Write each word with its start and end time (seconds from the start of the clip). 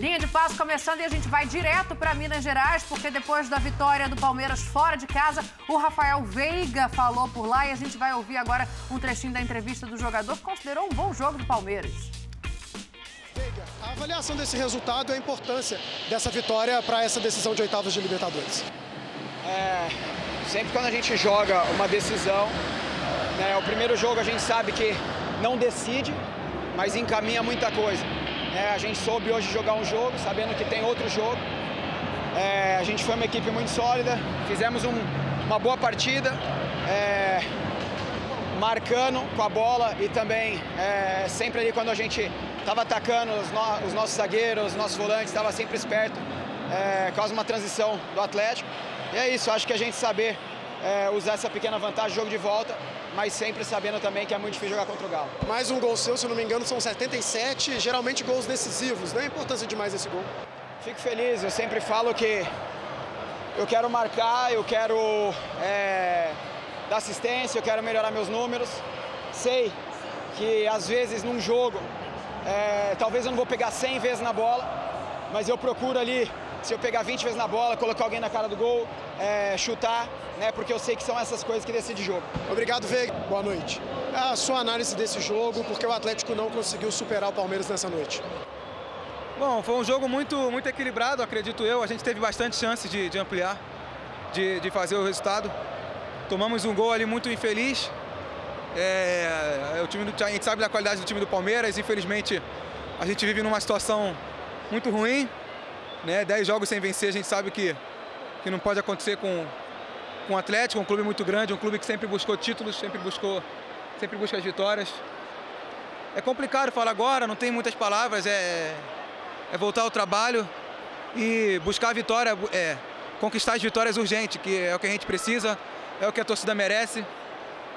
Linha 0.00 0.18
de 0.18 0.26
passo 0.26 0.56
começando 0.56 1.00
e 1.00 1.04
a 1.04 1.10
gente 1.10 1.28
vai 1.28 1.44
direto 1.46 1.94
para 1.94 2.14
Minas 2.14 2.42
Gerais, 2.42 2.82
porque 2.84 3.10
depois 3.10 3.50
da 3.50 3.58
vitória 3.58 4.08
do 4.08 4.16
Palmeiras 4.16 4.62
fora 4.62 4.96
de 4.96 5.06
casa, 5.06 5.44
o 5.68 5.76
Rafael 5.76 6.22
Veiga 6.24 6.88
falou 6.88 7.28
por 7.28 7.44
lá 7.46 7.66
e 7.66 7.72
a 7.72 7.74
gente 7.74 7.98
vai 7.98 8.14
ouvir 8.14 8.38
agora 8.38 8.66
um 8.90 8.98
trechinho 8.98 9.34
da 9.34 9.42
entrevista 9.42 9.86
do 9.86 9.98
jogador 9.98 10.34
que 10.38 10.42
considerou 10.42 10.86
um 10.86 10.88
bom 10.88 11.12
jogo 11.12 11.36
do 11.36 11.44
Palmeiras. 11.44 11.92
Veiga, 13.34 13.62
a 13.82 13.90
avaliação 13.90 14.34
desse 14.34 14.56
resultado 14.56 15.12
e 15.12 15.16
a 15.16 15.18
importância 15.18 15.78
dessa 16.08 16.30
vitória 16.30 16.80
para 16.80 17.04
essa 17.04 17.20
decisão 17.20 17.54
de 17.54 17.60
oitavas 17.60 17.92
de 17.92 18.00
Libertadores. 18.00 18.64
É, 19.46 19.86
sempre 20.48 20.72
quando 20.72 20.86
a 20.86 20.90
gente 20.90 21.14
joga 21.14 21.62
uma 21.74 21.86
decisão, 21.86 22.48
né, 23.36 23.54
o 23.58 23.62
primeiro 23.64 23.94
jogo 23.98 24.18
a 24.18 24.24
gente 24.24 24.40
sabe 24.40 24.72
que 24.72 24.94
não 25.42 25.58
decide, 25.58 26.14
mas 26.74 26.96
encaminha 26.96 27.42
muita 27.42 27.70
coisa. 27.70 28.02
É, 28.54 28.70
a 28.74 28.78
gente 28.78 28.98
soube 28.98 29.30
hoje 29.30 29.52
jogar 29.52 29.74
um 29.74 29.84
jogo, 29.84 30.12
sabendo 30.18 30.56
que 30.56 30.64
tem 30.64 30.82
outro 30.82 31.08
jogo. 31.08 31.38
É, 32.36 32.78
a 32.80 32.82
gente 32.82 33.04
foi 33.04 33.14
uma 33.14 33.24
equipe 33.24 33.48
muito 33.50 33.70
sólida, 33.70 34.18
fizemos 34.48 34.84
um, 34.84 34.92
uma 35.46 35.58
boa 35.58 35.76
partida, 35.76 36.30
é, 36.88 37.40
marcando 38.58 39.20
com 39.36 39.42
a 39.42 39.48
bola 39.48 39.94
e 40.00 40.08
também 40.08 40.60
é, 40.76 41.28
sempre 41.28 41.60
ali 41.60 41.72
quando 41.72 41.90
a 41.90 41.94
gente 41.94 42.30
estava 42.58 42.82
atacando 42.82 43.32
os, 43.32 43.50
no, 43.52 43.86
os, 43.86 43.94
nossos 43.94 44.16
zagueiros, 44.16 44.66
os 44.66 44.76
nossos 44.76 44.96
volantes, 44.96 45.28
estava 45.28 45.52
sempre 45.52 45.76
esperto, 45.76 46.18
é, 46.72 47.12
quase 47.14 47.32
uma 47.32 47.44
transição 47.44 48.00
do 48.14 48.20
Atlético. 48.20 48.68
E 49.12 49.16
é 49.16 49.28
isso, 49.28 49.48
acho 49.50 49.66
que 49.66 49.72
a 49.72 49.78
gente 49.78 49.94
saber 49.94 50.36
é, 50.84 51.08
usar 51.10 51.34
essa 51.34 51.48
pequena 51.48 51.78
vantagem, 51.78 52.16
jogo 52.16 52.30
de 52.30 52.36
volta, 52.36 52.76
mas 53.14 53.32
sempre 53.32 53.64
sabendo 53.64 54.00
também 54.00 54.26
que 54.26 54.34
é 54.34 54.38
muito 54.38 54.54
difícil 54.54 54.76
jogar 54.76 54.86
contra 54.86 55.06
o 55.06 55.08
Galo. 55.08 55.28
Mais 55.46 55.70
um 55.70 55.80
gol 55.80 55.96
seu, 55.96 56.16
se 56.16 56.26
não 56.26 56.36
me 56.36 56.42
engano, 56.42 56.64
são 56.64 56.80
77, 56.80 57.80
geralmente 57.80 58.22
gols 58.22 58.46
decisivos. 58.46 59.12
Não 59.12 59.20
é 59.20 59.26
importância 59.26 59.66
demais 59.66 59.92
esse 59.92 60.08
gol? 60.08 60.24
Fico 60.82 60.98
feliz, 60.98 61.42
eu 61.42 61.50
sempre 61.50 61.80
falo 61.80 62.14
que 62.14 62.46
eu 63.56 63.66
quero 63.66 63.90
marcar, 63.90 64.52
eu 64.52 64.64
quero 64.64 64.96
é, 65.60 66.32
dar 66.88 66.98
assistência, 66.98 67.58
eu 67.58 67.62
quero 67.62 67.82
melhorar 67.82 68.10
meus 68.10 68.28
números. 68.28 68.68
Sei 69.32 69.72
que 70.36 70.66
às 70.66 70.88
vezes 70.88 71.22
num 71.22 71.40
jogo, 71.40 71.78
é, 72.46 72.94
talvez 72.98 73.24
eu 73.24 73.30
não 73.32 73.36
vou 73.36 73.46
pegar 73.46 73.70
100 73.70 73.98
vezes 73.98 74.20
na 74.20 74.32
bola, 74.32 74.64
mas 75.32 75.48
eu 75.48 75.58
procuro 75.58 75.98
ali 75.98 76.30
se 76.62 76.74
eu 76.74 76.78
pegar 76.78 77.02
20 77.02 77.22
vezes 77.22 77.38
na 77.38 77.48
bola, 77.48 77.76
colocar 77.76 78.04
alguém 78.04 78.20
na 78.20 78.30
cara 78.30 78.48
do 78.48 78.56
gol, 78.56 78.86
é, 79.18 79.56
chutar, 79.56 80.08
né? 80.38 80.52
Porque 80.52 80.72
eu 80.72 80.78
sei 80.78 80.96
que 80.96 81.02
são 81.02 81.18
essas 81.18 81.42
coisas 81.42 81.64
que 81.64 81.72
decidem 81.72 82.04
jogo. 82.04 82.22
Obrigado, 82.50 82.86
Veiga. 82.86 83.12
Boa 83.28 83.42
noite. 83.42 83.80
A 84.14 84.36
sua 84.36 84.58
análise 84.58 84.94
desse 84.94 85.20
jogo, 85.20 85.64
porque 85.64 85.86
o 85.86 85.92
Atlético 85.92 86.34
não 86.34 86.50
conseguiu 86.50 86.90
superar 86.90 87.30
o 87.30 87.32
Palmeiras 87.32 87.68
nessa 87.68 87.88
noite. 87.88 88.22
Bom, 89.38 89.62
foi 89.62 89.74
um 89.74 89.84
jogo 89.84 90.06
muito, 90.08 90.36
muito 90.50 90.68
equilibrado, 90.68 91.22
acredito 91.22 91.64
eu. 91.64 91.82
A 91.82 91.86
gente 91.86 92.04
teve 92.04 92.20
bastante 92.20 92.56
chance 92.56 92.88
de, 92.88 93.08
de 93.08 93.18
ampliar, 93.18 93.58
de, 94.32 94.60
de 94.60 94.70
fazer 94.70 94.96
o 94.96 95.04
resultado. 95.04 95.50
Tomamos 96.28 96.64
um 96.64 96.74
gol 96.74 96.92
ali 96.92 97.06
muito 97.06 97.30
infeliz. 97.30 97.90
É, 98.76 99.78
é, 99.78 99.82
o 99.82 99.86
time 99.86 100.04
do, 100.04 100.24
a 100.24 100.30
gente 100.30 100.44
sabe 100.44 100.60
da 100.60 100.68
qualidade 100.68 101.00
do 101.00 101.06
time 101.06 101.18
do 101.18 101.26
Palmeiras, 101.26 101.76
infelizmente 101.76 102.40
a 103.00 103.06
gente 103.06 103.24
vive 103.26 103.42
numa 103.42 103.58
situação 103.60 104.14
muito 104.70 104.90
ruim. 104.90 105.28
Né? 106.04 106.24
Dez 106.24 106.46
jogos 106.46 106.68
sem 106.68 106.80
vencer, 106.80 107.10
a 107.10 107.12
gente 107.12 107.26
sabe 107.26 107.50
que, 107.50 107.76
que 108.42 108.50
não 108.50 108.58
pode 108.58 108.80
acontecer 108.80 109.16
com, 109.16 109.46
com 110.26 110.34
o 110.34 110.36
Atlético, 110.38 110.80
um 110.80 110.84
clube 110.84 111.02
muito 111.02 111.24
grande, 111.24 111.52
um 111.52 111.56
clube 111.56 111.78
que 111.78 111.86
sempre 111.86 112.06
buscou 112.06 112.36
títulos, 112.36 112.78
sempre 112.78 112.98
buscou, 112.98 113.42
sempre 113.98 114.16
busca 114.16 114.36
as 114.36 114.44
vitórias. 114.44 114.88
É 116.16 116.20
complicado 116.20 116.72
falar 116.72 116.90
agora, 116.90 117.26
não 117.26 117.36
tem 117.36 117.50
muitas 117.50 117.74
palavras, 117.74 118.26
é, 118.26 118.74
é 119.52 119.58
voltar 119.58 119.82
ao 119.82 119.90
trabalho 119.90 120.48
e 121.14 121.60
buscar 121.64 121.90
a 121.90 121.92
vitória, 121.92 122.36
é, 122.52 122.76
conquistar 123.20 123.54
as 123.54 123.62
vitórias 123.62 123.96
urgentes, 123.96 124.40
que 124.42 124.62
é 124.62 124.74
o 124.74 124.78
que 124.78 124.86
a 124.86 124.90
gente 124.90 125.06
precisa, 125.06 125.58
é 126.00 126.08
o 126.08 126.12
que 126.12 126.20
a 126.20 126.24
torcida 126.24 126.54
merece 126.54 127.04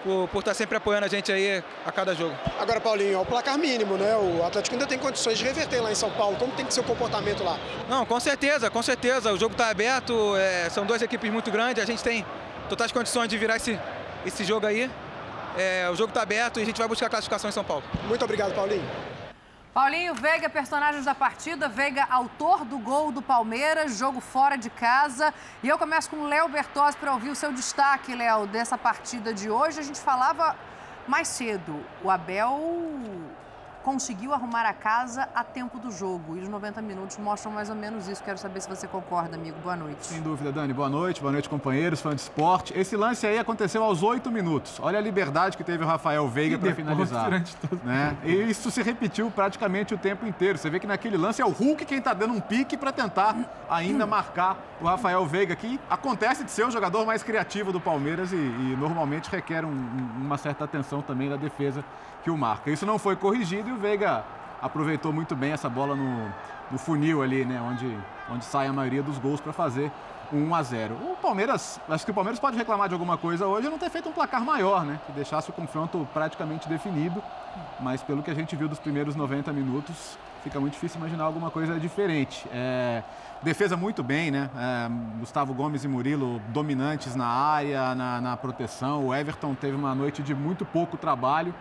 por, 0.03 0.27
por 0.27 0.39
estar 0.39 0.51
tá 0.51 0.55
sempre 0.55 0.77
apoiando 0.77 1.05
a 1.05 1.09
gente 1.09 1.31
aí 1.31 1.63
a 1.85 1.91
cada 1.91 2.13
jogo. 2.13 2.35
Agora, 2.59 2.79
Paulinho, 2.81 3.15
é 3.15 3.17
o 3.17 3.25
placar 3.25 3.57
mínimo, 3.57 3.97
né? 3.97 4.15
O 4.15 4.45
Atlético 4.45 4.75
ainda 4.75 4.85
tem 4.85 4.99
condições 4.99 5.37
de 5.37 5.43
reverter 5.43 5.81
lá 5.81 5.91
em 5.91 5.95
São 5.95 6.11
Paulo. 6.11 6.35
Como 6.37 6.51
tem 6.53 6.65
que 6.65 6.73
ser 6.73 6.81
o 6.81 6.83
comportamento 6.83 7.43
lá? 7.43 7.57
Não, 7.89 8.05
com 8.05 8.19
certeza, 8.19 8.69
com 8.69 8.83
certeza. 8.83 9.31
O 9.31 9.37
jogo 9.37 9.53
está 9.53 9.69
aberto, 9.69 10.35
é, 10.35 10.69
são 10.69 10.85
duas 10.85 11.01
equipes 11.01 11.31
muito 11.31 11.49
grandes, 11.49 11.81
a 11.81 11.85
gente 11.85 12.03
tem 12.03 12.25
totais 12.69 12.91
condições 12.91 13.27
de 13.27 13.37
virar 13.37 13.57
esse, 13.57 13.79
esse 14.25 14.43
jogo 14.43 14.65
aí. 14.65 14.89
É, 15.57 15.87
o 15.91 15.95
jogo 15.95 16.09
está 16.09 16.21
aberto 16.21 16.59
e 16.59 16.63
a 16.63 16.65
gente 16.65 16.77
vai 16.77 16.87
buscar 16.87 17.07
a 17.07 17.09
classificação 17.09 17.49
em 17.49 17.53
São 17.53 17.63
Paulo. 17.63 17.83
Muito 18.07 18.23
obrigado, 18.25 18.53
Paulinho. 18.53 19.12
Paulinho 19.73 20.13
Veiga, 20.13 20.47
personagens 20.47 21.03
da 21.03 21.16
partida. 21.16 21.67
Veiga, 21.67 22.06
autor 22.07 22.63
do 22.63 22.78
gol 22.78 23.11
do 23.11 23.23
Palmeiras, 23.23 23.97
jogo 23.97 24.22
fora 24.22 24.56
de 24.56 24.69
casa. 24.69 25.34
E 25.63 25.67
eu 25.67 25.79
começo 25.79 26.11
com 26.11 26.28
Léo 26.28 26.47
Bertozzi 26.47 26.95
para 26.95 27.11
ouvir 27.11 27.31
o 27.31 27.35
seu 27.35 27.51
destaque, 27.51 28.13
Léo, 28.13 28.45
dessa 28.45 28.78
partida 28.78 29.33
de 29.33 29.50
hoje. 29.50 29.79
A 29.79 29.83
gente 29.83 30.00
falava 30.00 30.56
mais 31.07 31.28
cedo. 31.28 31.83
O 32.03 32.12
Abel 32.12 32.56
conseguiu 33.83 34.33
arrumar 34.33 34.66
a 34.66 34.73
casa 34.73 35.27
a 35.35 35.44
tempo 35.44 35.77
do 35.77 35.91
jogo. 35.91 36.38
E 36.38 36.39
os 36.39 36.49
90 36.49 36.81
minutos 36.81 37.17
mostram 37.17 37.51
mais 37.51 37.69
ou 37.69 37.75
menos 37.75 38.07
isso. 38.07 38.23
Quero 38.23 38.38
saber 38.38 38.61
se 38.61 38.69
você 38.69 38.88
concorda, 38.88 39.35
amigo. 39.35 39.57
Boa 39.61 39.75
noite. 39.75 40.05
Sem 40.05 40.21
dúvida, 40.21 40.51
Dani. 40.51 40.73
Boa 40.73 40.89
noite. 40.89 41.19
Boa 41.21 41.31
noite, 41.31 41.49
companheiros, 41.49 42.01
fãs 42.01 42.16
de 42.16 42.21
esporte. 42.21 42.73
Esse 42.77 42.95
lance 42.95 43.27
aí 43.27 43.38
aconteceu 43.38 43.83
aos 43.83 44.01
8 44.01 44.31
minutos. 44.31 44.79
Olha 44.81 44.97
a 44.97 45.01
liberdade 45.01 45.57
que 45.57 45.63
teve 45.63 45.83
o 45.83 45.88
Rafael 45.88 46.27
Veiga 46.29 46.57
para 46.57 46.73
finalizar. 46.73 47.29
Né? 47.83 48.16
E 48.23 48.31
isso 48.31 48.71
se 48.71 48.81
repetiu 48.81 49.29
praticamente 49.29 49.94
o 49.94 49.97
tempo 49.97 50.25
inteiro. 50.25 50.57
Você 50.57 50.69
vê 50.69 50.79
que 50.79 50.88
naquele 50.88 51.17
lance 51.17 51.41
é 51.41 51.45
o 51.45 51.50
Hulk 51.50 51.85
quem 51.85 51.97
está 51.97 52.13
dando 52.13 52.33
um 52.33 52.39
pique 52.39 52.77
para 52.77 52.91
tentar 52.91 53.35
ainda 53.69 54.05
marcar 54.07 54.57
o 54.81 54.85
Rafael 54.85 55.25
Veiga, 55.25 55.55
que 55.55 55.79
acontece 55.89 56.44
de 56.44 56.51
ser 56.51 56.65
o 56.65 56.71
jogador 56.71 57.05
mais 57.05 57.21
criativo 57.21 57.73
do 57.73 57.79
Palmeiras 57.79 58.31
e, 58.31 58.35
e 58.35 58.77
normalmente 58.79 59.29
requer 59.29 59.65
um, 59.65 59.71
uma 60.17 60.38
certa 60.38 60.63
atenção 60.63 61.01
também 61.01 61.29
da 61.29 61.35
defesa 61.35 61.83
que 62.23 62.31
o 62.31 62.38
marca. 62.38 62.72
Isso 62.72 62.85
não 62.85 62.97
foi 62.97 63.16
corrigido 63.16 63.69
e 63.69 63.72
o 63.72 63.78
Veiga 63.78 64.23
aproveitou 64.61 65.11
muito 65.11 65.35
bem 65.35 65.51
essa 65.51 65.69
bola 65.69 65.95
no, 65.95 66.31
no 66.72 66.78
funil 66.78 67.22
ali, 67.22 67.44
né? 67.44 67.61
Onde, 67.61 67.97
onde 68.31 68.45
sai 68.45 68.67
a 68.67 68.73
maioria 68.73 69.03
dos 69.03 69.17
gols 69.17 69.41
para 69.41 69.51
fazer 69.51 69.91
1 70.31 70.56
a 70.56 70.63
0. 70.63 70.95
O 70.95 71.17
Palmeiras, 71.22 71.79
acho 71.89 72.06
que 72.06 72.12
o 72.12 72.13
Palmeiras 72.13 72.39
pode 72.39 72.57
reclamar 72.57 72.88
de 72.88 72.94
alguma 72.94 73.17
coisa 73.17 73.45
hoje 73.45 73.69
não 73.69 73.78
ter 73.78 73.89
feito 73.89 74.09
um 74.09 74.12
placar 74.12 74.44
maior, 74.44 74.85
né? 74.85 75.00
Que 75.06 75.12
deixasse 75.12 75.50
o 75.50 75.53
confronto 75.53 76.07
praticamente 76.13 76.67
definido. 76.67 77.22
Mas 77.79 78.01
pelo 78.01 78.23
que 78.23 78.31
a 78.31 78.33
gente 78.33 78.56
viu 78.56 78.67
dos 78.67 78.79
primeiros 78.79 79.16
90 79.16 79.51
minutos, 79.51 80.17
fica 80.44 80.59
muito 80.59 80.73
difícil 80.73 80.97
imaginar 80.97 81.25
alguma 81.25 81.51
coisa 81.51 81.79
diferente. 81.79 82.47
É, 82.51 83.03
defesa 83.41 83.78
muito 83.78 84.01
bem, 84.01 84.31
né? 84.31 84.50
É, 84.57 85.19
Gustavo 85.19 85.53
Gomes 85.53 85.83
e 85.83 85.88
Murilo 85.88 86.41
dominantes 86.50 87.16
na 87.16 87.28
área, 87.28 87.94
na, 87.94 88.22
na 88.22 88.38
proteção. 88.38 89.07
O 89.07 89.13
Everton 89.13 89.53
teve 89.53 89.75
uma 89.75 89.94
noite 89.94 90.23
de 90.23 90.33
muito 90.33 90.66
pouco 90.66 90.97
trabalho. 90.97 91.53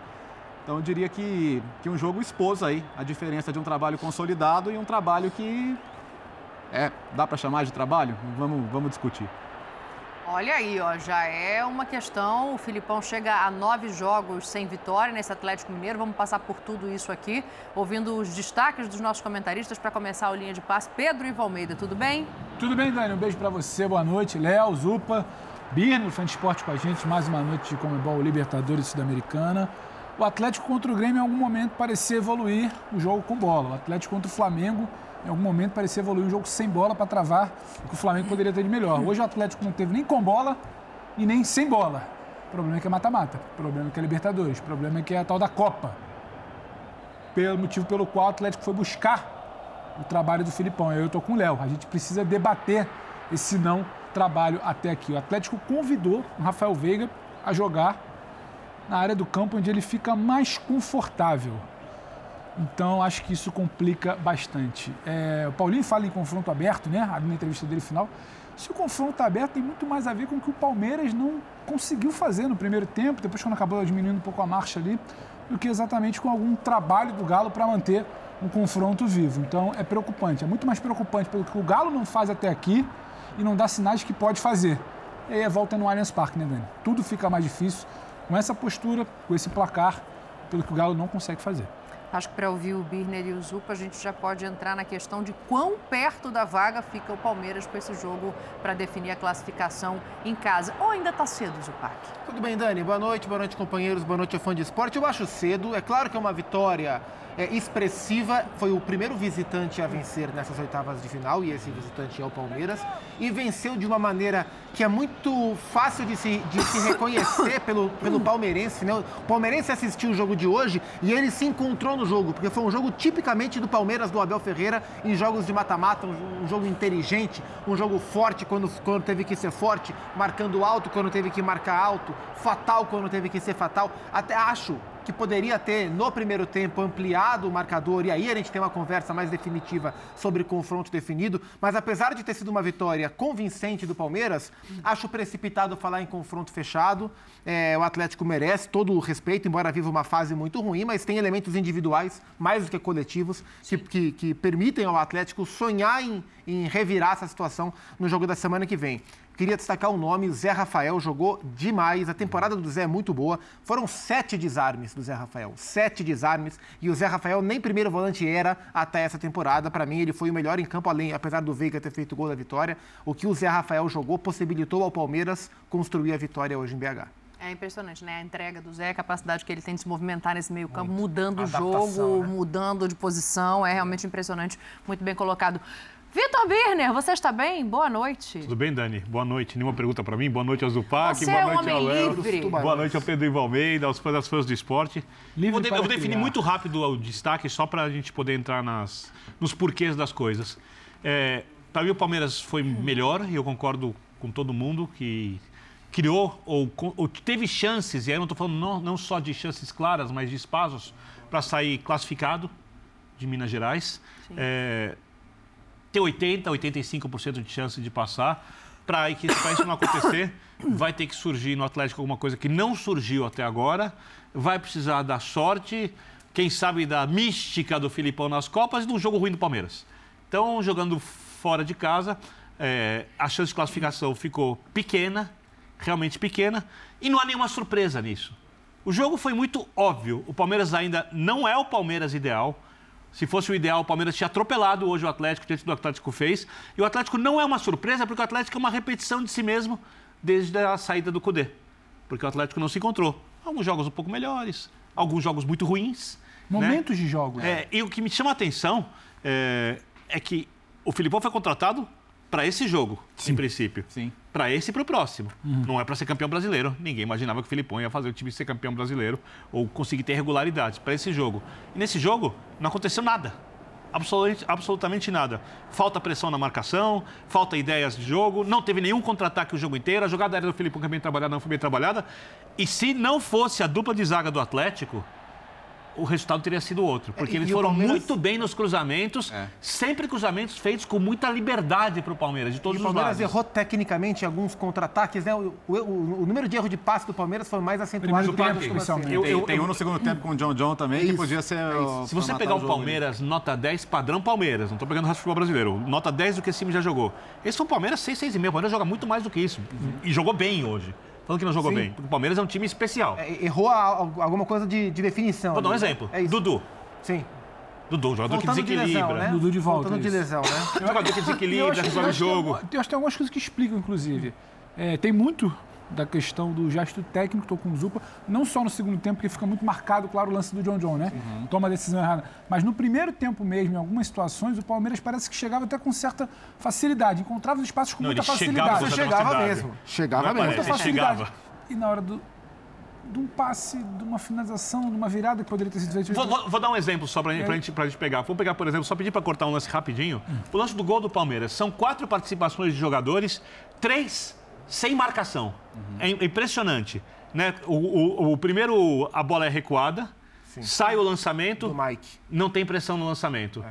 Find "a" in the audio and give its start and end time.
2.97-3.03, 13.45-13.51, 20.29-20.37, 26.71-26.77, 45.19-45.25, 51.61-51.67, 57.45-57.53, 70.07-70.13, 74.43-74.47, 93.75-93.77, 99.11-99.17, 109.81-109.87, 138.31-138.35, 162.09-162.15, 176.13-176.17, 178.19-178.23, 178.91-178.95, 197.85-197.89, 233.19-233.29, 250.59-250.79, 258.31-258.33, 280.07-280.09, 283.63-283.67, 313.69-313.75, 313.75-314.25, 331.69-331.71, 359.13-359.23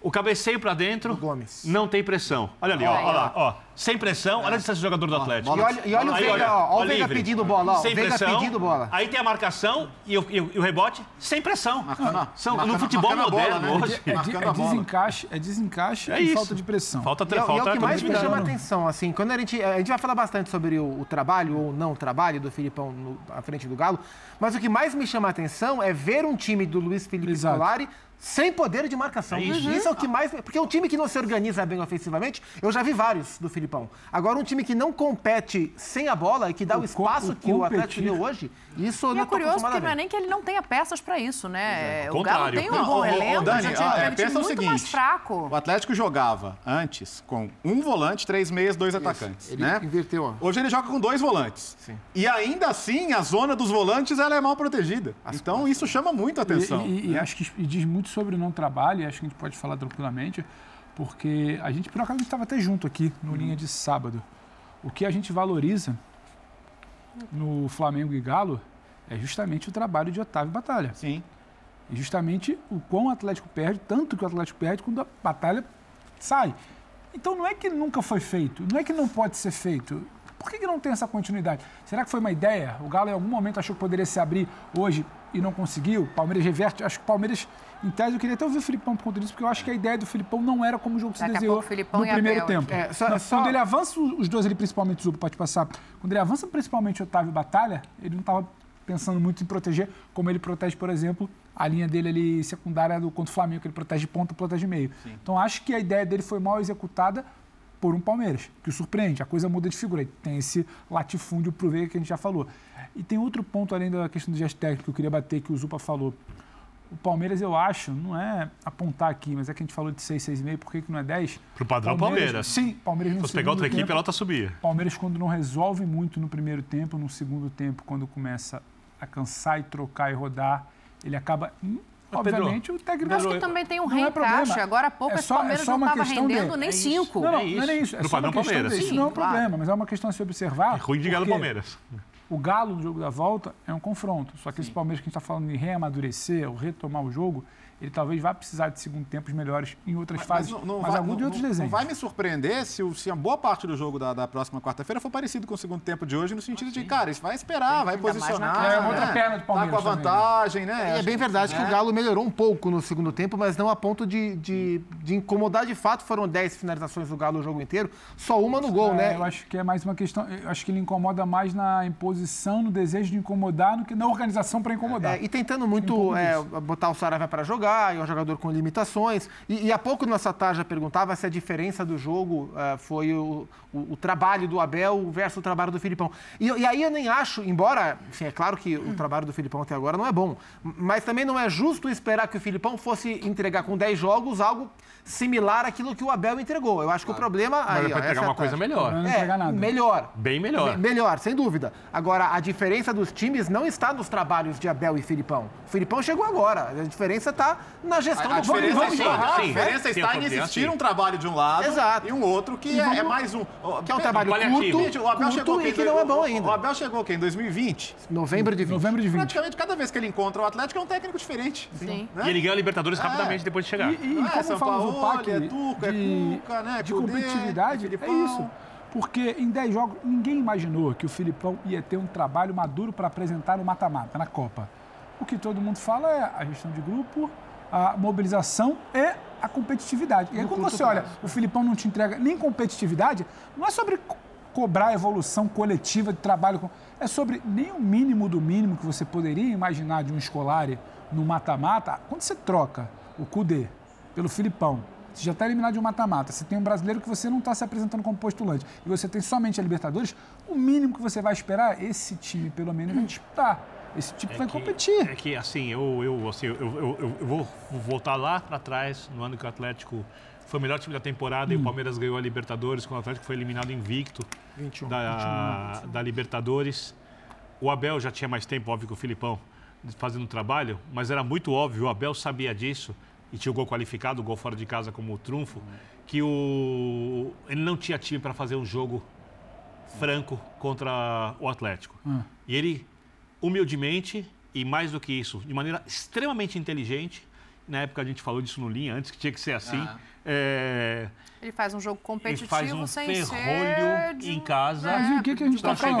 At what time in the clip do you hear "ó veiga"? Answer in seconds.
6.74-6.94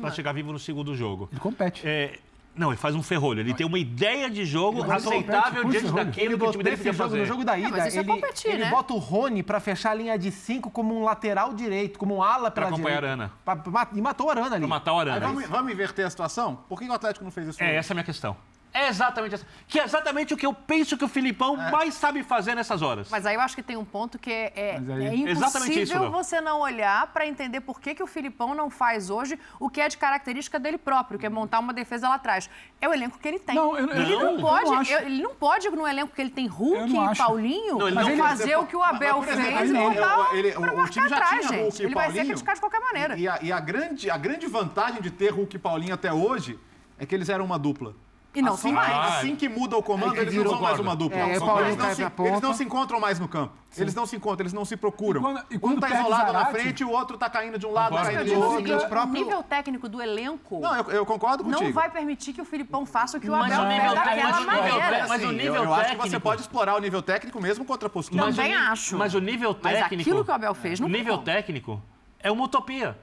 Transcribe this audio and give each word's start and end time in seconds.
Para 0.00 0.10
chegar 0.10 0.32
vivo 0.32 0.52
no 0.52 0.58
segundo 0.58 0.96
jogo. 0.96 1.28
Ele 1.30 1.40
compete. 1.40 1.82
É, 1.86 2.18
não, 2.56 2.70
ele 2.70 2.76
faz 2.76 2.94
um 2.94 3.02
ferrolho. 3.02 3.40
Ele 3.40 3.54
tem 3.54 3.66
uma 3.66 3.78
ideia 3.78 4.30
de 4.30 4.44
jogo 4.44 4.90
aceitável 4.90 5.64
diante 5.64 5.92
daquilo 5.92 6.38
que 6.38 6.44
o 6.44 6.50
time 6.52 6.64
dele 6.64 6.76
podia 6.76 6.94
fazer. 6.94 7.18
No 7.18 7.26
jogo 7.26 7.44
da 7.44 7.58
ida, 7.58 7.78
é, 7.78 7.88
ele, 7.88 8.04
competir, 8.04 8.50
ele 8.50 8.64
né? 8.64 8.70
bota 8.70 8.94
o 8.94 8.98
Rony 8.98 9.42
para 9.42 9.60
fechar 9.60 9.90
a 9.90 9.94
linha 9.94 10.18
de 10.18 10.30
cinco 10.30 10.70
como 10.70 10.98
um 10.98 11.04
lateral 11.04 11.52
direito, 11.52 11.98
como 11.98 12.16
um 12.16 12.22
ala 12.22 12.50
pela 12.50 12.66
pra 12.66 12.74
acompanhar 12.74 13.00
direita. 13.02 13.32
a 13.46 13.52
Arana. 13.52 13.88
e 13.92 14.00
matou 14.00 14.26
o 14.26 14.30
Arana 14.30 14.56
ali. 14.56 14.60
Pra 14.60 14.68
matar 14.68 14.92
o 14.94 14.98
Arana. 14.98 15.20
Vamos, 15.20 15.46
vamos, 15.46 15.72
inverter 15.72 16.06
a 16.06 16.10
situação? 16.10 16.58
Por 16.68 16.78
que 16.78 16.88
o 16.88 16.92
Atlético 16.92 17.24
não 17.24 17.30
fez 17.30 17.48
isso? 17.48 17.62
É, 17.62 17.76
essa 17.76 17.92
é 17.92 17.94
a 17.94 17.96
minha 17.96 18.04
questão. 18.04 18.36
É 18.76 18.88
exatamente 18.88 19.34
essa. 19.34 19.46
Que 19.66 19.80
é 19.80 19.84
exatamente 19.84 20.34
o 20.34 20.36
que 20.36 20.44
eu 20.44 20.52
penso 20.52 20.98
que 20.98 21.04
o 21.04 21.08
Filipão 21.08 21.60
é. 21.60 21.70
mais 21.70 21.94
sabe 21.94 22.22
fazer 22.22 22.54
nessas 22.54 22.82
horas. 22.82 23.08
Mas 23.10 23.24
aí 23.24 23.34
eu 23.34 23.40
acho 23.40 23.56
que 23.56 23.62
tem 23.62 23.76
um 23.76 23.84
ponto 23.86 24.18
que 24.18 24.30
é, 24.30 24.52
é, 24.54 24.70
é 24.74 25.14
impossível 25.14 25.82
isso, 25.82 26.10
você 26.10 26.42
não 26.42 26.60
olhar 26.60 27.06
para 27.06 27.26
entender 27.26 27.62
por 27.62 27.80
que, 27.80 27.94
que 27.94 28.02
o 28.02 28.06
Filipão 28.06 28.54
não 28.54 28.68
faz 28.68 29.08
hoje 29.08 29.38
o 29.58 29.70
que 29.70 29.80
é 29.80 29.88
de 29.88 29.96
característica 29.96 30.58
dele 30.58 30.76
próprio, 30.76 31.18
que 31.18 31.24
é 31.24 31.28
montar 31.30 31.58
uma 31.58 31.72
defesa 31.72 32.06
lá 32.06 32.16
atrás. 32.16 32.50
É 32.78 32.86
o 32.86 32.92
elenco 32.92 33.18
que 33.18 33.26
ele 33.26 33.38
tem. 33.38 33.54
Não, 33.54 33.78
eu, 33.78 33.90
ele, 33.90 34.14
não, 34.14 34.34
não 34.34 34.40
pode, 34.42 34.92
eu, 34.92 35.00
ele 35.00 35.22
não 35.22 35.34
pode, 35.34 35.70
no 35.70 35.88
elenco 35.88 36.14
que 36.14 36.20
ele 36.20 36.30
tem 36.30 36.46
Hulk 36.46 36.92
e 36.92 37.16
Paulinho, 37.16 37.78
não, 37.78 37.90
não 37.90 38.16
fazer 38.18 38.56
o 38.56 38.66
que 38.66 38.76
o 38.76 38.82
Abel 38.82 39.18
mas, 39.20 39.34
fez 39.34 39.60
exemplo, 39.62 39.92
e 39.92 39.94
botar 39.94 40.28
ele, 40.34 40.48
ele, 40.48 40.56
o, 40.58 40.82
o 40.82 40.88
time 40.88 41.08
já 41.08 41.16
atrás, 41.16 41.46
tinha 41.46 41.60
Hulk 41.60 41.76
gente. 41.76 41.82
Ele 41.82 41.94
vai 41.94 42.12
ser 42.12 42.24
criticado 42.26 42.54
de 42.56 42.60
qualquer 42.60 42.80
maneira. 42.80 43.16
E, 43.16 43.26
a, 43.26 43.38
e 43.40 43.50
a, 43.50 43.58
grande, 43.58 44.10
a 44.10 44.18
grande 44.18 44.46
vantagem 44.46 45.00
de 45.00 45.10
ter 45.10 45.30
Hulk 45.30 45.56
e 45.56 45.58
Paulinho 45.58 45.94
até 45.94 46.12
hoje 46.12 46.58
é 46.98 47.06
que 47.06 47.14
eles 47.14 47.30
eram 47.30 47.44
uma 47.46 47.58
dupla. 47.58 47.94
E 48.36 48.42
não 48.42 48.52
assim, 48.52 48.62
são 48.68 48.72
mais. 48.72 49.14
Assim 49.14 49.34
que 49.34 49.48
muda 49.48 49.78
o 49.78 49.82
comando, 49.82 50.14
é 50.18 50.20
eles 50.20 50.34
não 50.34 50.50
são 50.50 50.60
mais 50.60 50.78
uma 50.78 50.94
dupla. 50.94 51.18
É, 51.18 51.30
eles, 51.30 51.40
não 51.40 51.94
se, 51.94 52.02
eles, 52.02 52.40
não 52.42 52.52
se, 52.52 52.64
encontram 52.64 53.00
mais 53.00 53.18
no 53.18 53.26
campo. 53.26 53.54
Sim. 53.70 53.80
Eles 53.80 53.94
não 53.94 54.04
se 54.04 54.14
encontram, 54.14 54.42
eles 54.42 54.52
não 54.52 54.66
se 54.66 54.76
procuram. 54.76 55.20
E 55.20 55.24
quando, 55.24 55.44
e 55.52 55.58
quando 55.58 55.76
um 55.78 55.80
tá 55.80 55.88
isolado 55.88 56.32
Zarate, 56.32 56.44
na 56.44 56.60
frente, 56.60 56.84
o 56.84 56.90
outro 56.90 57.16
tá 57.16 57.30
caindo 57.30 57.58
de 57.58 57.64
um 57.64 57.72
lado, 57.72 57.96
caindo 57.96 58.24
do 58.26 58.38
outro. 58.38 59.00
O 59.00 59.06
nível 59.06 59.42
técnico 59.42 59.88
do 59.88 60.02
elenco. 60.02 60.60
Não, 60.60 60.76
eu, 60.76 60.90
eu, 60.90 61.06
concordo 61.06 61.44
contigo. 61.44 61.64
Não 61.64 61.72
vai 61.72 61.90
permitir 61.90 62.34
que 62.34 62.42
o 62.42 62.44
Filipão 62.44 62.84
faça 62.84 63.16
o 63.16 63.20
que 63.20 63.30
o 63.30 63.34
Abel 63.34 63.66
fez 63.66 63.94
daquela 63.94 64.40
maneira. 64.42 65.06
Mas 65.08 65.24
o 65.24 65.32
nível 65.32 65.54
eu, 65.54 65.64
eu 65.64 65.74
acho 65.74 65.90
que 65.92 65.96
você 65.96 66.20
pode 66.20 66.42
explorar 66.42 66.76
o 66.76 66.78
nível 66.78 67.00
técnico 67.00 67.40
mesmo 67.40 67.64
contra 67.64 67.86
a 67.86 67.90
postura. 67.90 68.22
Também 68.22 68.54
acho. 68.54 68.98
Mas 68.98 69.14
o 69.14 69.20
nível 69.20 69.54
técnico. 69.54 69.94
Mas 69.94 70.00
aquilo 70.00 70.24
que 70.24 70.30
o 70.30 70.34
Abel 70.34 70.54
fez 70.54 70.78
não 70.78 70.88
O 70.88 70.90
nível 70.90 71.16
técnico 71.18 71.82
é 72.20 72.30
uma 72.30 72.44
utopia. 72.44 72.98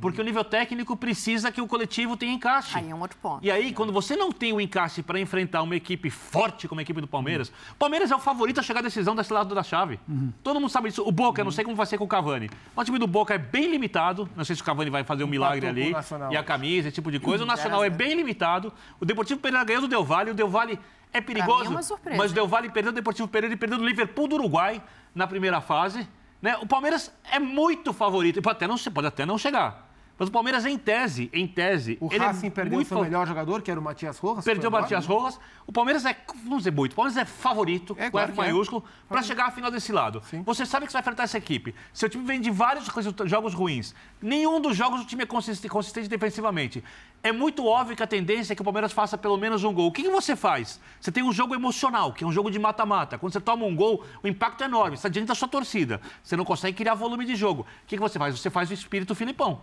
Porque 0.00 0.20
o 0.20 0.24
nível 0.24 0.44
técnico 0.44 0.96
precisa 0.96 1.50
que 1.50 1.60
o 1.60 1.66
coletivo 1.66 2.16
tenha 2.16 2.32
encaixe. 2.32 2.76
Aí 2.76 2.90
é 2.90 2.94
um 2.94 3.00
outro 3.00 3.18
ponto. 3.18 3.44
E 3.44 3.50
aí, 3.50 3.72
quando 3.72 3.92
você 3.92 4.16
não 4.16 4.32
tem 4.32 4.52
o 4.52 4.60
encaixe 4.60 5.02
para 5.02 5.18
enfrentar 5.18 5.62
uma 5.62 5.76
equipe 5.76 6.10
forte 6.10 6.68
como 6.68 6.80
a 6.80 6.82
equipe 6.82 7.00
do 7.00 7.06
Palmeiras, 7.06 7.48
o 7.48 7.76
Palmeiras 7.78 8.10
é 8.10 8.16
o 8.16 8.18
favorito 8.18 8.60
a 8.60 8.62
chegar 8.62 8.80
à 8.80 8.82
decisão 8.82 9.14
desse 9.14 9.32
lado 9.32 9.54
da 9.54 9.62
chave. 9.62 9.98
Uhum. 10.08 10.32
Todo 10.42 10.60
mundo 10.60 10.70
sabe 10.70 10.88
disso. 10.88 11.02
O 11.06 11.12
Boca, 11.12 11.40
uhum. 11.40 11.46
não 11.46 11.52
sei 11.52 11.64
como 11.64 11.76
vai 11.76 11.86
ser 11.86 11.98
com 11.98 12.04
o 12.04 12.08
Cavani. 12.08 12.50
O 12.74 12.84
time 12.84 12.98
do 12.98 13.06
Boca 13.06 13.34
é 13.34 13.38
bem 13.38 13.70
limitado. 13.70 14.28
Não 14.36 14.44
sei 14.44 14.56
se 14.56 14.62
o 14.62 14.64
Cavani 14.64 14.90
vai 14.90 15.04
fazer 15.04 15.24
um 15.24 15.28
milagre 15.28 15.66
ali. 15.66 15.92
E 16.30 16.36
a 16.36 16.42
camisa, 16.42 16.88
esse 16.88 16.94
tipo 16.94 17.10
de 17.10 17.18
coisa. 17.18 17.44
O 17.44 17.46
Nacional 17.46 17.84
é 17.84 17.90
bem 17.90 18.14
limitado. 18.14 18.72
O 19.00 19.04
Deportivo 19.04 19.40
Pereira 19.40 19.64
ganhou 19.64 19.82
do 19.82 19.88
Del 19.88 20.04
Valle. 20.04 20.30
O 20.30 20.34
Del 20.34 20.48
Valle 20.48 20.78
é 21.12 21.20
perigoso. 21.20 21.66
é 21.66 21.68
uma 21.68 21.82
surpresa, 21.82 22.16
mas 22.16 22.30
o 22.30 22.34
Del 22.34 22.46
Valle 22.46 22.68
perdeu 22.70 22.92
o 22.92 22.94
Deportivo 22.94 23.28
Pereira 23.28 23.54
e 23.54 23.56
perdeu 23.56 23.78
do 23.78 23.86
Liverpool 23.86 24.28
do 24.28 24.34
Uruguai 24.36 24.82
na 25.14 25.26
primeira 25.26 25.60
fase. 25.60 26.06
Né? 26.46 26.56
O 26.58 26.66
Palmeiras 26.66 27.10
é 27.32 27.40
muito 27.40 27.92
favorito. 27.92 28.40
Pode 28.40 28.54
até 28.56 28.68
não, 28.68 28.76
pode 28.78 29.08
até 29.08 29.26
não 29.26 29.36
chegar. 29.36 29.85
Mas 30.18 30.28
o 30.28 30.32
Palmeiras, 30.32 30.64
em 30.64 30.78
tese, 30.78 31.28
em 31.32 31.46
tese. 31.46 31.98
O 32.00 32.06
ele 32.10 32.24
é 32.24 32.26
Racing 32.26 32.46
é 32.46 32.50
perdeu 32.50 32.72
muito 32.72 32.88
seu 32.88 33.02
melhor 33.02 33.26
jogador, 33.26 33.60
que 33.60 33.70
era 33.70 33.78
o 33.78 33.82
Matias 33.82 34.18
Rojas. 34.18 34.44
Perdeu 34.44 34.70
o 34.70 34.72
Matias 34.72 35.04
Rojas. 35.04 35.38
O 35.66 35.72
Palmeiras 35.72 36.06
é, 36.06 36.16
vamos 36.42 36.58
dizer 36.58 36.70
muito, 36.70 36.92
o 36.92 36.96
Palmeiras 36.96 37.20
é 37.20 37.24
favorito, 37.26 37.94
é, 37.98 38.06
com 38.06 38.12
claro 38.12 38.32
F 38.32 38.40
é. 38.40 38.44
maiúsculo, 38.44 38.82
é. 38.86 39.08
para 39.08 39.22
chegar 39.22 39.46
à 39.46 39.50
final 39.50 39.70
desse 39.70 39.92
lado. 39.92 40.22
Sim. 40.30 40.42
Você 40.42 40.64
sabe 40.64 40.86
que 40.86 40.92
você 40.92 40.96
vai 40.96 41.02
enfrentar 41.02 41.24
essa 41.24 41.36
equipe. 41.36 41.74
Seu 41.92 42.08
time 42.08 42.24
vem 42.24 42.40
de 42.40 42.50
vários 42.50 42.86
jogos 43.26 43.52
ruins. 43.52 43.94
Nenhum 44.22 44.58
dos 44.58 44.74
jogos 44.74 45.02
o 45.02 45.04
time 45.04 45.24
é 45.24 45.26
consistente, 45.26 45.68
consistente 45.68 46.08
defensivamente. 46.08 46.82
É 47.22 47.30
muito 47.30 47.66
óbvio 47.66 47.94
que 47.94 48.02
a 48.02 48.06
tendência 48.06 48.54
é 48.54 48.56
que 48.56 48.62
o 48.62 48.64
Palmeiras 48.64 48.92
faça 48.92 49.18
pelo 49.18 49.36
menos 49.36 49.64
um 49.64 49.72
gol. 49.72 49.88
O 49.88 49.92
que, 49.92 50.02
que 50.02 50.10
você 50.10 50.34
faz? 50.34 50.80
Você 50.98 51.12
tem 51.12 51.22
um 51.22 51.32
jogo 51.32 51.54
emocional, 51.54 52.12
que 52.12 52.24
é 52.24 52.26
um 52.26 52.32
jogo 52.32 52.50
de 52.50 52.58
mata-mata. 52.58 53.18
Quando 53.18 53.32
você 53.32 53.40
toma 53.40 53.66
um 53.66 53.76
gol, 53.76 54.02
o 54.22 54.28
impacto 54.28 54.62
é 54.62 54.66
enorme. 54.66 54.96
Você 54.96 55.00
está 55.00 55.08
diante 55.10 55.26
da 55.26 55.34
sua 55.34 55.48
torcida. 55.48 56.00
Você 56.22 56.36
não 56.36 56.44
consegue 56.44 56.74
criar 56.76 56.94
volume 56.94 57.26
de 57.26 57.34
jogo. 57.34 57.62
O 57.62 57.86
que, 57.86 57.96
que 57.96 58.02
você 58.02 58.18
faz? 58.18 58.38
Você 58.38 58.48
faz 58.48 58.70
o 58.70 58.74
espírito 58.74 59.14
Filipão 59.14 59.60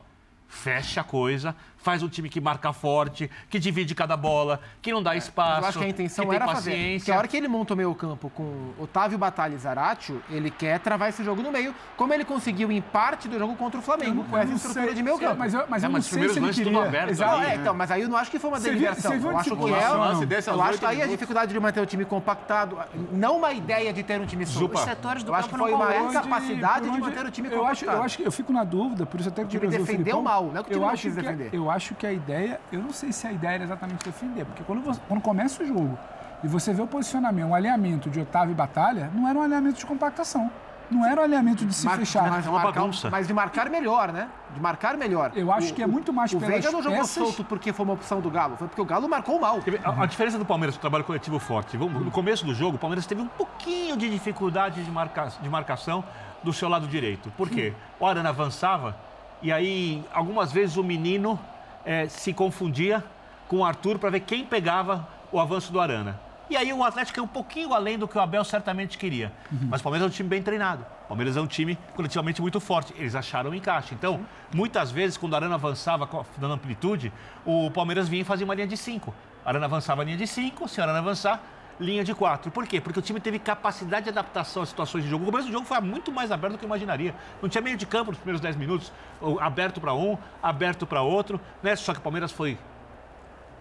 fecha 0.53 1.01
a 1.01 1.03
coisa, 1.03 1.55
faz 1.83 2.01
um 2.01 2.07
time 2.07 2.29
que 2.29 2.39
marca 2.39 2.71
forte, 2.71 3.29
que 3.49 3.59
divide 3.59 3.93
cada 3.93 4.15
bola, 4.15 4.61
que 4.81 4.91
não 4.91 5.03
dá 5.03 5.15
espaço. 5.15 5.61
Eu 5.61 5.67
acho 5.67 5.79
que 5.79 5.85
a 5.85 5.89
intenção 5.89 6.33
era 6.33 6.45
paciência. 6.45 6.71
fazer. 6.71 6.97
Porque 6.99 7.11
a 7.11 7.17
hora 7.17 7.27
que 7.27 7.37
ele 7.37 7.47
monta 7.47 7.73
o 7.73 7.77
meio 7.77 7.93
campo 7.93 8.29
com 8.29 8.71
Otávio 8.79 9.17
Batalha 9.17 9.53
e 9.53 9.57
Zaratio, 9.57 10.23
ele 10.29 10.49
quer 10.49 10.79
travar 10.79 11.09
esse 11.09 11.23
jogo 11.23 11.43
no 11.43 11.51
meio, 11.51 11.75
como 11.97 12.13
ele 12.13 12.23
conseguiu 12.23 12.71
em 12.71 12.81
parte 12.81 13.27
do 13.27 13.37
jogo 13.37 13.55
contra 13.55 13.79
o 13.79 13.83
Flamengo, 13.83 14.23
com 14.23 14.37
essa 14.37 14.53
estrutura 14.53 14.85
sei, 14.85 14.95
de 14.95 15.03
meio 15.03 15.19
campo. 15.19 15.35
Mas 15.37 15.53
eu, 15.53 15.65
mas 15.67 15.83
é, 15.83 15.87
eu 15.87 15.91
não 15.91 16.01
sei 16.01 16.29
se 16.29 16.39
ele 16.39 16.53
queria... 16.53 16.83
Aberto 16.83 17.09
Exato, 17.11 17.35
ali, 17.35 17.45
é, 17.45 17.47
né? 17.49 17.55
então, 17.55 17.73
mas 17.73 17.91
aí 17.91 18.01
eu 18.01 18.09
não 18.09 18.17
acho 18.17 18.31
que 18.31 18.39
foi 18.39 18.49
uma 18.49 18.59
deliberação. 18.59 19.13
eu 19.13 19.37
acho 19.37 19.55
que 19.55 19.73
é... 19.73 19.87
Lance 19.89 20.25
desse 20.25 20.49
eu 20.49 20.61
acho 20.61 20.79
que 20.79 20.85
aí 20.85 21.01
a 21.01 21.07
dificuldade 21.07 21.53
de 21.53 21.59
manter 21.59 21.81
o 21.81 21.85
time 21.85 22.05
compactado, 22.05 22.77
não 23.11 23.37
uma 23.37 23.51
ideia 23.51 23.91
de 23.91 24.03
ter 24.03 24.19
um 24.19 24.25
time 24.25 24.45
solto. 24.45 24.75
Os 24.75 24.81
setores 24.81 25.23
do 25.23 25.31
eu 25.31 25.35
acho 25.35 25.49
que 25.49 25.57
foi 25.57 25.73
uma 25.73 25.95
incapacidade 25.97 26.89
de 26.89 26.99
manter 26.99 27.25
o 27.25 27.31
time 27.31 27.49
compactado. 27.49 27.97
Eu 27.97 28.03
acho 28.03 28.17
que 28.17 28.23
eu 28.23 28.31
fico 28.31 28.53
na 28.53 28.63
dúvida, 28.63 29.05
por 29.05 29.19
isso 29.19 29.29
até 29.29 29.43
que 29.43 29.57
o 29.57 29.59
time 29.59 29.77
defendeu 29.77 30.21
mal, 30.21 30.45
não 30.45 30.61
é 30.61 30.63
que 30.63 30.69
o 30.69 30.73
time 30.73 30.85
não 30.85 30.95
quis 30.95 31.15
defender. 31.15 31.49
Eu 31.51 31.69
acho 31.73 31.95
que 31.95 32.05
a 32.05 32.13
ideia 32.13 32.59
eu 32.71 32.81
não 32.81 32.93
sei 32.93 33.11
se 33.11 33.27
a 33.27 33.31
ideia 33.31 33.55
era 33.55 33.63
exatamente 33.63 34.05
defender, 34.05 34.45
porque 34.45 34.63
quando, 34.63 34.81
você, 34.81 34.99
quando 35.07 35.21
começa 35.21 35.63
o 35.63 35.65
jogo 35.65 35.97
e 36.43 36.47
você 36.47 36.73
vê 36.73 36.81
o 36.81 36.87
posicionamento, 36.87 37.47
um 37.47 37.55
alinhamento 37.55 38.09
de 38.09 38.19
Otávio 38.19 38.51
e 38.51 38.55
Batalha, 38.55 39.09
não 39.13 39.27
era 39.27 39.37
um 39.37 39.41
alinhamento 39.41 39.79
de 39.79 39.85
compactação. 39.85 40.51
Não 40.91 41.05
era 41.05 41.21
um 41.21 41.23
alinhamento 41.23 41.65
de 41.65 41.73
se 41.73 41.85
Mar 41.85 41.97
fechar. 41.97 42.29
Mas, 42.29 42.45
é 42.45 42.49
uma 42.49 42.59
bagunça. 42.59 43.09
mas 43.09 43.25
de 43.25 43.33
marcar 43.33 43.69
melhor, 43.69 44.11
né? 44.11 44.27
De 44.53 44.59
marcar 44.59 44.97
melhor. 44.97 45.31
Eu 45.33 45.51
acho 45.51 45.71
o, 45.71 45.73
que 45.73 45.81
é 45.81 45.87
muito 45.87 46.11
mais 46.11 46.33
O 46.33 46.39
Veiga 46.39 46.69
não 46.71 46.83
jogou 46.83 46.99
peças... 46.99 47.11
solto 47.11 47.43
porque 47.45 47.71
foi 47.71 47.85
uma 47.85 47.93
opção 47.93 48.19
do 48.19 48.29
Galo. 48.29 48.57
Foi 48.57 48.67
porque 48.67 48.81
o 48.81 48.85
Galo 48.85 49.07
marcou 49.07 49.39
mal. 49.39 49.59
A, 49.83 50.03
a 50.03 50.05
diferença 50.05 50.37
do 50.37 50.45
Palmeiras, 50.45 50.75
o 50.75 50.79
trabalho 50.79 51.05
coletivo 51.05 51.39
forte. 51.39 51.77
No 51.77 52.11
começo 52.11 52.45
do 52.45 52.53
jogo, 52.53 52.75
o 52.75 52.79
Palmeiras 52.79 53.07
teve 53.07 53.21
um 53.21 53.27
pouquinho 53.27 53.95
de 53.95 54.09
dificuldade 54.09 54.83
de, 54.83 54.91
marca, 54.91 55.31
de 55.41 55.49
marcação 55.49 56.03
do 56.43 56.51
seu 56.51 56.67
lado 56.67 56.85
direito. 56.85 57.31
Por 57.37 57.49
quê? 57.49 57.73
O 57.99 58.05
Arana 58.05 58.29
avançava 58.29 58.95
e 59.43 59.51
aí, 59.51 60.01
algumas 60.13 60.53
vezes, 60.53 60.77
o 60.77 60.83
menino 60.83 61.37
é, 61.85 62.07
se 62.07 62.33
confundia 62.33 63.03
com 63.47 63.57
o 63.57 63.65
Arthur 63.65 63.99
para 63.99 64.09
ver 64.09 64.21
quem 64.21 64.45
pegava 64.45 65.07
o 65.31 65.39
avanço 65.39 65.71
do 65.71 65.79
Arana. 65.79 66.19
E 66.49 66.57
aí 66.57 66.71
o 66.71 66.83
Atlético 66.83 67.19
é 67.19 67.23
um 67.23 67.27
pouquinho 67.27 67.73
além 67.73 67.97
do 67.97 68.07
que 68.07 68.17
o 68.17 68.21
Abel 68.21 68.43
certamente 68.43 68.97
queria. 68.97 69.31
Uhum. 69.51 69.67
Mas 69.69 69.81
o 69.81 69.83
Palmeiras 69.83 70.05
é 70.05 70.07
um 70.07 70.13
time 70.13 70.29
bem 70.29 70.43
treinado. 70.43 70.85
O 71.05 71.07
Palmeiras 71.07 71.37
é 71.37 71.41
um 71.41 71.47
time 71.47 71.77
coletivamente 71.95 72.41
muito 72.41 72.59
forte. 72.59 72.93
Eles 72.97 73.15
acharam 73.15 73.51
o 73.51 73.55
encaixe. 73.55 73.95
Então, 73.95 74.17
Sim. 74.17 74.25
muitas 74.57 74.91
vezes, 74.91 75.17
quando 75.17 75.33
o 75.33 75.35
Arana 75.35 75.55
avançava 75.55 76.07
dando 76.37 76.53
amplitude, 76.53 77.11
o 77.45 77.71
Palmeiras 77.71 78.07
vinha 78.07 78.21
e 78.21 78.25
fazia 78.25 78.45
uma 78.45 78.53
linha 78.53 78.67
de 78.67 78.77
cinco. 78.77 79.13
Arana 79.45 79.65
avançava 79.65 80.01
a 80.01 80.05
linha 80.05 80.17
de 80.17 80.27
cinco, 80.27 80.67
se 80.67 80.79
o 80.79 80.83
Arana 80.83 80.99
avançar, 80.99 81.41
linha 81.79 82.03
de 82.03 82.13
quatro. 82.13 82.51
Por 82.51 82.67
quê? 82.67 82.79
Porque 82.79 82.99
o 82.99 83.01
time 83.01 83.19
teve 83.19 83.39
capacidade 83.39 84.05
de 84.05 84.09
adaptação 84.09 84.63
às 84.63 84.69
situações 84.69 85.03
de 85.03 85.09
jogo. 85.09 85.23
O 85.23 85.31
começo 85.31 85.47
do 85.47 85.53
jogo 85.53 85.65
foi 85.65 85.79
muito 85.81 86.11
mais 86.11 86.31
aberto 86.31 86.53
do 86.53 86.57
que 86.59 86.65
eu 86.65 86.67
imaginaria. 86.67 87.15
Não 87.41 87.49
tinha 87.49 87.61
meio 87.61 87.77
de 87.77 87.85
campo 87.85 88.11
nos 88.11 88.17
primeiros 88.17 88.41
10 88.41 88.55
minutos, 88.55 88.91
aberto 89.39 89.81
para 89.81 89.93
um, 89.93 90.17
aberto 90.41 90.85
para 90.85 91.01
outro, 91.01 91.39
né? 91.61 91.75
Só 91.75 91.93
que 91.93 91.99
o 91.99 92.01
Palmeiras 92.01 92.31
foi 92.31 92.57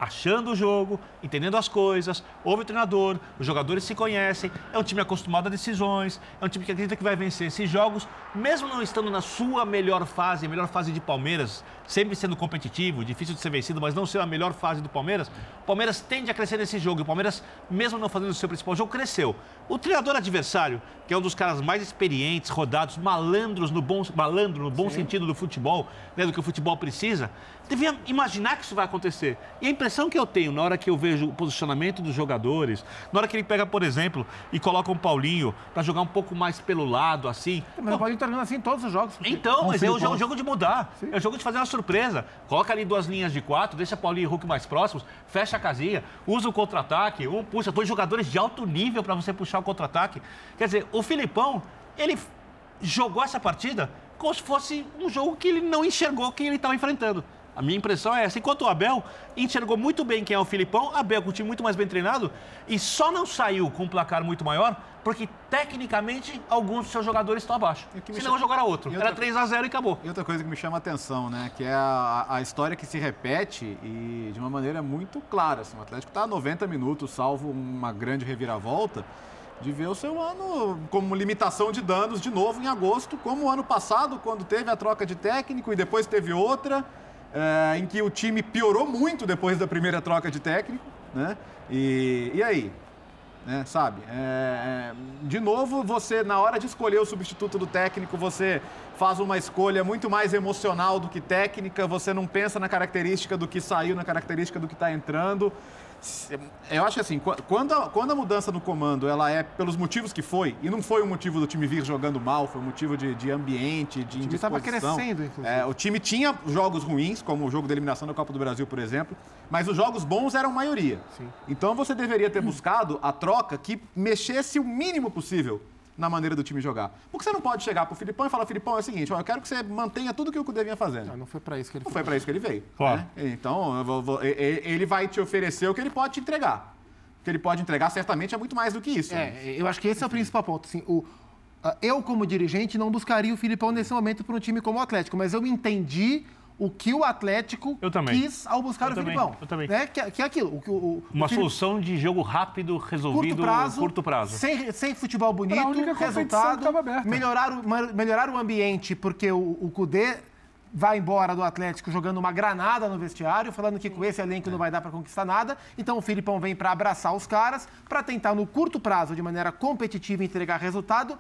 achando 0.03 0.51
o 0.51 0.57
jogo, 0.57 0.99
entendendo 1.23 1.57
as 1.57 1.69
coisas, 1.69 2.25
houve 2.43 2.63
o 2.63 2.65
treinador, 2.65 3.21
os 3.39 3.47
jogadores 3.47 3.85
se 3.85 3.95
conhecem, 3.95 4.51
é 4.73 4.79
um 4.79 4.83
time 4.83 5.01
acostumado 5.01 5.47
a 5.47 5.49
decisões, 5.49 6.21
é 6.41 6.45
um 6.45 6.49
time 6.49 6.65
que 6.65 6.73
acredita 6.73 6.97
que 6.97 7.05
vai 7.05 7.15
vencer 7.15 7.47
esses 7.47 7.71
jogos, 7.71 8.09
mesmo 8.35 8.67
não 8.67 8.83
estando 8.83 9.13
na 9.13 9.21
sua 9.21 9.65
melhor 9.65 10.05
fase, 10.05 10.49
melhor 10.49 10.67
fase 10.67 10.91
de 10.91 11.01
Palmeiras, 11.01 11.65
sempre 11.87 12.15
sendo 12.15 12.37
competitivo, 12.37 13.05
difícil 13.05 13.35
de 13.35 13.41
ser 13.41 13.51
vencido, 13.51 13.81
mas 13.81 13.95
não 13.95 14.07
ser 14.07 14.21
a 14.21 14.27
melhor 14.27 14.53
fase 14.53 14.81
do 14.81 14.89
Palmeiras, 14.89 15.29
o 15.29 15.65
Palmeiras 15.65 16.01
tende 16.01 16.31
a 16.31 16.35
crescer 16.35 16.57
nesse 16.57 16.79
jogo. 16.79 17.01
E 17.01 17.03
o 17.03 17.05
Palmeiras, 17.05 17.43
mesmo 17.71 17.99
não 17.99 18.09
fazendo 18.09 18.31
o 18.31 18.35
seu 18.35 18.49
principal 18.49 18.75
jogo, 18.75 18.91
cresceu. 18.91 19.35
O 19.69 19.79
treinador 19.79 20.17
adversário, 20.17 20.81
que 21.07 21.15
é 21.15 21.17
um 21.17 21.21
dos 21.21 21.35
caras 21.35 21.61
mais 21.61 21.83
experientes, 21.83 22.51
rodados, 22.51 22.97
malandros 22.97 23.71
no 23.71 23.83
bom, 23.83 24.03
malandro 24.15 24.63
no 24.65 24.71
bom 24.71 24.91
sentido 24.91 25.27
do 25.27 25.35
futebol, 25.35 25.89
né, 26.17 26.27
do 26.27 26.33
que 26.33 26.41
o 26.41 26.43
futebol 26.43 26.77
precisa, 26.77 27.31
devia 27.69 27.97
imaginar 28.07 28.57
que 28.57 28.65
isso 28.65 28.75
vai 28.75 28.85
acontecer. 28.85 29.37
E 29.61 29.67
a 29.67 29.71
impressão 29.71 30.11
que 30.11 30.19
eu 30.19 30.27
tenho 30.27 30.53
na 30.53 30.63
hora 30.63 30.77
que 30.77 30.91
eu 30.91 30.97
vejo 30.97 31.29
o 31.29 31.33
posicionamento 31.33 32.03
dos 32.03 32.15
jogadores, 32.15 32.85
na 33.13 33.21
hora 33.21 33.29
que 33.29 33.37
ele 33.37 33.45
pega, 33.45 33.65
por 33.65 33.83
exemplo, 33.83 34.27
e 34.53 34.59
coloca 34.59 34.91
um 34.91 34.97
Paulinho 34.97 35.55
para 35.73 35.83
jogar 35.83 36.01
um 36.01 36.07
pouco 36.07 36.35
mais 36.35 36.61
pelo 36.61 36.85
lado, 36.85 37.29
assim. 37.29 37.63
Mas 37.81 37.95
o 37.95 37.99
Paulinho 37.99 38.19
tá 38.19 38.27
jogando 38.27 38.43
assim 38.43 38.57
em 38.57 38.61
todos 38.61 38.85
os 38.85 38.93
jogos. 38.93 39.15
Então, 39.25 39.69
mas 39.69 39.83
é 39.83 39.91
o, 39.91 39.99
é 39.99 40.09
o 40.09 40.19
jogo 40.19 40.37
de 40.37 40.43
mudar. 40.43 40.93
Sim. 40.99 41.09
É 41.13 41.17
o 41.17 41.21
jogo 41.21 41.39
de 41.39 41.45
fazer 41.45 41.59
uma 41.59 41.67
surpresa. 41.73 42.25
Coloca 42.47 42.73
ali 42.73 42.85
duas 42.85 43.07
linhas 43.07 43.33
de 43.33 43.41
quatro, 43.41 43.77
deixa 43.77 43.97
Paulinho 43.97 44.25
e 44.25 44.29
Hulk 44.29 44.47
mais 44.47 44.65
próximos, 44.65 45.05
fecha 45.27 45.57
a 45.57 45.61
casinha, 45.61 46.05
usa 46.27 46.49
o 46.49 46.53
contra-ataque, 46.53 47.27
um 47.27 47.43
puxa, 47.43 47.73
dois 47.73 47.89
jogadores 47.89 48.31
de 48.31 48.39
alto 48.39 48.65
nível 48.65 49.03
para 49.03 49.15
você 49.15 49.33
puxar 49.33 49.59
o 49.59 49.63
contra-ataque. 49.63 50.23
Quer 50.57 50.67
dizer, 50.67 50.87
o 50.93 51.03
Filipão, 51.03 51.63
ele 51.99 52.17
jogou 52.81 53.23
essa 53.25 53.41
partida 53.41 53.91
como 54.19 54.33
se 54.33 54.43
fosse 54.43 54.87
um 55.01 55.09
jogo 55.09 55.37
que 55.37 55.49
ele 55.49 55.61
não 55.61 55.85
enxergou 55.85 56.31
quem 56.31 56.47
ele 56.47 56.57
estava 56.57 56.75
enfrentando. 56.75 57.25
A 57.55 57.63
minha 57.63 57.77
impressão 57.77 58.15
é 58.15 58.25
essa. 58.25 58.39
Enquanto 58.39 58.63
o 58.63 58.69
Abel 58.69 59.03
enxergou 59.37 59.77
muito 59.77 60.05
bem 60.05 60.25
quem 60.25 60.35
é 60.35 60.39
o 60.39 60.45
Filipão, 60.45 60.95
Abel 60.95 61.23
com 61.23 61.31
o 61.31 61.33
time 61.33 61.47
muito 61.47 61.63
mais 61.63 61.77
bem 61.77 61.87
treinado 61.87 62.31
e 62.67 62.79
só 62.79 63.13
não 63.13 63.27
saiu 63.27 63.71
com 63.71 63.85
um 63.85 63.89
placar 63.89 64.25
muito 64.25 64.45
maior 64.45 64.77
porque 65.05 65.29
tecnicamente 65.51 66.41
alguns 66.49 66.85
dos 66.85 66.93
seus 66.93 67.05
jogadores 67.05 67.43
estão 67.43 67.57
abaixo. 67.57 67.87
Senão 68.07 68.21
chama... 68.21 68.39
jogar 68.39 68.63
outro. 68.63 68.91
Outra... 68.91 69.09
Era 69.09 69.15
3 69.15 69.37
a 69.37 69.47
0 69.47 69.65
e 69.65 69.67
acabou. 69.67 69.99
E 70.03 70.09
outra 70.09 70.25
coisa 70.25 70.43
que 70.43 70.49
me 70.49 70.57
chama 70.57 70.77
a 70.77 70.79
atenção, 70.79 71.29
né, 71.29 71.51
que 71.57 71.65
é 71.65 71.73
a, 71.73 72.27
a 72.29 72.41
história 72.41 72.77
que 72.77 72.87
se 72.87 72.99
repete 72.99 73.77
e 73.83 74.31
de 74.33 74.39
uma 74.39 74.49
maneira 74.49 74.81
muito 74.81 75.21
clara. 75.21 75.63
Assim, 75.63 75.77
o 75.77 75.83
Atlético 75.83 76.11
está 76.11 76.23
a 76.23 76.27
90 76.27 76.67
minutos, 76.67 77.11
salvo 77.11 77.51
uma 77.51 77.93
grande 77.93 78.25
reviravolta 78.25 79.05
de 79.61 79.71
ver 79.71 79.87
o 79.87 79.95
seu 79.95 80.21
ano 80.21 80.81
como 80.91 81.15
limitação 81.15 81.71
de 81.71 81.81
danos 81.81 82.21
de 82.21 82.31
novo 82.31 82.61
em 82.61 82.67
agosto, 82.67 83.17
como 83.17 83.45
o 83.45 83.51
ano 83.51 83.63
passado, 83.63 84.19
quando 84.19 84.45
teve 84.45 84.71
a 84.71 84.77
troca 84.77 85.07
de 85.07 85.15
técnico 85.15 85.73
e 85.73 85.77
depois 85.77 86.07
teve 86.07 86.33
outra 86.33 86.85
é, 87.35 87.79
em 87.79 87.87
que 87.87 88.01
o 88.03 88.11
time 88.11 88.43
piorou 88.43 88.87
muito 88.87 89.27
depois 89.27 89.59
da 89.59 89.67
primeira 89.67 90.01
troca 90.01 90.31
de 90.31 90.41
técnico, 90.41 90.85
né? 91.15 91.37
E, 91.71 92.31
e 92.35 92.43
aí? 92.43 92.73
Né, 93.45 93.65
sabe? 93.67 94.01
É, 94.09 94.93
de 95.23 95.41
novo, 95.41 95.83
você, 95.83 96.23
na 96.23 96.39
hora 96.39 96.61
de 96.61 96.67
escolher 96.67 97.01
o 97.01 97.05
substituto 97.05 97.59
do 97.59 97.67
técnico, 97.67 98.17
você 98.17 98.63
faz 98.97 99.19
uma 99.19 99.37
escolha 99.37 99.83
muito 99.83 100.09
mais 100.09 100.33
emocional 100.33 101.01
do 101.01 101.09
que 101.09 101.21
técnica, 101.21 101.85
você 101.87 102.15
não 102.15 102.25
pensa 102.25 102.61
na 102.61 102.69
característica 102.69 103.37
do 103.37 103.49
que 103.49 103.61
saiu, 103.61 103.97
na 103.97 104.05
característica 104.05 104.61
do 104.61 104.69
que 104.69 104.75
está 104.75 104.93
entrando. 104.93 105.53
Eu 106.71 106.85
acho 106.85 106.95
que 106.95 107.01
assim, 107.01 107.21
quando 107.47 107.73
a, 107.73 107.89
quando 107.89 108.11
a 108.11 108.15
mudança 108.15 108.51
no 108.51 108.61
comando 108.61 109.09
ela 109.09 109.31
é 109.31 109.43
pelos 109.43 109.77
motivos 109.77 110.13
que 110.13 110.23
foi, 110.23 110.57
e 110.63 110.69
não 110.69 110.83
foi 110.83 111.03
o 111.03 111.07
motivo 111.07 111.39
do 111.39 111.47
time 111.47 111.67
vir 111.67 111.85
jogando 111.85 112.21
mal, 112.21 112.49
foi 112.49 112.61
um 112.61 112.65
motivo 112.65 112.97
de, 112.97 113.15
de 113.15 113.31
ambiente, 113.31 114.03
de 114.05 114.19
o 114.19 114.21
time 114.23 114.35
estava 114.35 114.61
crescendo, 114.61 115.25
inclusive. 115.25 115.47
É, 115.47 115.65
o 115.65 115.73
time 115.73 116.01
tinha 116.01 116.35
jogos 116.47 116.83
ruins, 116.83 117.23
como 117.23 117.47
o 117.47 117.51
jogo 117.51 117.69
da 117.69 117.75
eliminação 117.75 118.07
da 118.09 118.15
Copa 118.15 118.33
do 118.33 118.39
Brasil, 118.39 118.67
por 118.67 118.79
exemplo, 118.79 119.17
mas 119.51 119.69
os 119.69 119.77
jogos 119.77 120.05
bons 120.05 120.35
eram 120.35 120.51
maioria. 120.51 120.99
Sim. 121.17 121.29
Então 121.49 121.75
você 121.75 121.95
deveria 121.95 122.31
ter 122.31 122.41
buscado 122.41 122.99
a 123.03 123.13
troca 123.13 123.57
que 123.57 123.81
mexesse 123.95 124.59
o 124.59 124.65
mínimo 124.65 125.11
possível 125.11 125.61
na 126.03 126.11
maneira 126.11 126.35
do 126.35 126.43
time 126.43 126.61
jogar. 126.61 126.93
Porque 127.11 127.25
você 127.25 127.33
não 127.33 127.41
pode 127.41 127.63
chegar 127.63 127.87
pro 127.87 127.95
Filipão 127.95 128.27
e 128.27 128.29
falar, 128.29 128.45
Filipão, 128.45 128.77
é 128.77 128.81
o 128.81 128.83
seguinte, 128.83 129.13
ó, 129.13 129.21
eu 129.21 129.25
quero 129.25 129.41
que 129.41 129.47
você 129.47 129.63
mantenha 129.63 130.13
tudo 130.13 130.33
que 130.33 130.39
o 130.39 130.45
Cudê 130.45 130.65
vinha 130.65 130.77
fazendo. 130.77 131.07
Não, 131.07 131.19
não 131.19 131.27
foi 131.27 131.41
para 131.41 131.59
isso 131.59 131.71
que 131.71 131.79
ele 131.79 131.85
Não 131.85 131.93
foi 131.93 132.03
para 132.03 132.17
isso 132.17 132.27
que 132.27 132.33
ele 132.33 132.41
veio. 132.41 132.65
Claro. 132.77 133.07
Né? 133.17 133.29
Então, 133.29 133.83
vou, 133.85 134.03
vou, 134.03 134.23
ele 134.23 134.85
vai 134.85 135.07
te 135.07 135.21
oferecer 135.21 135.69
o 135.69 135.75
que 135.75 135.81
ele 135.81 135.91
pode 135.91 136.15
te 136.15 136.21
entregar. 136.21 136.77
O 137.21 137.25
que 137.25 137.31
ele 137.31 137.39
pode 137.39 137.63
entregar 137.63 137.89
certamente 137.91 138.35
é 138.35 138.39
muito 138.39 138.57
mais 138.57 138.75
do 138.75 138.81
que 138.81 138.91
isso. 138.91 139.15
É, 139.15 139.31
né? 139.31 139.55
eu 139.57 139.67
acho 139.69 139.81
que 139.81 139.87
esse 139.87 140.03
é 140.03 140.07
o 140.07 140.11
principal 140.11 140.43
ponto. 140.43 140.67
Assim, 140.67 140.83
o, 140.89 141.07
eu, 141.81 142.03
como 142.03 142.27
dirigente, 142.27 142.77
não 142.77 142.91
buscaria 142.91 143.33
o 143.33 143.37
Filipão 143.37 143.71
nesse 143.71 143.93
momento 143.93 144.25
para 144.25 144.35
um 144.35 144.41
time 144.41 144.61
como 144.61 144.81
o 144.81 144.83
Atlético, 144.83 145.17
mas 145.17 145.33
eu 145.33 145.47
entendi 145.47 146.25
o 146.63 146.71
que 146.71 146.95
o 146.95 147.03
Atlético 147.03 147.77
quis 148.09 148.47
ao 148.47 148.63
buscar 148.63 148.87
eu 148.87 148.93
o 148.93 148.95
também, 148.95 149.17
Filipão. 149.17 149.37
Eu 149.41 149.47
também. 149.49 149.67
Né? 149.67 149.85
Que, 149.89 150.11
que 150.13 150.23
é 150.23 150.25
aquilo. 150.25 150.63
O, 150.65 150.71
o, 150.71 151.03
Uma 151.13 151.27
solução 151.29 151.81
de 151.81 151.99
jogo 151.99 152.23
rápido, 152.23 152.77
resolvido 152.77 153.35
curto 153.35 153.43
prazo, 153.43 153.81
curto 153.81 154.03
prazo. 154.03 154.39
Sem, 154.39 154.71
sem 154.71 154.95
futebol 154.95 155.33
bonito, 155.33 155.93
resultado, 155.95 156.65
melhorar 157.05 157.51
o, 157.51 157.95
melhorar 157.95 158.31
o 158.31 158.39
ambiente, 158.39 158.95
porque 158.95 159.33
o, 159.33 159.59
o 159.61 159.73
Cudê 159.75 160.19
vai 160.73 160.99
embora 160.99 161.35
do 161.35 161.43
Atlético 161.43 161.91
jogando 161.91 162.19
uma 162.19 162.31
granada 162.31 162.89
no 162.89 162.97
vestiário, 162.97 163.51
falando 163.51 163.81
que 163.81 163.91
com 163.91 164.05
esse 164.05 164.23
elenco 164.23 164.49
não 164.49 164.57
vai 164.57 164.71
dar 164.71 164.81
para 164.81 164.93
conquistar 164.93 165.25
nada. 165.25 165.59
Então 165.77 165.99
o 165.99 166.01
Filipão 166.01 166.39
vem 166.39 166.55
para 166.55 166.71
abraçar 166.71 167.13
os 167.13 167.27
caras, 167.27 167.69
para 167.89 168.05
tentar 168.05 168.37
no 168.37 168.47
curto 168.47 168.79
prazo, 168.79 169.17
de 169.17 169.21
maneira 169.21 169.51
competitiva, 169.51 170.23
entregar 170.23 170.59
resultado. 170.59 171.19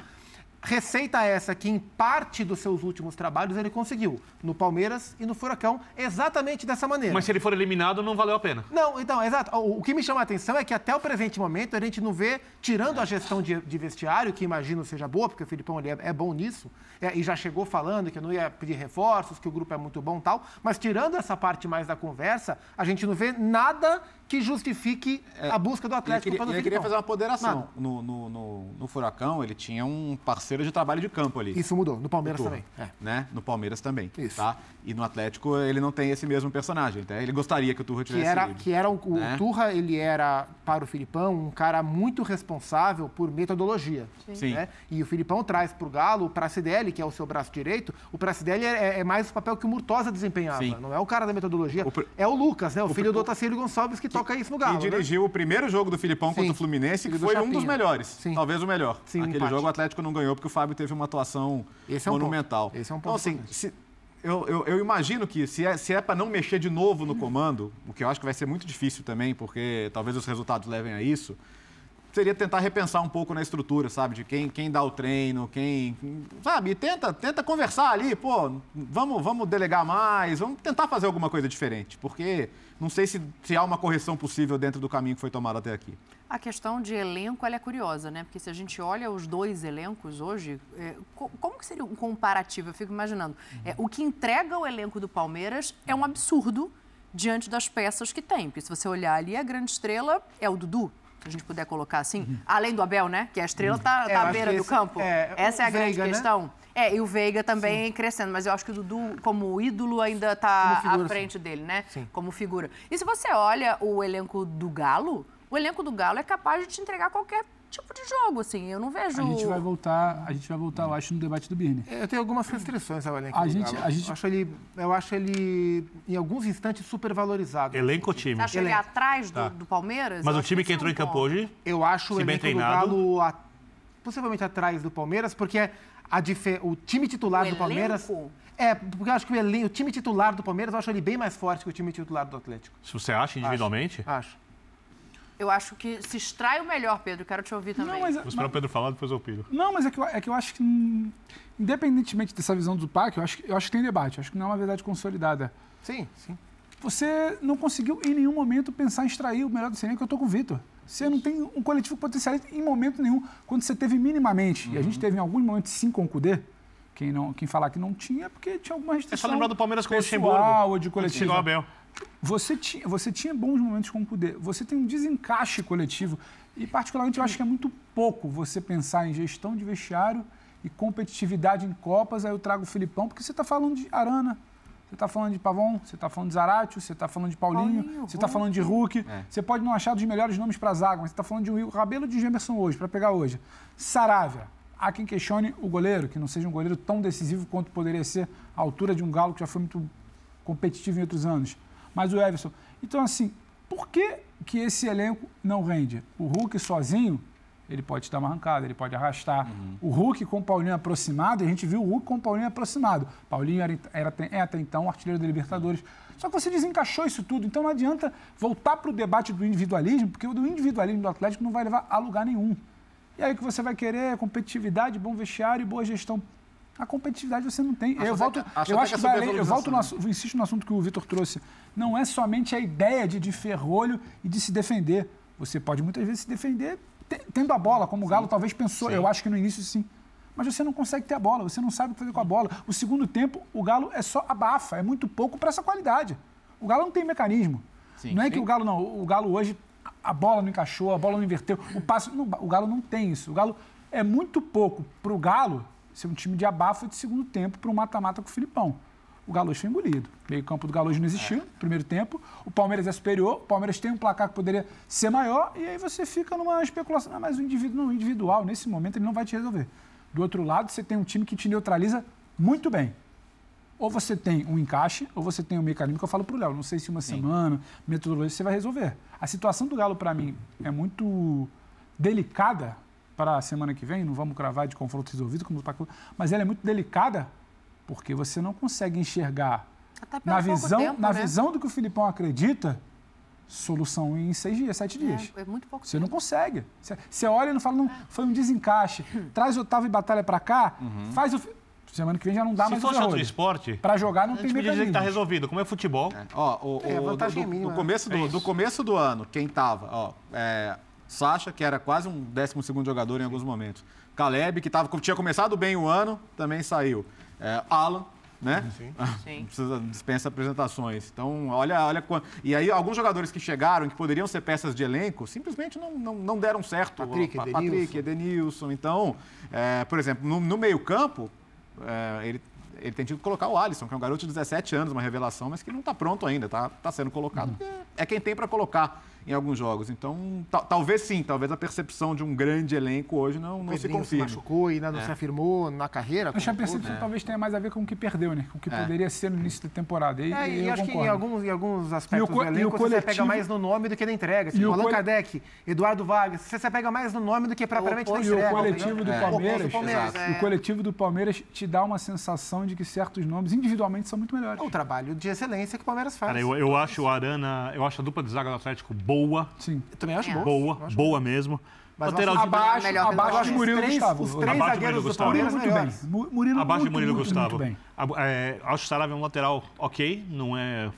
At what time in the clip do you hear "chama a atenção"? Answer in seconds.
10.04-10.56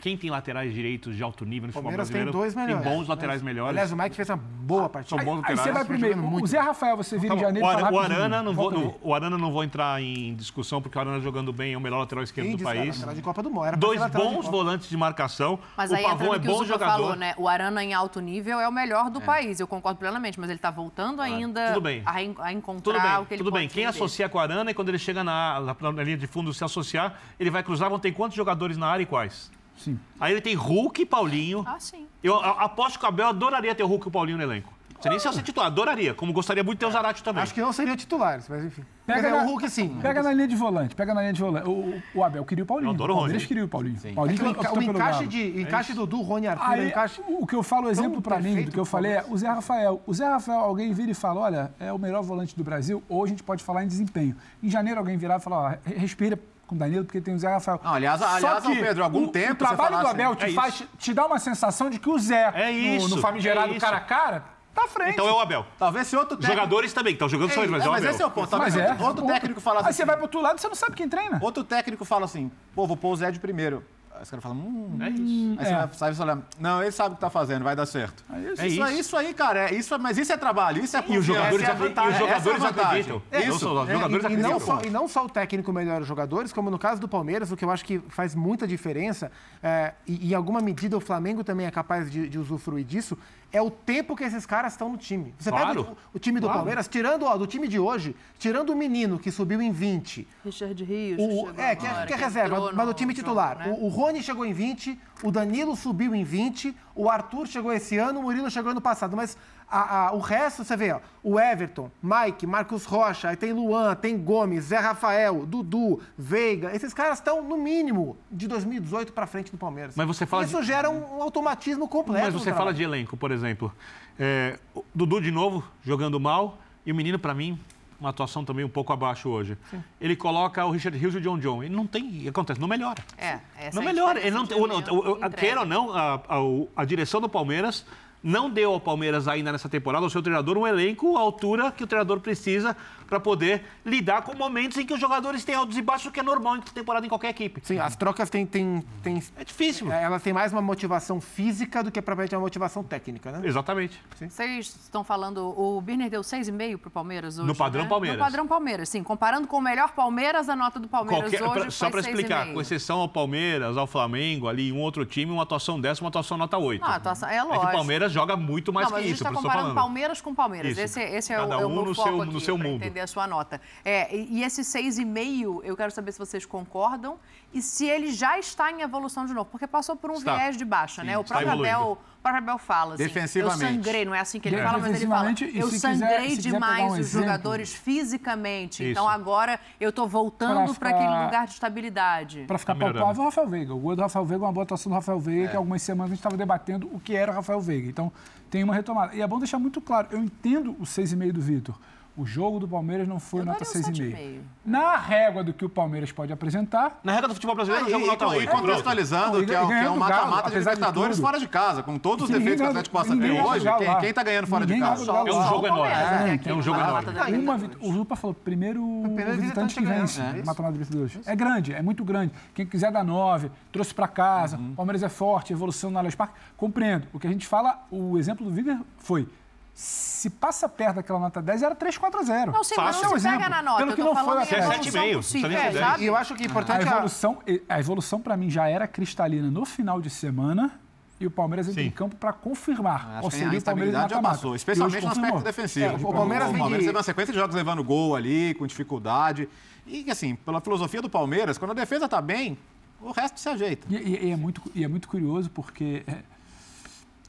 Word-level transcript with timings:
quem 0.00 0.16
tem 0.16 0.28
laterais 0.28 0.74
direitos 0.74 1.16
de 1.16 1.22
alto 1.22 1.44
nível 1.44 1.68
no 1.68 1.72
futebol 1.72 1.92
brasileiro? 1.92 2.30
tem 2.30 2.40
dois 2.40 2.54
melhores. 2.54 2.84
Tem 2.84 2.92
bons 2.92 3.08
laterais 3.08 3.42
melhores. 3.42 3.70
Aliás, 3.70 3.92
o 3.92 3.96
Mike 3.96 4.16
fez 4.16 4.28
uma 4.28 4.36
boa 4.36 4.88
partida. 4.88 5.16
São 5.16 5.24
bons 5.24 5.36
laterais. 5.36 5.58
Aí 5.60 5.64
você 5.64 5.72
vai 5.72 5.84
primeiro. 5.84 6.34
O 6.34 6.46
Zé 6.46 6.58
Rafael, 6.58 6.96
você 6.96 7.16
vira 7.18 7.34
em 7.34 7.38
tá 7.38 7.44
janeiro 7.44 7.66
o, 7.66 7.70
Ar, 7.70 7.92
o 7.92 7.98
Arana 7.98 8.42
não 8.42 8.52
vou, 8.52 8.98
o 9.00 9.14
Arana 9.14 9.38
não 9.38 9.50
vou 9.50 9.64
entrar 9.64 10.02
em 10.02 10.34
discussão, 10.34 10.82
porque 10.82 10.98
o 10.98 11.00
Arana 11.00 11.20
jogando 11.20 11.52
bem 11.52 11.72
é 11.72 11.76
o 11.78 11.80
melhor 11.80 12.00
lateral 12.00 12.22
esquerdo 12.22 12.56
do 12.56 12.62
país. 12.62 13.02
De 13.14 13.22
Copa 13.22 13.42
do 13.42 13.50
Mundo. 13.50 13.76
Dois 13.76 14.00
bons 14.10 14.44
de 14.44 14.50
volantes 14.50 14.88
de 14.88 14.96
marcação. 14.96 15.58
Mas 15.76 15.90
o 15.90 15.94
aí 15.94 16.02
Pavão 16.02 16.34
é 16.34 16.38
bom 16.38 16.64
jogador. 16.64 16.90
Falou, 16.90 17.16
né? 17.16 17.34
O 17.36 17.48
Arana 17.48 17.82
em 17.82 17.94
alto 17.94 18.20
nível 18.20 18.60
é 18.60 18.68
o 18.68 18.72
melhor 18.72 19.10
do 19.10 19.20
é. 19.20 19.24
país. 19.24 19.60
Eu 19.60 19.66
concordo 19.66 19.98
plenamente, 19.98 20.38
mas 20.38 20.50
ele 20.50 20.58
está 20.58 20.70
voltando 20.70 21.22
ainda 21.22 21.68
tudo 21.68 21.82
bem. 21.82 22.02
A, 22.04 22.12
a 22.46 22.52
encontrar 22.52 22.92
tudo 22.92 23.02
bem. 23.02 23.18
o 23.18 23.26
que 23.26 23.34
ele 23.34 23.44
Tudo 23.44 23.52
bem. 23.52 23.68
Quem 23.68 23.86
associa 23.86 24.28
com 24.28 24.38
o 24.38 24.40
Arana 24.40 24.70
e 24.70 24.74
quando 24.74 24.88
ele 24.88 24.98
chega 24.98 25.24
na, 25.24 25.60
na, 25.60 25.92
na 25.92 26.02
linha 26.02 26.16
de 26.16 26.26
fundo 26.26 26.52
se 26.52 26.64
associar, 26.64 27.18
ele 27.38 27.50
vai 27.50 27.62
cruzar, 27.62 27.88
vão 27.88 27.98
ter 27.98 28.12
quantos 28.12 28.36
jogadores 28.36 28.76
na 28.76 28.86
área 28.86 29.02
e 29.02 29.06
quais? 29.06 29.50
Sim. 29.80 29.98
Aí 30.18 30.32
ele 30.32 30.40
tem 30.40 30.54
Hulk 30.54 31.02
e 31.02 31.06
Paulinho. 31.06 31.64
Ah, 31.66 31.80
sim. 31.80 32.06
Eu 32.22 32.36
aposto 32.36 32.98
que 32.98 33.04
o 33.04 33.08
Abel 33.08 33.28
adoraria 33.28 33.74
ter 33.74 33.82
o 33.82 33.86
Hulk 33.86 34.06
e 34.06 34.08
o 34.08 34.10
Paulinho 34.10 34.36
no 34.36 34.44
elenco. 34.44 34.72
Você 35.00 35.08
nem 35.08 35.18
se 35.18 35.26
fosse 35.26 35.42
titular, 35.42 35.68
adoraria. 35.68 36.12
Como 36.12 36.30
gostaria 36.30 36.62
muito 36.62 36.76
de 36.76 36.80
ter 36.80 36.86
o 36.86 36.90
Zarate 36.90 37.24
também. 37.24 37.42
Acho 37.42 37.54
que 37.54 37.60
não 37.62 37.72
seriam 37.72 37.96
titulares, 37.96 38.46
mas 38.50 38.62
enfim. 38.62 38.84
Pega 39.06 39.30
na, 39.30 39.44
o 39.44 39.46
Hulk 39.46 39.70
sim. 39.70 39.98
Pega 40.02 40.22
na 40.22 40.30
linha 40.30 40.46
de 40.46 40.54
volante, 40.54 40.94
pega 40.94 41.14
na 41.14 41.22
linha 41.22 41.32
de 41.32 41.40
volante. 41.40 41.66
O, 41.66 42.02
o 42.14 42.22
Abel 42.22 42.44
queria 42.44 42.64
o 42.64 42.66
Paulinho. 42.66 42.90
Eu 42.90 42.94
adoro 42.94 43.14
o 43.14 43.16
Rony. 43.16 43.32
Eles 43.32 43.46
queriam 43.46 43.64
o 43.64 43.68
Paulinho. 43.68 43.98
Sim. 43.98 44.12
Paulinho 44.12 44.50
é 44.50 44.54
que 44.54 44.66
o, 44.66 44.78
o 44.78 44.82
encaixe, 44.82 45.26
de, 45.26 45.62
encaixe 45.62 45.92
é 45.92 45.94
do 45.94 46.04
Dudu, 46.04 46.20
Rony 46.20 46.48
Arthur, 46.48 46.66
Aí, 46.66 46.88
encaixe... 46.88 47.22
O 47.26 47.46
que 47.46 47.54
eu 47.54 47.62
falo, 47.62 47.86
o 47.86 47.90
exemplo 47.90 48.20
para 48.20 48.38
mim, 48.40 48.64
do 48.64 48.70
que 48.70 48.78
eu 48.78 48.84
falei, 48.84 49.12
é 49.12 49.24
o 49.26 49.38
Zé 49.38 49.48
Rafael. 49.48 50.02
O 50.06 50.12
Zé 50.12 50.28
Rafael, 50.28 50.60
alguém 50.60 50.92
vira 50.92 51.10
e 51.10 51.14
fala, 51.14 51.40
olha, 51.40 51.72
é 51.80 51.90
o 51.90 51.98
melhor 51.98 52.22
volante 52.22 52.54
do 52.54 52.62
Brasil, 52.62 53.02
ou 53.08 53.24
a 53.24 53.26
gente 53.26 53.42
pode 53.42 53.64
falar 53.64 53.82
em 53.82 53.88
desempenho. 53.88 54.36
Em 54.62 54.68
janeiro 54.68 55.00
alguém 55.00 55.16
virar 55.16 55.38
e 55.38 55.40
falar, 55.40 55.80
ó, 55.86 55.90
respira, 55.98 56.38
com 56.70 56.76
o 56.76 56.78
Danilo, 56.78 57.04
porque 57.04 57.20
tem 57.20 57.34
o 57.34 57.38
Zé 57.38 57.48
Rafael. 57.48 57.80
Não, 57.82 57.94
aliás, 57.94 58.22
aliás 58.22 58.64
que 58.64 58.76
Pedro, 58.76 59.02
algum 59.02 59.24
o, 59.24 59.28
tempo. 59.28 59.54
O 59.54 59.56
trabalho 59.56 59.98
do 59.98 60.06
Abel 60.06 60.36
te, 60.36 60.44
é 60.44 60.52
faz, 60.52 60.84
te 60.96 61.12
dá 61.12 61.26
uma 61.26 61.40
sensação 61.40 61.90
de 61.90 61.98
que 61.98 62.08
o 62.08 62.16
Zé, 62.16 62.52
é 62.54 62.70
isso, 62.70 63.08
no, 63.08 63.16
no 63.16 63.22
famigerado 63.22 63.74
é 63.74 63.80
cara 63.80 63.96
a 63.96 64.00
cara, 64.00 64.44
tá 64.72 64.84
à 64.84 64.88
frente. 64.88 65.14
Então 65.14 65.26
é 65.26 65.32
o 65.32 65.40
Abel. 65.40 65.66
Talvez 65.76 66.06
se 66.06 66.16
outro 66.16 66.36
técnico... 66.36 66.54
Jogadores 66.54 66.92
também, 66.92 67.12
que 67.12 67.16
estão 67.16 67.28
jogando 67.28 67.52
só 67.52 67.62
ele, 67.62 67.72
mas 67.72 67.82
é, 67.82 67.86
é 67.86 67.88
o 67.88 67.92
Abel. 67.92 68.04
Mas 68.04 68.14
esse 68.14 68.22
é 68.22 68.26
o 68.26 68.30
ponto. 68.30 68.48
Talvez 68.48 68.74
mas 68.76 69.00
é. 69.00 69.04
outro 69.04 69.26
técnico 69.26 69.60
fala 69.60 69.80
assim... 69.80 69.88
Aí 69.88 69.94
você 69.94 70.04
vai 70.04 70.14
pro 70.14 70.24
outro 70.24 70.40
lado 70.40 70.58
e 70.58 70.60
você 70.60 70.68
não 70.68 70.74
sabe 70.76 70.94
quem 70.94 71.08
treina. 71.08 71.38
Outro 71.42 71.64
técnico 71.64 72.04
fala 72.04 72.24
assim, 72.24 72.52
pô, 72.72 72.86
vou 72.86 72.96
pôr 72.96 73.10
o 73.10 73.16
Zé 73.16 73.32
de 73.32 73.40
primeiro. 73.40 73.84
Aí 74.20 74.24
os 74.24 74.30
caras 74.30 74.42
falam, 74.42 74.58
hum, 74.58 74.98
é 75.00 75.08
isso. 75.08 75.56
Aí 75.58 75.72
é. 75.72 75.86
você 75.86 75.98
sai 75.98 76.12
e 76.12 76.20
olha, 76.20 76.42
não, 76.58 76.82
ele 76.82 76.92
sabe 76.92 77.12
o 77.12 77.14
que 77.14 77.22
tá 77.22 77.30
fazendo, 77.30 77.64
vai 77.64 77.74
dar 77.74 77.86
certo. 77.86 78.22
É 78.30 78.38
isso, 78.38 78.62
é 78.62 78.68
isso. 78.68 78.82
Aí, 78.82 78.98
isso 78.98 79.16
aí, 79.16 79.32
cara, 79.32 79.70
é 79.70 79.74
isso, 79.74 79.98
mas 79.98 80.18
isso 80.18 80.30
é 80.30 80.36
trabalho, 80.36 80.84
isso 80.84 80.94
é 80.94 81.02
E 81.08 81.16
os 81.16 81.24
jogadores, 81.24 81.66
é 81.66 81.72
e 81.72 82.08
os 82.10 82.18
jogadores 82.18 82.64
acreditam. 82.64 83.22
É, 83.30 83.40
isso, 83.40 83.54
os 83.54 83.88
jogadores 83.88 84.24
e, 84.24 84.32
e, 84.34 84.36
não 84.36 84.60
só, 84.60 84.82
e 84.84 84.90
não 84.90 85.08
só 85.08 85.24
o 85.24 85.28
técnico 85.28 85.72
melhora 85.72 86.02
os 86.02 86.06
jogadores, 86.06 86.52
como 86.52 86.70
no 86.70 86.78
caso 86.78 87.00
do 87.00 87.08
Palmeiras, 87.08 87.50
o 87.50 87.56
que 87.56 87.64
eu 87.64 87.70
acho 87.70 87.82
que 87.82 87.98
faz 88.10 88.34
muita 88.34 88.68
diferença, 88.68 89.32
é, 89.62 89.94
e 90.06 90.32
em 90.32 90.34
alguma 90.34 90.60
medida 90.60 90.98
o 90.98 91.00
Flamengo 91.00 91.42
também 91.42 91.64
é 91.64 91.70
capaz 91.70 92.10
de, 92.10 92.28
de 92.28 92.38
usufruir 92.38 92.84
disso, 92.84 93.16
é 93.52 93.60
o 93.60 93.70
tempo 93.70 94.16
que 94.16 94.24
esses 94.24 94.46
caras 94.46 94.72
estão 94.72 94.88
no 94.88 94.96
time. 94.96 95.34
Você 95.38 95.50
claro. 95.50 95.84
pega 95.84 95.92
o, 95.92 95.96
o 96.14 96.18
time 96.18 96.38
do 96.38 96.44
claro. 96.46 96.58
Palmeiras, 96.58 96.88
tirando 96.88 97.24
ó, 97.24 97.36
do 97.36 97.46
time 97.46 97.66
de 97.66 97.78
hoje, 97.78 98.14
tirando 98.38 98.70
o 98.70 98.76
menino 98.76 99.18
que 99.18 99.30
subiu 99.30 99.60
em 99.60 99.72
20. 99.72 100.26
Richard 100.44 100.84
Rios. 100.84 101.18
O, 101.20 101.50
é, 101.60 101.74
que, 101.74 101.86
é, 101.86 102.06
que 102.06 102.12
é 102.12 102.16
reserva, 102.16 102.72
mas 102.72 102.88
o 102.88 102.94
time 102.94 103.12
titular. 103.12 103.58
Jogo, 103.58 103.70
né? 103.70 103.76
o, 103.80 103.86
o 103.86 103.88
Rony 103.88 104.22
chegou 104.22 104.44
em 104.44 104.52
20, 104.52 104.98
o 105.22 105.30
Danilo 105.30 105.74
subiu 105.74 106.14
em 106.14 106.22
20, 106.22 106.74
o 106.94 107.08
Arthur 107.10 107.46
chegou 107.46 107.72
esse 107.72 107.98
ano, 107.98 108.20
o 108.20 108.22
Murilo 108.22 108.50
chegou 108.50 108.70
ano 108.70 108.80
passado. 108.80 109.16
Mas 109.16 109.36
a, 109.70 110.08
a, 110.08 110.12
o 110.12 110.18
resto, 110.18 110.64
você 110.64 110.76
vê, 110.76 110.92
ó, 110.92 111.00
o 111.22 111.38
Everton, 111.38 111.90
Mike, 112.02 112.46
Marcos 112.46 112.84
Rocha, 112.84 113.28
aí 113.28 113.36
tem 113.36 113.52
Luan, 113.52 113.94
tem 113.94 114.18
Gomes, 114.18 114.64
Zé 114.64 114.78
Rafael, 114.78 115.46
Dudu, 115.46 116.00
Veiga. 116.18 116.74
Esses 116.74 116.92
caras 116.92 117.18
estão, 117.18 117.42
no 117.42 117.56
mínimo, 117.56 118.16
de 118.30 118.48
2018 118.48 119.12
para 119.12 119.26
frente 119.26 119.52
do 119.52 119.56
Palmeiras. 119.56 119.94
Mas 119.94 120.06
você 120.06 120.26
fala 120.26 120.44
Isso 120.44 120.60
de... 120.60 120.66
gera 120.66 120.90
um, 120.90 121.18
um, 121.18 121.22
automatismo 121.22 121.86
completo. 121.86 122.24
Mas 122.24 122.34
você 122.34 122.52
fala 122.52 122.74
de 122.74 122.82
elenco, 122.82 123.16
por 123.16 123.30
exemplo. 123.30 123.72
É, 124.18 124.58
Dudu, 124.94 125.20
de 125.20 125.30
novo, 125.30 125.62
jogando 125.84 126.18
mal. 126.18 126.58
E 126.84 126.90
o 126.90 126.94
menino, 126.94 127.18
para 127.18 127.32
mim, 127.32 127.58
uma 128.00 128.10
atuação 128.10 128.44
também 128.44 128.64
um 128.64 128.68
pouco 128.68 128.92
abaixo 128.92 129.28
hoje. 129.28 129.56
Sim. 129.70 129.84
Ele 130.00 130.16
coloca 130.16 130.64
o 130.64 130.70
Richard 130.70 130.96
Hughes 130.98 131.14
e 131.14 131.18
o 131.18 131.20
John 131.20 131.38
John. 131.38 131.62
Ele 131.62 131.74
não 131.74 131.86
tem. 131.86 132.26
Acontece, 132.26 132.60
não 132.60 132.66
melhora. 132.66 133.04
É, 133.16 133.38
essa 133.58 133.76
não 133.76 133.82
é 133.82 133.92
melhora. 133.92 134.18
Ele 134.18 134.30
não, 134.30 134.44
o, 134.44 134.94
o, 134.94 135.12
o, 135.12 135.30
queira 135.30 135.60
ou 135.60 135.66
não, 135.66 135.92
a, 135.92 136.14
a, 136.14 136.38
a 136.76 136.84
direção 136.84 137.20
do 137.20 137.28
Palmeiras 137.28 137.84
não 138.22 138.50
deu 138.50 138.72
ao 138.72 138.80
Palmeiras 138.80 139.26
ainda 139.26 139.50
nessa 139.50 139.68
temporada, 139.68 140.04
ao 140.04 140.10
seu 140.10 140.22
treinador, 140.22 140.58
um 140.58 140.66
elenco 140.66 141.16
à 141.16 141.20
altura 141.20 141.70
que 141.70 141.84
o 141.84 141.86
treinador 141.86 142.20
precisa 142.20 142.76
para 143.10 143.18
poder 143.18 143.64
lidar 143.84 144.22
com 144.22 144.34
momentos 144.36 144.78
em 144.78 144.86
que 144.86 144.94
os 144.94 145.00
jogadores 145.00 145.44
têm 145.44 145.56
altos 145.56 145.76
e 145.76 145.82
baixos, 145.82 146.06
o 146.06 146.12
que 146.12 146.20
é 146.20 146.22
normal 146.22 146.56
em 146.56 146.60
temporada 146.60 147.04
em 147.04 147.08
qualquer 147.08 147.30
equipe. 147.30 147.60
Sim, 147.64 147.78
as 147.80 147.96
trocas 147.96 148.30
têm. 148.30 148.46
têm, 148.46 148.84
têm 149.02 149.20
é 149.36 149.44
difícil. 149.44 149.92
É, 149.92 150.04
elas 150.04 150.22
têm 150.22 150.32
mais 150.32 150.52
uma 150.52 150.62
motivação 150.62 151.20
física 151.20 151.82
do 151.82 151.90
que 151.90 152.00
propriamente 152.00 152.36
uma 152.36 152.40
motivação 152.40 152.84
técnica, 152.84 153.32
né? 153.32 153.40
Exatamente. 153.46 154.00
Sim. 154.16 154.28
Vocês 154.28 154.76
estão 154.82 155.02
falando, 155.02 155.38
o 155.58 155.80
Birner 155.80 156.08
deu 156.08 156.20
6,5 156.20 156.78
para 156.78 156.88
o 156.88 156.90
Palmeiras 156.90 157.38
hoje. 157.38 157.48
No 157.48 157.54
padrão 157.54 157.82
né? 157.82 157.88
Palmeiras. 157.88 158.18
No 158.18 158.24
padrão 158.24 158.46
Palmeiras, 158.46 158.88
sim. 158.88 159.02
Comparando 159.02 159.48
com 159.48 159.56
o 159.56 159.60
melhor 159.60 159.90
Palmeiras, 159.90 160.48
a 160.48 160.54
nota 160.54 160.78
do 160.78 160.86
Palmeiras 160.86 161.30
Qualquer, 161.30 161.42
hoje. 161.42 161.60
Pra, 161.60 161.70
só 161.70 161.90
para 161.90 162.00
explicar, 162.00 162.52
com 162.52 162.60
exceção 162.60 163.00
ao 163.00 163.08
Palmeiras, 163.08 163.76
ao 163.76 163.88
Flamengo, 163.88 164.46
ali, 164.46 164.70
um 164.70 164.78
outro 164.78 165.04
time, 165.04 165.32
uma 165.32 165.42
atuação 165.42 165.80
dessa, 165.80 166.00
uma 166.00 166.08
atuação 166.08 166.38
nota 166.38 166.56
8. 166.56 166.80
Não, 166.80 166.88
atuação, 166.88 167.28
é 167.28 167.42
lógico. 167.42 167.56
É 167.56 167.66
que 167.66 167.66
o 167.66 167.76
Palmeiras 167.76 168.12
joga 168.12 168.36
muito 168.36 168.72
mais 168.72 168.88
Não, 168.88 168.96
que 168.96 169.04
isso. 169.04 169.24
A 169.24 169.26
gente 169.26 169.26
está 169.26 169.32
comparando 169.32 169.74
Palmeiras 169.74 170.20
com 170.20 170.34
Palmeiras. 170.34 170.72
Isso. 170.72 170.80
Esse, 170.80 171.00
esse 171.00 171.32
é 171.32 171.36
Cada 171.36 171.58
o, 171.58 171.60
é 171.60 171.66
o 171.66 171.68
um 171.68 171.84
no 171.84 171.94
foco 171.94 172.08
seu, 172.08 172.22
aqui, 172.22 172.32
no 172.32 172.40
seu 172.40 172.58
mundo. 172.58 172.76
entender 172.76 172.99
a 173.00 173.06
sua 173.06 173.26
nota. 173.26 173.60
É, 173.84 174.14
e 174.14 174.42
esse 174.42 174.62
6,5, 174.62 175.60
eu 175.64 175.76
quero 175.76 175.90
saber 175.90 176.12
se 176.12 176.18
vocês 176.18 176.44
concordam 176.44 177.18
e 177.52 177.60
se 177.60 177.86
ele 177.86 178.12
já 178.12 178.38
está 178.38 178.70
em 178.70 178.82
evolução 178.82 179.26
de 179.26 179.34
novo, 179.34 179.48
porque 179.50 179.66
passou 179.66 179.96
por 179.96 180.10
um 180.10 180.14
está. 180.14 180.36
viés 180.36 180.56
de 180.56 180.64
baixa, 180.64 181.02
Sim, 181.02 181.08
né? 181.08 181.18
O 181.18 181.24
próprio 181.24 181.50
Abel, 181.50 181.98
o 182.18 182.22
próprio 182.22 182.42
Abel 182.42 182.58
fala 182.58 182.94
assim, 182.94 183.02
Defensivamente. 183.02 183.62
eu 183.64 183.68
sangrei, 183.68 184.04
não 184.04 184.14
é 184.14 184.20
assim 184.20 184.38
que 184.38 184.48
ele 184.48 184.62
fala, 184.62 184.78
mas 184.78 184.96
ele 184.96 185.06
fala, 185.06 185.34
eu 185.54 185.68
sangrei 185.70 186.28
quiser, 186.28 186.50
demais 186.50 186.84
um 186.84 186.92
os 186.92 186.98
exemplo, 186.98 187.26
jogadores 187.26 187.74
fisicamente, 187.74 188.82
isso. 188.82 188.92
então 188.92 189.08
agora 189.08 189.58
eu 189.80 189.90
estou 189.90 190.06
voltando 190.06 190.72
para 190.74 190.90
aquele 190.90 191.24
lugar 191.24 191.46
de 191.46 191.54
estabilidade. 191.54 192.44
Para 192.46 192.58
ficar 192.58 192.74
palpável, 192.74 193.22
o 193.22 193.24
Rafael 193.24 193.48
Veiga. 193.48 193.74
O 193.74 193.78
gol 193.78 193.96
do 193.96 194.02
Rafael 194.02 194.24
Veiga 194.24 194.44
é 194.44 194.46
uma 194.46 194.52
boa 194.52 194.64
atuação 194.64 194.90
do 194.90 194.94
Rafael 194.94 195.18
Veiga, 195.18 195.46
é. 195.46 195.48
que 195.48 195.56
algumas 195.56 195.82
semanas 195.82 196.12
a 196.12 196.14
gente 196.14 196.20
estava 196.20 196.36
debatendo 196.36 196.88
o 196.92 197.00
que 197.00 197.16
era 197.16 197.32
o 197.32 197.34
Rafael 197.34 197.60
Veiga. 197.60 197.88
Então, 197.88 198.12
tem 198.50 198.62
uma 198.62 198.74
retomada. 198.74 199.14
E 199.14 199.22
é 199.22 199.26
bom 199.26 199.38
deixar 199.38 199.58
muito 199.58 199.80
claro, 199.80 200.08
eu 200.10 200.18
entendo 200.18 200.72
o 200.72 200.82
6,5 200.82 201.32
do 201.32 201.40
Vitor. 201.40 201.74
O 202.20 202.26
jogo 202.26 202.60
do 202.60 202.68
Palmeiras 202.68 203.08
não 203.08 203.18
foi 203.18 203.40
eu 203.40 203.46
nota 203.46 203.64
6,5. 203.64 204.40
Na 204.62 204.94
régua 204.98 205.42
do 205.42 205.54
que 205.54 205.64
o 205.64 205.70
Palmeiras 205.70 206.12
pode 206.12 206.30
apresentar. 206.30 207.00
Na 207.02 207.12
régua 207.12 207.28
do 207.28 207.34
futebol 207.34 207.56
brasileiro, 207.56 207.86
ah, 207.86 207.88
o 207.88 207.90
jogo 207.90 208.06
nota 208.06 208.26
8. 208.28 208.42
E 208.42 208.46
contextualizando 208.46 209.46
que 209.46 209.54
é, 209.54 209.66
que 209.66 209.72
é 209.72 209.90
um 209.90 209.96
mata-mata 209.96 210.50
de 210.50 210.58
Libertadores 210.58 211.16
de 211.16 211.22
fora 211.22 211.40
de 211.40 211.48
casa, 211.48 211.82
com 211.82 211.98
todos 211.98 212.24
os 212.24 212.30
defeitos 212.30 212.60
que 212.60 212.66
o 212.66 212.68
Atlético 212.68 212.94
possa 212.94 213.16
ter 213.16 213.30
hoje. 213.40 213.64
Quem 214.00 214.10
está 214.10 214.22
ganhando 214.22 214.46
fora 214.48 214.66
ninguém 214.66 214.82
de 214.82 214.86
casa? 214.86 215.10
É 215.10 215.32
um 215.32 215.48
jogo 215.48 215.66
enorme. 215.66 215.94
É, 215.94 216.50
é 216.50 216.54
um 216.54 216.60
jogo 216.60 216.78
enorme. 216.78 217.70
O 217.80 217.90
Lupa 217.90 218.14
falou, 218.16 218.34
primeiro, 218.34 218.82
primeiro 219.02 219.32
visitante 219.40 219.74
que 219.76 219.86
vence 219.86 220.20
é 220.20 220.42
mata-mata 220.44 220.72
de 220.74 220.78
Libertadores. 220.78 221.26
É 221.26 221.34
grande, 221.34 221.72
é 221.72 221.80
muito 221.80 222.04
grande. 222.04 222.34
Quem 222.52 222.66
quiser 222.66 222.92
dar 222.92 223.02
9, 223.02 223.50
trouxe 223.72 223.94
para 223.94 224.06
casa. 224.06 224.58
Uhum. 224.58 224.74
Palmeiras 224.74 225.02
é 225.02 225.08
forte, 225.08 225.54
evolução 225.54 225.90
na 225.90 226.00
Allianz 226.00 226.14
Parque. 226.14 226.34
Compreendo. 226.54 227.06
O 227.14 227.18
que 227.18 227.26
a 227.26 227.30
gente 227.30 227.46
fala, 227.46 227.82
o 227.90 228.18
exemplo 228.18 228.44
do 228.44 228.52
Vitor 228.52 228.76
foi 228.98 229.26
se 229.74 230.28
passa 230.28 230.68
perto 230.68 230.96
daquela 230.96 231.18
nota 231.18 231.40
10, 231.40 231.62
era 231.62 231.74
3, 231.74 231.96
4 231.96 232.20
a 232.20 232.22
0. 232.22 232.52
Não, 232.52 232.62
sim, 232.62 232.74
Fácil. 232.74 233.08
não 233.08 233.18
se 233.18 233.28
pega 233.28 233.48
na 233.48 233.62
nota. 233.62 233.78
Pelo 233.84 233.94
que 233.94 234.02
não 234.02 234.14
foi 234.14 234.42
até 234.42 234.60
7,5. 234.60 235.98
É, 235.98 236.02
e 236.02 236.06
eu 236.06 236.14
acho 236.14 236.34
que 236.34 236.42
é 236.42 236.46
importante... 236.46 236.86
A 236.86 236.92
evolução, 236.92 237.38
a 237.68 237.80
evolução 237.80 238.20
para 238.20 238.36
mim, 238.36 238.50
já 238.50 238.68
era 238.68 238.86
cristalina 238.86 239.50
no 239.50 239.64
final 239.64 240.00
de 240.00 240.10
semana 240.10 240.78
e 241.20 241.26
o 241.26 241.30
Palmeiras 241.30 241.68
entra 241.68 241.82
em 241.82 241.90
campo 241.90 242.16
para 242.16 242.32
confirmar 242.32 243.06
Acho 243.10 243.20
qual 243.20 243.30
seria 243.30 243.58
o 243.58 243.62
Palmeiras 243.62 244.12
passou, 244.22 244.56
especialmente 244.56 245.04
no 245.04 245.12
aspecto 245.12 245.40
defensivo. 245.40 245.86
É, 245.86 245.92
o 245.92 246.12
Palmeiras, 246.12 246.50
o 246.50 246.56
Palmeiras 246.56 246.86
teve 246.86 246.96
uma 246.96 247.02
sequência 247.02 247.32
de 247.32 247.38
jogos 247.38 247.54
levando 247.54 247.84
gol 247.84 248.16
ali, 248.16 248.54
com 248.54 248.66
dificuldade. 248.66 249.46
E, 249.86 250.10
assim, 250.10 250.34
pela 250.34 250.62
filosofia 250.62 251.02
do 251.02 251.10
Palmeiras, 251.10 251.58
quando 251.58 251.72
a 251.72 251.74
defesa 251.74 252.06
está 252.06 252.22
bem, 252.22 252.56
o 253.02 253.10
resto 253.10 253.38
se 253.38 253.48
ajeita. 253.50 253.86
E, 253.90 253.96
e, 253.96 254.26
e, 254.28 254.30
é, 254.30 254.36
muito, 254.36 254.62
e 254.74 254.82
é 254.82 254.88
muito 254.88 255.08
curioso 255.08 255.50
porque 255.50 256.02
é, 256.06 256.20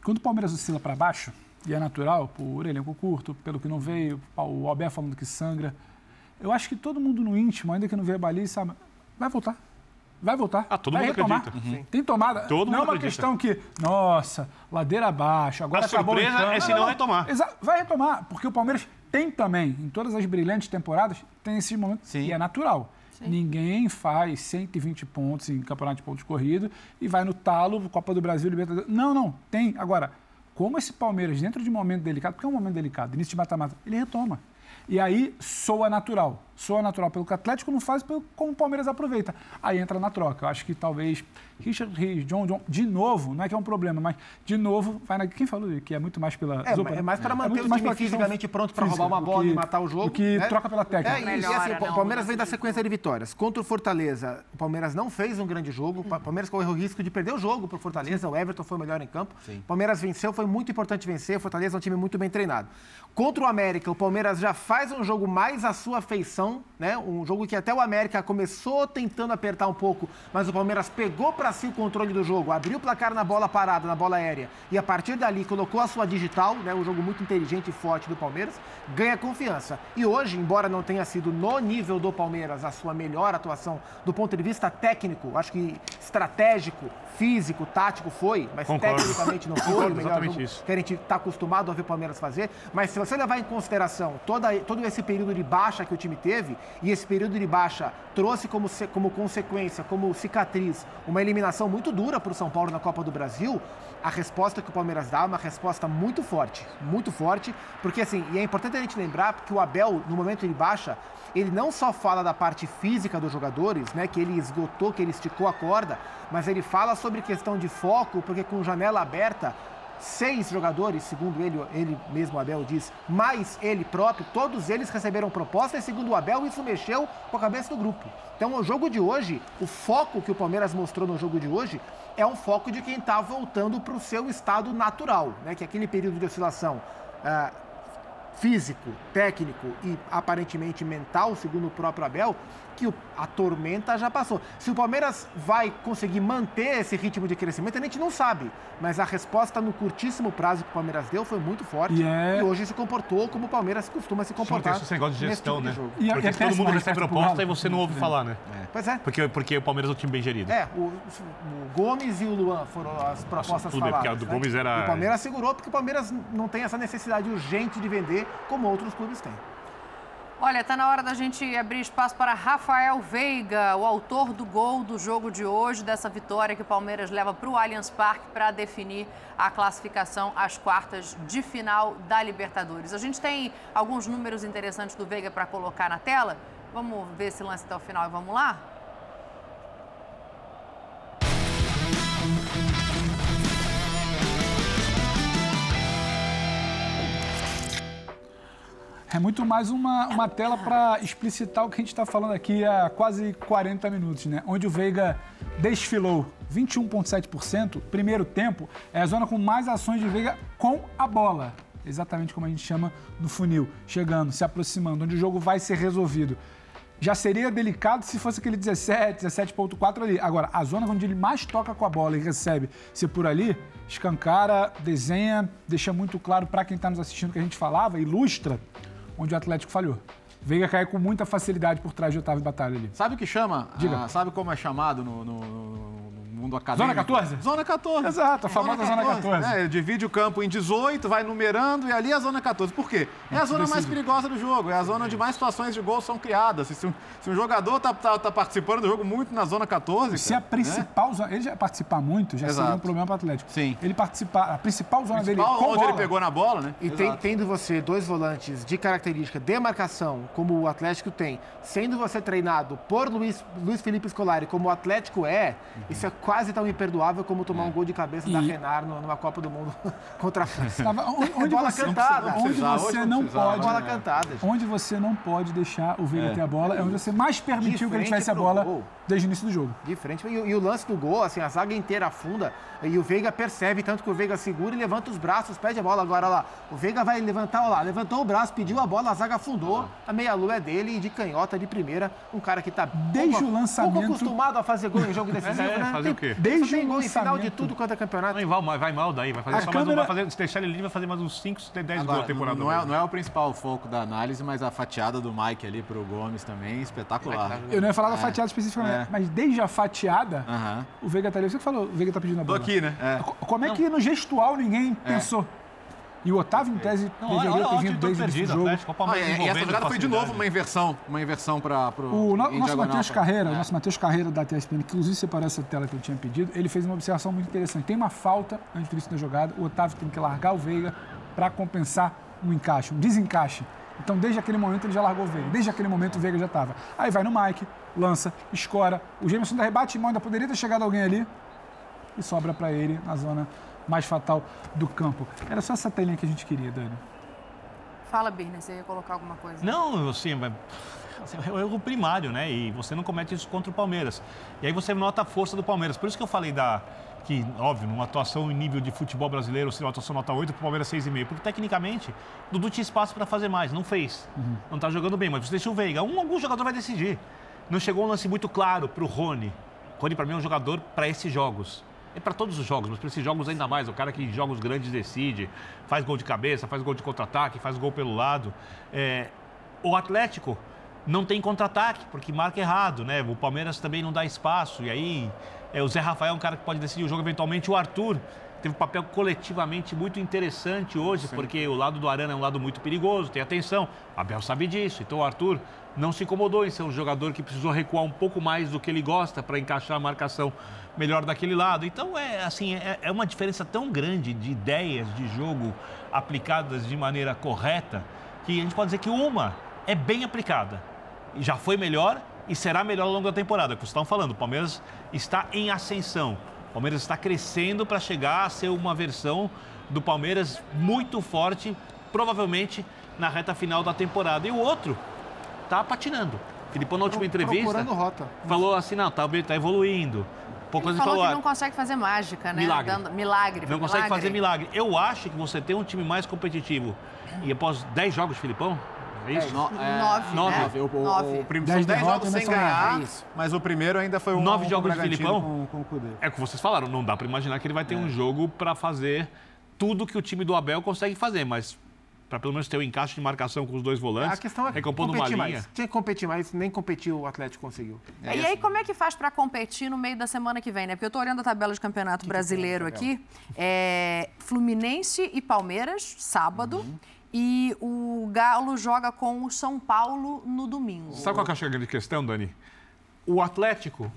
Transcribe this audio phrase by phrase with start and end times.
[0.03, 1.33] quando o Palmeiras oscila para baixo,
[1.67, 5.75] e é natural, por elenco curto, pelo que não veio, o Albert falando que sangra.
[6.39, 8.71] Eu acho que todo mundo no íntimo, ainda que não veio a baliza, sabe,
[9.17, 9.55] vai voltar.
[10.21, 10.67] Vai voltar.
[10.69, 11.39] Ah, todo vai mundo retomar.
[11.39, 11.77] acredita.
[11.77, 11.83] Uhum.
[11.89, 12.41] Tem tomada.
[12.41, 13.07] Todo não é uma acredita.
[13.07, 16.51] questão que, nossa, ladeira abaixo, agora a acabou surpresa então.
[16.51, 17.27] é se não, retomar.
[17.59, 22.07] Vai retomar, porque o Palmeiras tem também, em todas as brilhantes temporadas, tem esses momentos
[22.07, 22.21] Sim.
[22.21, 22.91] e é natural.
[23.13, 23.29] Sim.
[23.29, 28.21] Ninguém faz 120 pontos em campeonato de pontos corrido e vai no talo, Copa do
[28.21, 28.89] Brasil, Libertadores.
[28.89, 29.75] Não, não, tem.
[29.77, 30.11] Agora,
[30.55, 33.37] como esse Palmeiras, dentro de um momento delicado, porque é um momento delicado, início de
[33.37, 34.39] mata-mata, ele retoma.
[34.87, 38.55] E aí soa natural soa natural pelo que o Atlético não faz, pelo como o
[38.55, 39.33] Palmeiras aproveita.
[39.61, 40.45] Aí entra na troca.
[40.45, 41.23] Eu acho que talvez
[41.59, 45.01] Richard Rios, John John, de novo, não é que é um problema, mas de novo,
[45.05, 45.27] vai na...
[45.27, 46.63] quem falou que é muito mais pela.
[46.65, 49.21] É, Zupa, é mais para é manter é o time fisicamente pronto para roubar uma
[49.21, 50.05] bola que, e matar o jogo.
[50.05, 50.47] Do que né?
[50.47, 51.31] troca pela técnica.
[51.31, 53.33] É, e, assim, o Palmeiras vem da sequência de vitórias.
[53.33, 56.01] Contra o Fortaleza, o Palmeiras não fez um grande jogo.
[56.01, 58.27] O Palmeiras correu o risco de perder o jogo para o Fortaleza.
[58.27, 59.35] O Everton foi o melhor em campo.
[59.47, 61.37] O Palmeiras venceu, foi muito importante vencer.
[61.37, 62.67] O Fortaleza é um time muito bem treinado.
[63.13, 66.97] Contra o América, o Palmeiras já faz um jogo mais à sua feição, né?
[66.97, 71.31] Um jogo que até o América começou tentando apertar um pouco, mas o Palmeiras pegou
[71.31, 74.49] para si o controle do jogo, abriu o placar na bola parada, na bola aérea,
[74.71, 78.09] e a partir dali colocou a sua digital, né, um jogo muito inteligente e forte
[78.09, 78.59] do Palmeiras,
[78.95, 79.79] ganha confiança.
[79.95, 84.13] E hoje, embora não tenha sido no nível do Palmeiras a sua melhor atuação do
[84.13, 86.89] ponto de vista técnico, acho que estratégico,
[87.21, 88.95] físico, tático foi, mas Concordo.
[88.95, 90.63] tecnicamente não foi Concordo, o melhor jogo isso.
[90.65, 92.49] que a gente está acostumado a ver o Palmeiras fazer.
[92.73, 96.15] Mas se você levar em consideração toda, todo esse período de baixa que o time
[96.15, 101.91] teve, e esse período de baixa trouxe como, como consequência, como cicatriz, uma eliminação muito
[101.91, 103.61] dura para o São Paulo na Copa do Brasil,
[104.03, 107.53] a resposta que o Palmeiras dá é uma resposta muito forte, muito forte,
[107.83, 110.97] porque assim, e é importante a gente lembrar que o Abel, no momento de baixa,
[111.35, 115.11] ele não só fala da parte física dos jogadores, né, que ele esgotou, que ele
[115.11, 115.97] esticou a corda,
[116.31, 119.55] mas ele fala sobre questão de foco, porque com janela aberta,
[119.99, 125.77] seis jogadores, segundo ele, ele mesmo, Abel, diz, mais ele próprio, todos eles receberam proposta
[125.77, 128.07] e, segundo o Abel, isso mexeu com a cabeça do grupo.
[128.35, 131.79] Então, o jogo de hoje, o foco que o Palmeiras mostrou no jogo de hoje
[132.17, 135.55] é um foco de quem está voltando para o seu estado natural, né?
[135.55, 136.81] que é aquele período de oscilação
[137.23, 137.51] ah,
[138.35, 142.35] físico, técnico e aparentemente mental, segundo o próprio Abel,
[142.75, 144.41] que a tormenta já passou.
[144.57, 148.51] Se o Palmeiras vai conseguir manter esse ritmo de crescimento, a gente não sabe.
[148.79, 152.01] Mas a resposta no curtíssimo prazo que o Palmeiras deu foi muito forte.
[152.01, 152.39] E, é...
[152.39, 154.77] e hoje se comportou como o Palmeiras costuma se comportar.
[154.77, 155.89] Esse negócio de gestão, tipo né?
[155.97, 158.37] De e, porque e todo mundo recebe proposta e você não ouve falar, né?
[158.55, 158.65] É.
[158.73, 158.97] Pois é.
[158.97, 160.51] Porque, porque o Palmeiras é um time bem gerido.
[160.51, 160.91] É, o, o
[161.75, 164.01] Gomes e o Luan foram as propostas Nossa, tudo faladas.
[164.01, 164.33] Bem, porque a do né?
[164.33, 164.79] Gomes era...
[164.79, 168.67] E o Palmeiras segurou porque o Palmeiras não tem essa necessidade urgente de vender como
[168.67, 169.33] outros clubes têm.
[170.43, 174.83] Olha, está na hora da gente abrir espaço para Rafael Veiga, o autor do gol
[174.83, 178.49] do jogo de hoje, dessa vitória que o Palmeiras leva para o Allianz Parque para
[178.49, 179.05] definir
[179.37, 182.91] a classificação às quartas de final da Libertadores.
[182.91, 186.35] A gente tem alguns números interessantes do Veiga para colocar na tela.
[186.73, 188.57] Vamos ver esse lance até o final e vamos lá?
[199.13, 202.63] É muito mais uma, uma tela para explicitar o que a gente está falando aqui
[202.63, 204.41] há quase 40 minutos, né?
[204.47, 205.19] Onde o Veiga
[205.59, 207.81] desfilou 21,7%.
[207.91, 211.53] Primeiro tempo é a zona com mais ações de Veiga com a bola.
[211.85, 213.67] Exatamente como a gente chama no funil.
[213.85, 216.37] Chegando, se aproximando, onde o jogo vai ser resolvido.
[217.01, 220.19] Já seria delicado se fosse aquele 17, 17,4 ali.
[220.21, 223.57] Agora, a zona onde ele mais toca com a bola e recebe, se por ali,
[223.89, 228.57] escancara, desenha, deixa muito claro para quem está nos assistindo que a gente falava, ilustra
[229.17, 229.97] onde o Atlético falhou.
[230.41, 232.89] Veiga cai com muita facilidade por trás de Otávio Batalha ali.
[232.93, 233.69] Sabe o que chama?
[233.77, 234.03] Diga.
[234.03, 236.11] Ah, sabe como é chamado no, no, no
[236.41, 236.87] mundo acadêmico.
[236.87, 237.37] Zona 14?
[237.41, 238.07] Zona 14.
[238.07, 239.21] Exato, a famosa Zona 14.
[239.21, 239.59] Zona 14.
[239.59, 242.73] É, divide o campo em 18, vai numerando e ali é a Zona 14.
[242.73, 243.07] Por quê?
[243.31, 246.01] É a zona mais perigosa do jogo, é a zona onde mais situações de gol
[246.01, 246.67] são criadas.
[246.67, 250.17] Se um, se um jogador está tá, tá, participando do jogo muito na Zona 14.
[250.17, 251.15] Se a principal né?
[251.15, 251.33] zona.
[251.33, 252.61] Ele já participar muito, já Exato.
[252.61, 253.51] seria um problema para o Atlético.
[253.51, 253.77] Sim.
[253.81, 255.67] Ele participar, a principal zona principal, dele.
[255.67, 256.75] onde bola, ele pegou na bola, né?
[256.81, 261.97] E tem, tendo você dois volantes de característica de marcação, como o Atlético tem, sendo
[261.97, 265.83] você treinado por Luiz, Luiz Felipe Scolari, como o Atlético é, uhum.
[265.89, 267.67] isso é quase tão imperdoável como tomar é.
[267.67, 268.31] um gol de cabeça e...
[268.31, 269.75] da Renar numa Copa do Mundo
[270.17, 270.81] contra a França.
[271.35, 272.35] onde, bola você, cantada.
[272.37, 273.59] Onde você não pode.
[273.59, 274.29] Bola cantada.
[274.41, 276.33] Onde você não pode deixar o Veiga é.
[276.33, 278.81] ter a bola, é onde você mais permitiu que ele tivesse a bola gol.
[279.11, 279.75] Desde o início do jogo.
[279.83, 280.25] De frente.
[280.25, 283.83] E, e, o lance do gol, assim, a zaga inteira afunda e o Veiga percebe,
[283.83, 286.01] tanto que o Veiga segura e levanta os braços, pede a bola.
[286.01, 289.13] Agora lá, o Veiga vai levantar, olha lá, levantou o braço, pediu a bola, a
[289.13, 289.87] zaga afundou.
[290.07, 293.45] A meia-lua é dele e de canhota de primeira, um cara que tá desde pouco,
[293.45, 293.93] o lançamento.
[293.93, 295.91] Pouco acostumado a fazer gol em jogo decisivo, é, né?
[295.91, 296.35] Fazer o quê?
[296.37, 297.09] Desde o lançamento.
[297.09, 298.39] final de tudo quanto é campeonato.
[298.39, 299.85] Não, vai, vai mal daí, vai fazer a só câmera...
[299.85, 302.17] mais um, vai fazer, se deixar ele livre, vai fazer mais uns 5, 10 gols
[302.17, 302.57] na temporada.
[302.57, 305.83] Não é, não é o principal foco da análise, mas a fatiada do Mike ali
[305.83, 307.59] pro Gomes também, espetacular.
[307.69, 308.17] Eu não ia falar da é.
[308.17, 309.07] fatiada especificamente, é.
[309.09, 310.45] mas desde a fatiada,
[311.01, 311.49] o Veiga tá ali.
[311.49, 312.59] Você que falou, o Veiga tá pedindo a bola.
[312.59, 312.95] Tô aqui, né?
[313.01, 313.19] É.
[313.23, 315.13] Como é que no gestual ninguém é.
[315.13, 315.45] pensou?
[316.23, 318.69] E o Otávio, em tese, não, deveria olha, ter vindo desde o jogo.
[318.69, 322.77] Ah, e essa jogada foi de novo uma inversão, uma inversão para o no, nosso
[322.77, 323.53] Matheus Carreira, é.
[323.53, 326.51] o nosso Matheus Carreira da TSPN, que inclusive separou essa tela que eu tinha pedido,
[326.53, 327.85] ele fez uma observação muito interessante.
[327.85, 330.93] Tem uma falta antes do início da jogada, o Otávio tem que largar o Veiga
[331.35, 333.65] para compensar um encaixe, um desencaixe.
[334.03, 335.49] Então, desde aquele momento, ele já largou o Veiga.
[335.49, 336.75] Desde aquele momento, o Veiga já estava.
[336.97, 339.01] Aí vai no Mike, lança, escora.
[339.21, 341.27] O Jameson dá rebate, ainda poderia ter chegado alguém ali.
[342.17, 343.47] E sobra para ele na zona
[343.87, 344.43] mais fatal
[344.75, 345.27] do campo.
[345.49, 346.91] Era só essa telinha que a gente queria, Dani.
[348.09, 349.63] Fala, Birner, você ia colocar alguma coisa?
[349.63, 350.33] Não, assim,
[351.23, 352.51] assim, é o erro primário, né?
[352.51, 354.21] E você não comete isso contra o Palmeiras.
[354.61, 355.95] E aí você nota a força do Palmeiras.
[355.95, 356.81] Por isso que eu falei da
[357.23, 360.59] que, óbvio, numa atuação em nível de futebol brasileiro, seria uma atuação nota 8 para
[360.59, 361.25] o Palmeiras 6,5.
[361.25, 362.13] Porque, tecnicamente,
[362.51, 364.27] Dudu tinha espaço para fazer mais, não fez.
[364.37, 364.57] Uhum.
[364.69, 366.03] Não está jogando bem, mas você deixa o Veiga.
[366.03, 367.17] Um, algum jogador vai decidir.
[367.69, 369.51] Não chegou um lance muito claro para o Rony.
[369.99, 371.83] Rony, para mim, é um jogador para esses jogos.
[372.15, 373.87] É para todos os jogos, mas para esses jogos ainda mais.
[373.87, 375.49] O cara que em jogos grandes decide,
[375.87, 378.53] faz gol de cabeça, faz gol de contra-ataque, faz gol pelo lado.
[378.91, 379.29] É...
[379.83, 380.57] O Atlético
[381.07, 383.21] não tem contra-ataque, porque marca errado, né?
[383.21, 384.83] O Palmeiras também não dá espaço.
[384.83, 385.31] E aí,
[385.73, 387.69] é, o Zé Rafael é um cara que pode decidir o jogo eventualmente.
[387.71, 388.17] O Arthur
[388.61, 391.35] teve um papel coletivamente muito interessante hoje, Sim.
[391.35, 393.87] porque o lado do Arana é um lado muito perigoso, tem atenção.
[394.15, 395.01] Abel sabe disso.
[395.01, 395.59] Então o Arthur
[395.95, 398.89] não se incomodou em ser um jogador que precisou recuar um pouco mais do que
[398.89, 400.53] ele gosta para encaixar a marcação
[400.97, 401.85] melhor daquele lado.
[401.85, 405.73] Então é assim, é, é uma diferença tão grande de ideias de jogo
[406.11, 408.03] aplicadas de maneira correta
[408.45, 409.53] que a gente pode dizer que uma
[409.87, 410.81] é bem aplicada.
[411.35, 413.75] E já foi melhor e será melhor ao longo da temporada.
[413.75, 414.81] Que vocês estão falando, o Palmeiras
[415.11, 416.37] está em ascensão.
[416.69, 419.49] O Palmeiras está crescendo para chegar a ser uma versão
[419.89, 421.75] do Palmeiras muito forte,
[422.11, 422.85] provavelmente
[423.19, 424.47] na reta final da temporada.
[424.47, 424.97] E o outro
[425.69, 426.39] tá patinando.
[426.71, 428.27] Filipão, na última entrevista, Procurando rota.
[428.47, 430.25] falou assim, não, tá, tá evoluindo.
[430.71, 432.61] Pouco Ele falou falou, que ah, não consegue fazer mágica, né?
[432.61, 432.91] Milagre.
[432.91, 433.65] Dando- milagre.
[433.67, 434.69] não consegue fazer milagre.
[434.73, 436.95] Eu acho que você tem um time mais competitivo
[437.43, 438.79] e após 10 jogos, Filipão,
[439.27, 439.53] é isso?
[439.53, 440.57] No- é, Nove, Nove.
[440.57, 440.69] né?
[440.81, 441.39] O, o, Nove.
[441.39, 443.03] o prim- Dez são 10 derrotas, jogos né, sem ganhar, nove.
[443.03, 443.25] Isso.
[443.35, 445.41] mas o primeiro ainda foi um Nove um jogos o de Filipão?
[445.41, 446.07] Com, com o Cudê.
[446.21, 448.47] É o que vocês falaram, não dá para imaginar que ele vai ter um jogo
[448.47, 449.27] para fazer
[449.77, 451.77] tudo que o time do Abel consegue fazer, mas
[452.29, 454.71] para pelo menos ter o encaixe de marcação com os dois volantes, A questão é
[454.71, 455.53] recompondo uma competir linha.
[455.57, 455.69] mais.
[455.73, 457.99] Tinha que competir mais, nem competiu o Atlético conseguiu.
[458.23, 460.95] e aí, como é que faz para competir no meio da semana que vem, né?
[460.95, 463.19] Porque eu tô olhando a tabela de campeonato brasileiro aqui.
[463.57, 466.77] É, Fluminense e Palmeiras, sábado.
[466.77, 466.99] Uhum.
[467.33, 471.13] E o Galo joga com o São Paulo no domingo.
[471.13, 472.53] Sabe qual acho a grande questão, Dani?
[473.25, 474.11] O Atlético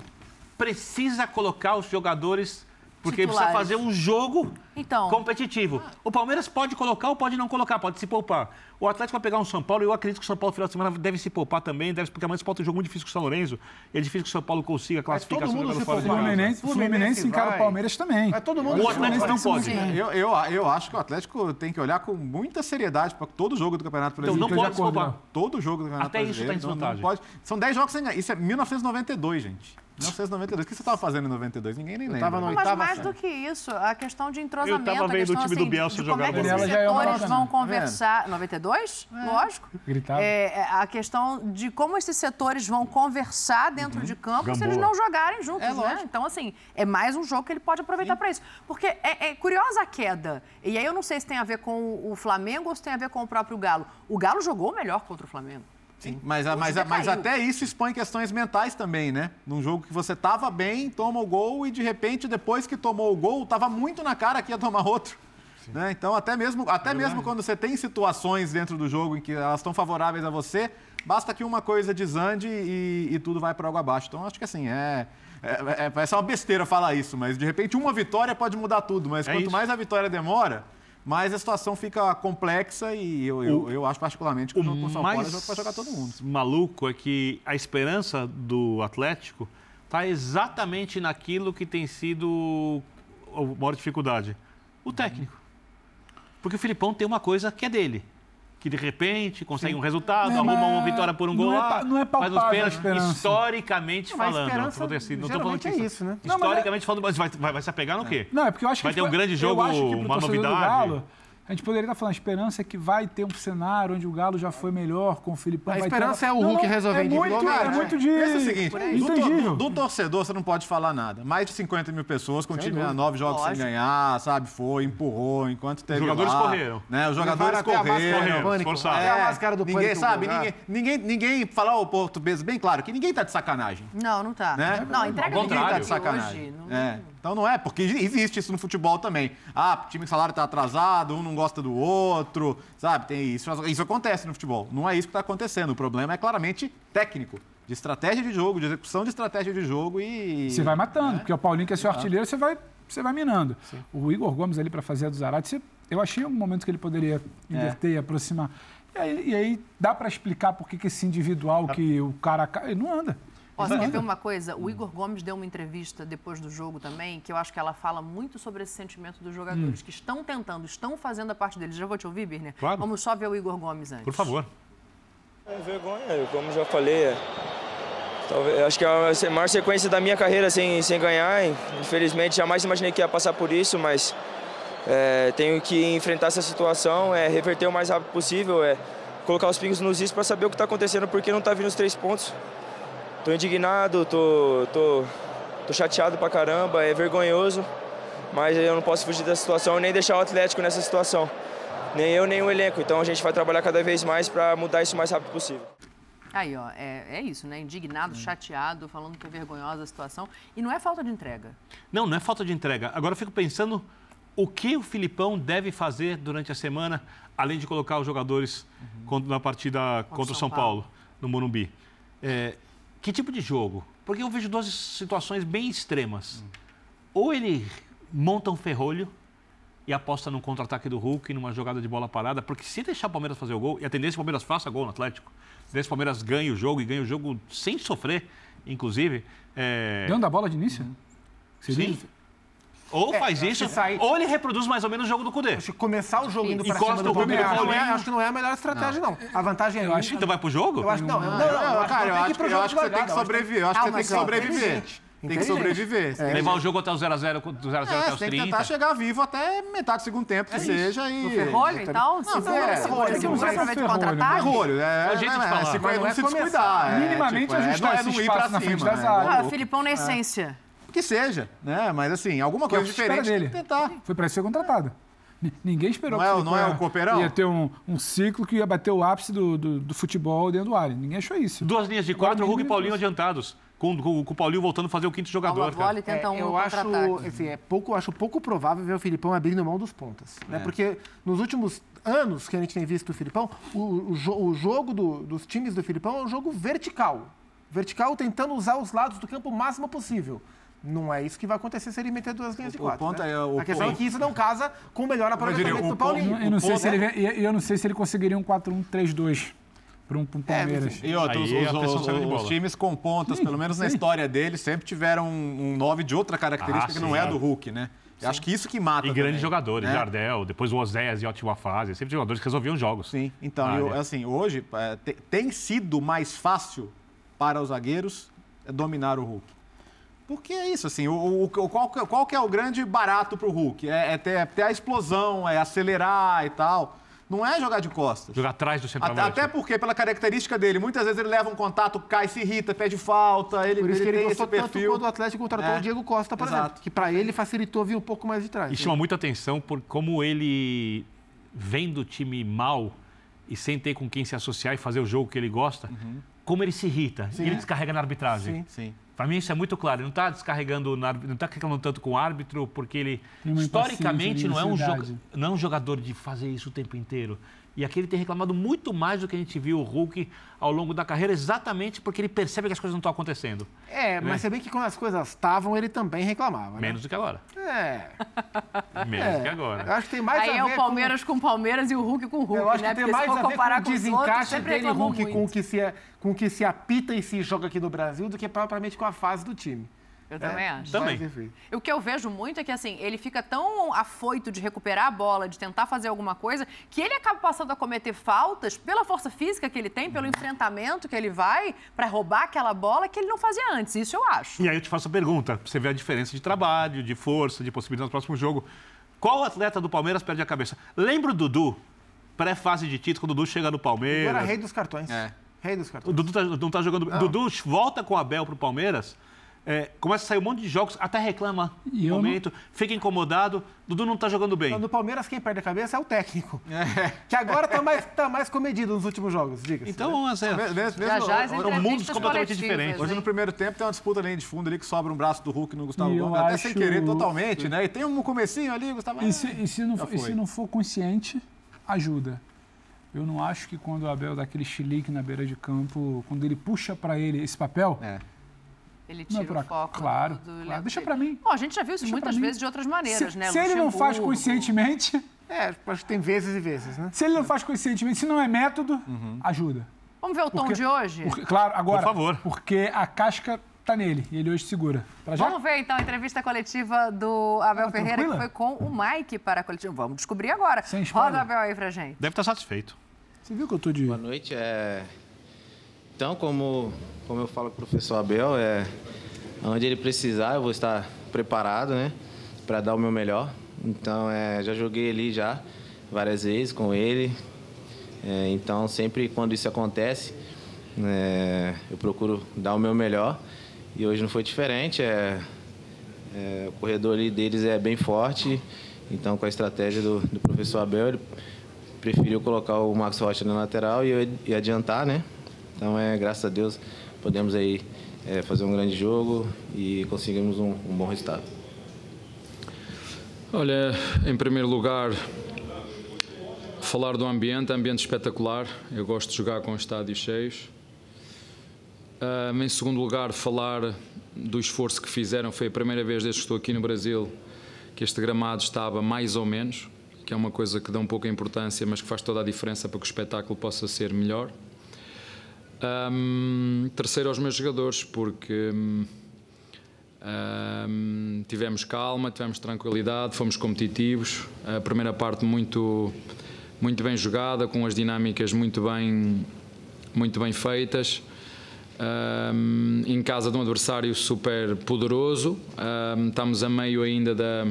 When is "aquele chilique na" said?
444.43-445.23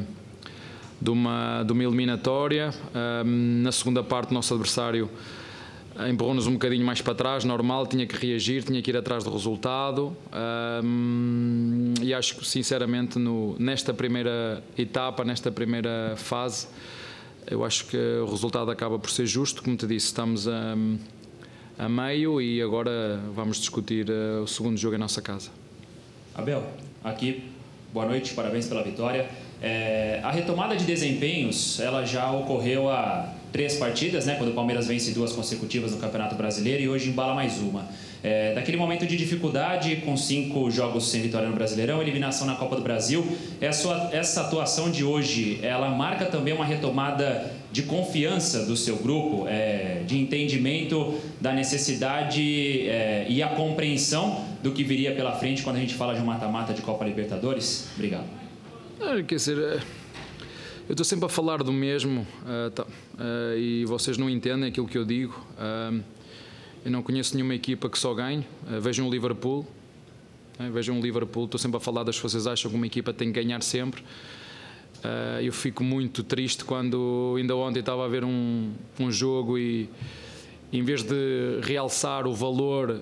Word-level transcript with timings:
de, 1.01 1.09
uma, 1.09 1.63
de 1.63 1.73
uma 1.73 1.83
eliminatória. 1.83 2.73
na 3.25 3.71
segunda 3.71 4.03
parte, 4.03 4.31
o 4.31 4.33
nosso 4.33 4.53
adversário 4.53 5.09
empurrou-nos 6.09 6.47
um 6.47 6.53
bocadinho 6.53 6.85
mais 6.85 7.01
para 7.01 7.13
trás, 7.13 7.43
normal, 7.43 7.85
tinha 7.85 8.05
que 8.05 8.15
reagir, 8.15 8.63
tinha 8.63 8.81
que 8.81 8.89
ir 8.89 8.97
atrás 8.97 9.23
do 9.23 9.31
resultado. 9.31 10.15
Um, 10.83 11.93
e 12.01 12.13
acho 12.13 12.37
que, 12.37 12.47
sinceramente, 12.47 13.19
no, 13.19 13.55
nesta 13.59 13.93
primeira 13.93 14.63
etapa, 14.77 15.23
nesta 15.23 15.51
primeira 15.51 16.15
fase, 16.17 16.67
eu 17.49 17.63
acho 17.63 17.85
que 17.85 17.97
o 17.97 18.25
resultado 18.25 18.71
acaba 18.71 18.97
por 18.97 19.11
ser 19.11 19.27
justo. 19.27 19.61
Como 19.61 19.77
te 19.77 19.85
disse, 19.85 20.07
estamos 20.07 20.47
a, 20.47 20.75
a 21.77 21.89
meio 21.89 22.41
e 22.41 22.61
agora 22.61 23.19
vamos 23.35 23.57
discutir 23.57 24.09
uh, 24.09 24.43
o 24.43 24.47
segundo 24.47 24.77
jogo 24.77 24.95
em 24.95 24.99
nossa 24.99 25.21
casa. 25.21 25.51
Abel, 26.33 26.63
aqui, 27.03 27.43
boa 27.93 28.07
noite, 28.07 28.33
parabéns 28.33 28.67
pela 28.67 28.83
vitória. 28.83 29.29
É, 29.61 30.19
a 30.23 30.31
retomada 30.31 30.75
de 30.75 30.83
desempenhos, 30.83 31.79
ela 31.79 32.03
já 32.03 32.31
ocorreu 32.31 32.89
há 32.89 33.33
três 33.53 33.75
partidas, 33.75 34.25
né, 34.25 34.33
quando 34.35 34.49
o 34.49 34.53
Palmeiras 34.53 34.87
vence 34.87 35.11
duas 35.11 35.31
consecutivas 35.31 35.91
no 35.91 35.97
Campeonato 35.97 36.33
Brasileiro 36.33 36.81
e 36.81 36.89
hoje 36.89 37.09
embala 37.09 37.35
mais 37.35 37.59
uma. 37.59 37.87
É, 38.23 38.53
daquele 38.55 38.77
momento 38.77 39.05
de 39.05 39.15
dificuldade, 39.15 39.97
com 39.97 40.17
cinco 40.17 40.71
jogos 40.71 41.11
sem 41.11 41.21
vitória 41.21 41.47
no 41.47 41.53
Brasileirão, 41.53 42.01
eliminação 42.01 42.47
na 42.47 42.55
Copa 42.55 42.75
do 42.75 42.81
Brasil, 42.81 43.23
essa, 43.61 44.09
essa 44.11 44.41
atuação 44.41 44.89
de 44.89 45.03
hoje, 45.03 45.59
ela 45.61 45.89
marca 45.89 46.25
também 46.25 46.53
uma 46.53 46.65
retomada 46.65 47.51
de 47.71 47.83
confiança 47.83 48.65
do 48.65 48.75
seu 48.75 48.95
grupo, 48.95 49.45
é, 49.47 50.01
de 50.07 50.17
entendimento 50.17 51.19
da 51.39 51.53
necessidade 51.53 52.87
é, 52.87 53.27
e 53.29 53.43
a 53.43 53.49
compreensão 53.49 54.45
do 54.63 54.71
que 54.71 54.83
viria 54.83 55.13
pela 55.13 55.33
frente 55.33 55.61
quando 55.61 55.75
a 55.75 55.79
gente 55.79 55.93
fala 55.93 56.15
de 56.15 56.21
um 56.21 56.25
mata-mata 56.25 56.73
de 56.73 56.81
Copa 56.81 57.05
Libertadores? 57.05 57.87
Obrigado. 57.95 58.25
É, 58.99 59.21
quer 59.21 59.35
dizer, 59.35 59.57
é, 59.59 59.79
eu 60.87 60.93
estou 60.93 61.05
sempre 61.05 61.25
a 61.25 61.29
falar 61.29 61.63
do 61.63 61.71
mesmo 61.71 62.27
uh, 62.41 62.69
tá, 62.71 62.83
uh, 62.83 63.57
e 63.57 63.85
vocês 63.85 64.17
não 64.17 64.29
entendem 64.29 64.67
aquilo 64.67 64.87
que 64.87 64.97
eu 64.97 65.05
digo. 65.05 65.33
Uh, 65.53 66.03
eu 66.83 66.91
não 66.91 67.01
conheço 67.01 67.35
nenhuma 67.35 67.55
equipa 67.55 67.89
que 67.89 67.97
só 67.97 68.13
ganhe. 68.13 68.45
vejam 68.81 69.07
o 69.07 69.11
Liverpool. 69.11 69.65
vejam 70.73 70.99
o 70.99 71.01
Liverpool. 71.01 71.45
Estou 71.45 71.57
sempre 71.57 71.77
a 71.77 71.79
falar 71.79 72.03
das 72.03 72.19
vocês 72.19 72.45
acham 72.45 72.69
que 72.69 72.75
uma 72.75 72.85
equipa 72.85 73.13
tem 73.13 73.31
que 73.31 73.41
ganhar 73.41 73.63
sempre. 73.63 74.03
eu 75.41 75.53
fico 75.53 75.81
muito 75.81 76.23
triste 76.23 76.65
quando 76.65 77.35
ainda 77.37 77.55
ontem 77.55 77.79
estava 77.79 78.03
a 78.03 78.07
ver 78.09 78.25
um, 78.25 78.73
um 78.99 79.09
jogo 79.09 79.57
e 79.57 79.89
em 80.73 80.83
vez 80.83 81.03
de 81.03 81.61
realçar 81.61 82.27
o 82.27 82.33
valor 82.33 83.01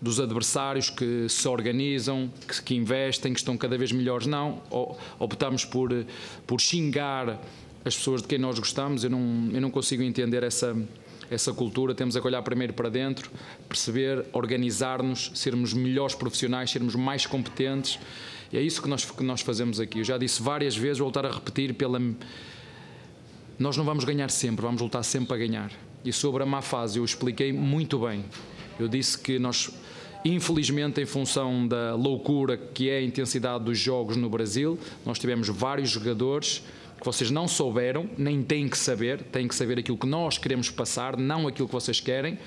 dos 0.00 0.20
adversários 0.20 0.90
que 0.90 1.28
se 1.28 1.46
organizam, 1.48 2.30
que, 2.46 2.62
que, 2.62 2.74
investem, 2.74 3.32
que 3.32 3.40
estão 3.40 3.56
cada 3.56 3.76
vez 3.76 3.92
melhores. 3.92 4.26
Não, 4.26 4.62
optamos 5.18 5.64
por, 5.64 5.90
por 6.46 6.60
xingar 6.60 7.40
as 7.84 7.96
pessoas 7.96 8.22
de 8.22 8.28
quem 8.28 8.38
nós 8.38 8.58
gostamos. 8.58 9.04
Eu 9.04 9.10
não, 9.10 9.50
eu 9.52 9.60
não 9.60 9.70
consigo 9.70 10.02
entender 10.02 10.42
essa, 10.42 10.76
essa 11.30 11.52
cultura. 11.52 11.94
Temos 11.94 12.16
a 12.16 12.20
olhar 12.20 12.42
primeiro 12.42 12.72
para 12.72 12.88
dentro, 12.88 13.30
perceber, 13.68 14.24
organizar-nos, 14.32 15.32
sermos 15.34 15.72
melhores 15.72 16.14
profissionais, 16.14 16.70
sermos 16.70 16.94
mais 16.94 17.26
competentes. 17.26 17.98
E 18.52 18.56
é 18.56 18.62
isso 18.62 18.80
que 18.80 18.88
nós, 18.88 19.04
que 19.04 19.22
nós 19.22 19.40
fazemos 19.40 19.80
aqui. 19.80 19.98
Eu 19.98 20.04
já 20.04 20.16
disse 20.16 20.40
várias 20.42 20.76
vezes, 20.76 20.98
voltar 20.98 21.26
a 21.26 21.30
repetir, 21.30 21.74
pela... 21.74 22.00
nós 23.58 23.76
não 23.76 23.84
vamos 23.84 24.04
ganhar 24.04 24.30
sempre, 24.30 24.62
vamos 24.62 24.80
lutar 24.80 25.04
sempre 25.04 25.34
a 25.34 25.36
ganhar. 25.36 25.72
E 26.04 26.12
sobre 26.12 26.42
a 26.42 26.46
má 26.46 26.62
fase 26.62 26.98
eu 26.98 27.04
expliquei 27.04 27.52
muito 27.52 27.98
bem. 27.98 28.24
Eu 28.78 28.86
disse 28.86 29.18
que 29.18 29.38
nós 29.38 29.70
Infelizmente, 30.24 31.00
em 31.00 31.06
função 31.06 31.66
da 31.66 31.94
loucura 31.94 32.56
que 32.56 32.88
é 32.90 32.98
a 32.98 33.02
intensidade 33.02 33.64
dos 33.64 33.78
jogos 33.78 34.16
no 34.16 34.28
Brasil, 34.28 34.78
nós 35.06 35.18
tivemos 35.18 35.48
vários 35.48 35.90
jogadores 35.90 36.62
que 36.98 37.04
vocês 37.04 37.30
não 37.30 37.46
souberam, 37.46 38.10
nem 38.18 38.42
têm 38.42 38.68
que 38.68 38.76
saber, 38.76 39.22
têm 39.22 39.46
que 39.46 39.54
saber 39.54 39.78
aquilo 39.78 39.96
que 39.96 40.06
nós 40.06 40.36
queremos 40.36 40.68
passar, 40.70 41.16
não 41.16 41.46
aquilo 41.46 41.68
que 41.68 41.74
vocês 41.74 42.00
querem. 42.00 42.38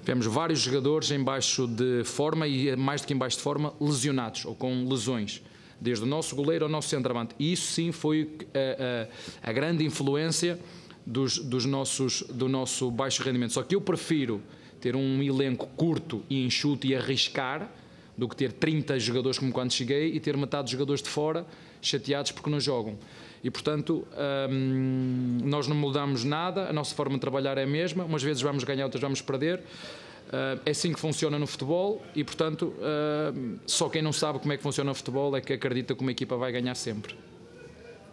Tivemos 0.00 0.26
vários 0.26 0.60
jogadores 0.60 1.10
em 1.12 1.22
baixo 1.22 1.66
de 1.66 2.02
forma 2.04 2.46
e 2.46 2.74
mais 2.76 3.00
do 3.00 3.06
que 3.06 3.14
em 3.14 3.16
baixo 3.16 3.36
de 3.36 3.42
forma, 3.42 3.72
lesionados 3.80 4.44
ou 4.44 4.54
com 4.54 4.86
lesões. 4.88 5.42
Desde 5.80 6.04
o 6.04 6.06
nosso 6.06 6.34
goleiro 6.34 6.64
ao 6.64 6.70
nosso 6.70 6.88
centroavante. 6.88 7.34
Isso 7.38 7.72
sim 7.72 7.92
foi 7.92 8.30
a, 8.52 9.46
a, 9.46 9.50
a 9.50 9.52
grande 9.52 9.84
influência 9.84 10.58
dos, 11.06 11.38
dos 11.38 11.64
nossos, 11.64 12.22
do 12.22 12.48
nosso 12.48 12.90
baixo 12.90 13.22
rendimento. 13.22 13.52
Só 13.52 13.62
que 13.62 13.74
eu 13.74 13.80
prefiro 13.80 14.42
ter 14.84 14.94
um 14.94 15.22
elenco 15.22 15.66
curto 15.78 16.22
e 16.28 16.44
enxuto 16.44 16.86
e 16.86 16.94
arriscar 16.94 17.70
do 18.18 18.28
que 18.28 18.36
ter 18.36 18.52
30 18.52 19.00
jogadores 19.00 19.38
como 19.38 19.50
quando 19.50 19.72
cheguei 19.72 20.12
e 20.12 20.20
ter 20.20 20.36
metade 20.36 20.64
dos 20.64 20.72
jogadores 20.72 21.02
de 21.02 21.08
fora 21.08 21.46
chateados 21.80 22.32
porque 22.32 22.50
não 22.50 22.60
jogam. 22.60 22.98
E, 23.42 23.50
portanto, 23.50 24.06
hum, 24.50 25.38
nós 25.42 25.66
não 25.66 25.74
mudamos 25.74 26.22
nada, 26.22 26.68
a 26.68 26.72
nossa 26.74 26.94
forma 26.94 27.14
de 27.14 27.20
trabalhar 27.20 27.56
é 27.56 27.62
a 27.62 27.66
mesma, 27.66 28.04
umas 28.04 28.22
vezes 28.22 28.42
vamos 28.42 28.62
ganhar, 28.62 28.84
outras 28.84 29.00
vamos 29.00 29.22
perder. 29.22 29.60
Uh, 29.60 30.60
é 30.66 30.70
assim 30.72 30.92
que 30.92 31.00
funciona 31.00 31.38
no 31.38 31.46
futebol 31.46 32.02
e, 32.14 32.22
portanto, 32.22 32.74
uh, 32.76 33.58
só 33.66 33.88
quem 33.88 34.02
não 34.02 34.12
sabe 34.12 34.38
como 34.38 34.52
é 34.52 34.58
que 34.58 34.62
funciona 34.62 34.90
o 34.90 34.94
futebol 34.94 35.34
é 35.34 35.40
que 35.40 35.54
acredita 35.54 35.94
que 35.94 36.02
uma 36.02 36.10
equipa 36.10 36.36
vai 36.36 36.52
ganhar 36.52 36.74
sempre. 36.74 37.16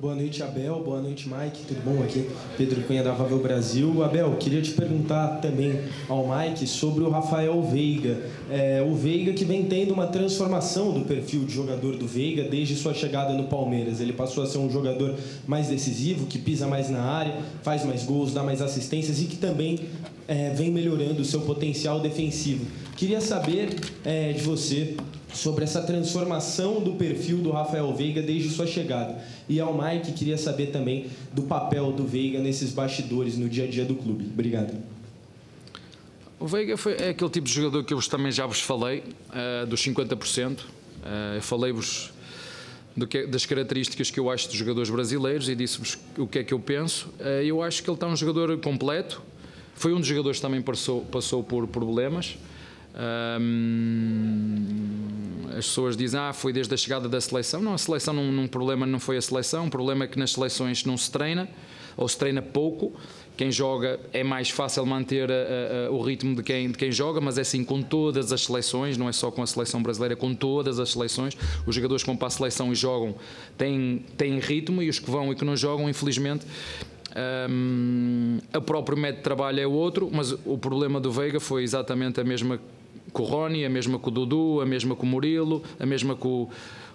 Boa 0.01 0.15
noite, 0.15 0.41
Abel. 0.41 0.81
Boa 0.83 0.99
noite, 0.99 1.29
Mike. 1.29 1.63
Tudo 1.67 1.83
bom? 1.85 2.01
Aqui 2.01 2.27
Pedro 2.57 2.81
Cunha 2.85 3.03
da 3.03 3.11
Vavel 3.11 3.37
Brasil. 3.37 4.03
Abel, 4.03 4.35
queria 4.39 4.59
te 4.59 4.71
perguntar 4.71 5.39
também 5.41 5.79
ao 6.09 6.27
Mike 6.27 6.65
sobre 6.65 7.03
o 7.03 7.09
Rafael 7.11 7.61
Veiga. 7.61 8.19
É, 8.49 8.81
o 8.81 8.95
Veiga 8.95 9.31
que 9.31 9.45
vem 9.45 9.65
tendo 9.65 9.93
uma 9.93 10.07
transformação 10.07 10.91
do 10.91 11.01
perfil 11.01 11.45
de 11.45 11.53
jogador 11.53 11.97
do 11.97 12.07
Veiga 12.07 12.45
desde 12.45 12.75
sua 12.77 12.95
chegada 12.95 13.33
no 13.33 13.43
Palmeiras. 13.43 14.01
Ele 14.01 14.11
passou 14.11 14.43
a 14.43 14.47
ser 14.47 14.57
um 14.57 14.71
jogador 14.71 15.13
mais 15.45 15.67
decisivo, 15.67 16.25
que 16.25 16.39
pisa 16.39 16.65
mais 16.65 16.89
na 16.89 17.03
área, 17.03 17.35
faz 17.61 17.85
mais 17.85 18.03
gols, 18.03 18.33
dá 18.33 18.41
mais 18.41 18.59
assistências 18.59 19.21
e 19.21 19.25
que 19.25 19.37
também 19.37 19.81
é, 20.27 20.51
vem 20.51 20.71
melhorando 20.71 21.21
o 21.21 21.25
seu 21.25 21.41
potencial 21.41 21.99
defensivo. 21.99 22.65
Queria 22.95 23.21
saber 23.21 23.75
é, 24.05 24.33
de 24.33 24.41
você 24.41 24.95
sobre 25.33 25.63
essa 25.63 25.81
transformação 25.81 26.81
do 26.81 26.93
perfil 26.93 27.37
do 27.37 27.51
Rafael 27.51 27.93
Veiga 27.95 28.21
desde 28.21 28.49
sua 28.49 28.67
chegada. 28.67 29.23
E 29.47 29.59
ao 29.59 29.73
Mike, 29.73 30.11
queria 30.13 30.37
saber 30.37 30.67
também 30.67 31.07
do 31.33 31.43
papel 31.43 31.91
do 31.91 32.05
Veiga 32.05 32.39
nesses 32.39 32.71
bastidores 32.71 33.37
no 33.37 33.49
dia 33.49 33.63
a 33.63 33.67
dia 33.67 33.85
do 33.85 33.95
clube. 33.95 34.25
Obrigado. 34.25 34.77
O 36.39 36.47
Veiga 36.47 36.75
foi, 36.75 36.93
é 36.93 37.09
aquele 37.09 37.29
tipo 37.29 37.47
de 37.47 37.53
jogador 37.53 37.83
que 37.83 37.93
eu 37.93 37.99
também 38.01 38.31
já 38.31 38.45
vos 38.45 38.59
falei, 38.59 39.03
uh, 39.29 39.65
dos 39.67 39.79
50%. 39.81 40.59
Uh, 40.59 40.65
eh, 41.03 41.37
eu 41.37 41.41
falei-vos 41.41 42.11
das 43.29 43.45
características 43.45 44.11
que 44.11 44.19
eu 44.19 44.29
acho 44.29 44.47
dos 44.47 44.57
jogadores 44.57 44.89
brasileiros 44.89 45.47
e 45.47 45.55
disse-vos 45.55 45.97
o 46.17 46.27
que 46.27 46.39
é 46.39 46.43
que 46.43 46.53
eu 46.53 46.59
penso. 46.59 47.09
Uh, 47.19 47.43
eu 47.43 47.61
acho 47.61 47.83
que 47.83 47.89
ele 47.89 47.95
está 47.95 48.07
um 48.07 48.15
jogador 48.15 48.57
completo. 48.57 49.21
Foi 49.75 49.93
um 49.93 49.99
dos 49.99 50.07
jogadores 50.07 50.37
que 50.37 50.41
também 50.41 50.61
passou, 50.61 51.01
passou 51.05 51.43
por 51.43 51.67
problemas. 51.67 52.37
Um, 53.39 54.81
as 55.49 55.65
pessoas 55.67 55.95
dizem, 55.97 56.19
ah, 56.19 56.33
foi 56.33 56.51
desde 56.53 56.73
a 56.73 56.77
chegada 56.77 57.07
da 57.09 57.21
seleção. 57.21 57.61
Não, 57.61 57.73
a 57.73 57.77
seleção, 57.77 58.13
num 58.13 58.47
problema 58.47 58.85
não 58.85 58.99
foi 58.99 59.17
a 59.17 59.21
seleção. 59.21 59.67
O 59.67 59.69
problema 59.69 60.05
é 60.05 60.07
que 60.07 60.17
nas 60.17 60.31
seleções 60.31 60.85
não 60.85 60.97
se 60.97 61.11
treina, 61.11 61.49
ou 61.97 62.07
se 62.07 62.17
treina 62.17 62.41
pouco. 62.41 62.93
Quem 63.37 63.51
joga 63.51 63.99
é 64.13 64.23
mais 64.23 64.49
fácil 64.49 64.85
manter 64.85 65.31
a, 65.31 65.87
a, 65.87 65.91
o 65.91 66.01
ritmo 66.01 66.35
de 66.35 66.43
quem, 66.43 66.69
de 66.69 66.77
quem 66.77 66.91
joga, 66.91 67.19
mas 67.19 67.37
é 67.37 67.41
assim 67.41 67.63
com 67.63 67.81
todas 67.81 68.31
as 68.31 68.41
seleções, 68.41 68.97
não 68.97 69.09
é 69.09 69.11
só 69.11 69.31
com 69.31 69.41
a 69.41 69.47
seleção 69.47 69.81
brasileira, 69.81 70.15
com 70.15 70.33
todas 70.35 70.79
as 70.79 70.91
seleções. 70.91 71.35
Os 71.65 71.73
jogadores 71.73 72.03
que 72.03 72.07
vão 72.07 72.17
para 72.17 72.27
a 72.27 72.31
seleção 72.31 72.71
e 72.71 72.75
jogam 72.75 73.15
têm, 73.57 74.05
têm 74.17 74.37
ritmo 74.39 74.81
e 74.83 74.89
os 74.89 74.99
que 74.99 75.09
vão 75.09 75.31
e 75.31 75.35
que 75.35 75.43
não 75.43 75.55
jogam, 75.55 75.89
infelizmente, 75.89 76.45
um, 77.49 78.39
o 78.55 78.61
próprio 78.61 78.97
método 78.97 79.17
de 79.17 79.23
trabalho 79.23 79.59
é 79.59 79.67
outro, 79.67 80.09
mas 80.11 80.31
o 80.45 80.57
problema 80.57 80.99
do 80.99 81.11
Veiga 81.11 81.39
foi 81.39 81.63
exatamente 81.63 82.19
a 82.19 82.23
mesma 82.23 82.59
com 83.11 83.23
o 83.23 83.25
Rony, 83.25 83.65
a 83.65 83.69
mesma 83.69 83.99
com 83.99 84.09
o 84.09 84.13
Dudu, 84.13 84.61
a 84.61 84.65
mesma 84.65 84.95
com 84.95 85.05
o 85.05 85.09
Murilo, 85.09 85.61
a 85.79 85.85
mesma 85.85 86.15
com, 86.15 86.49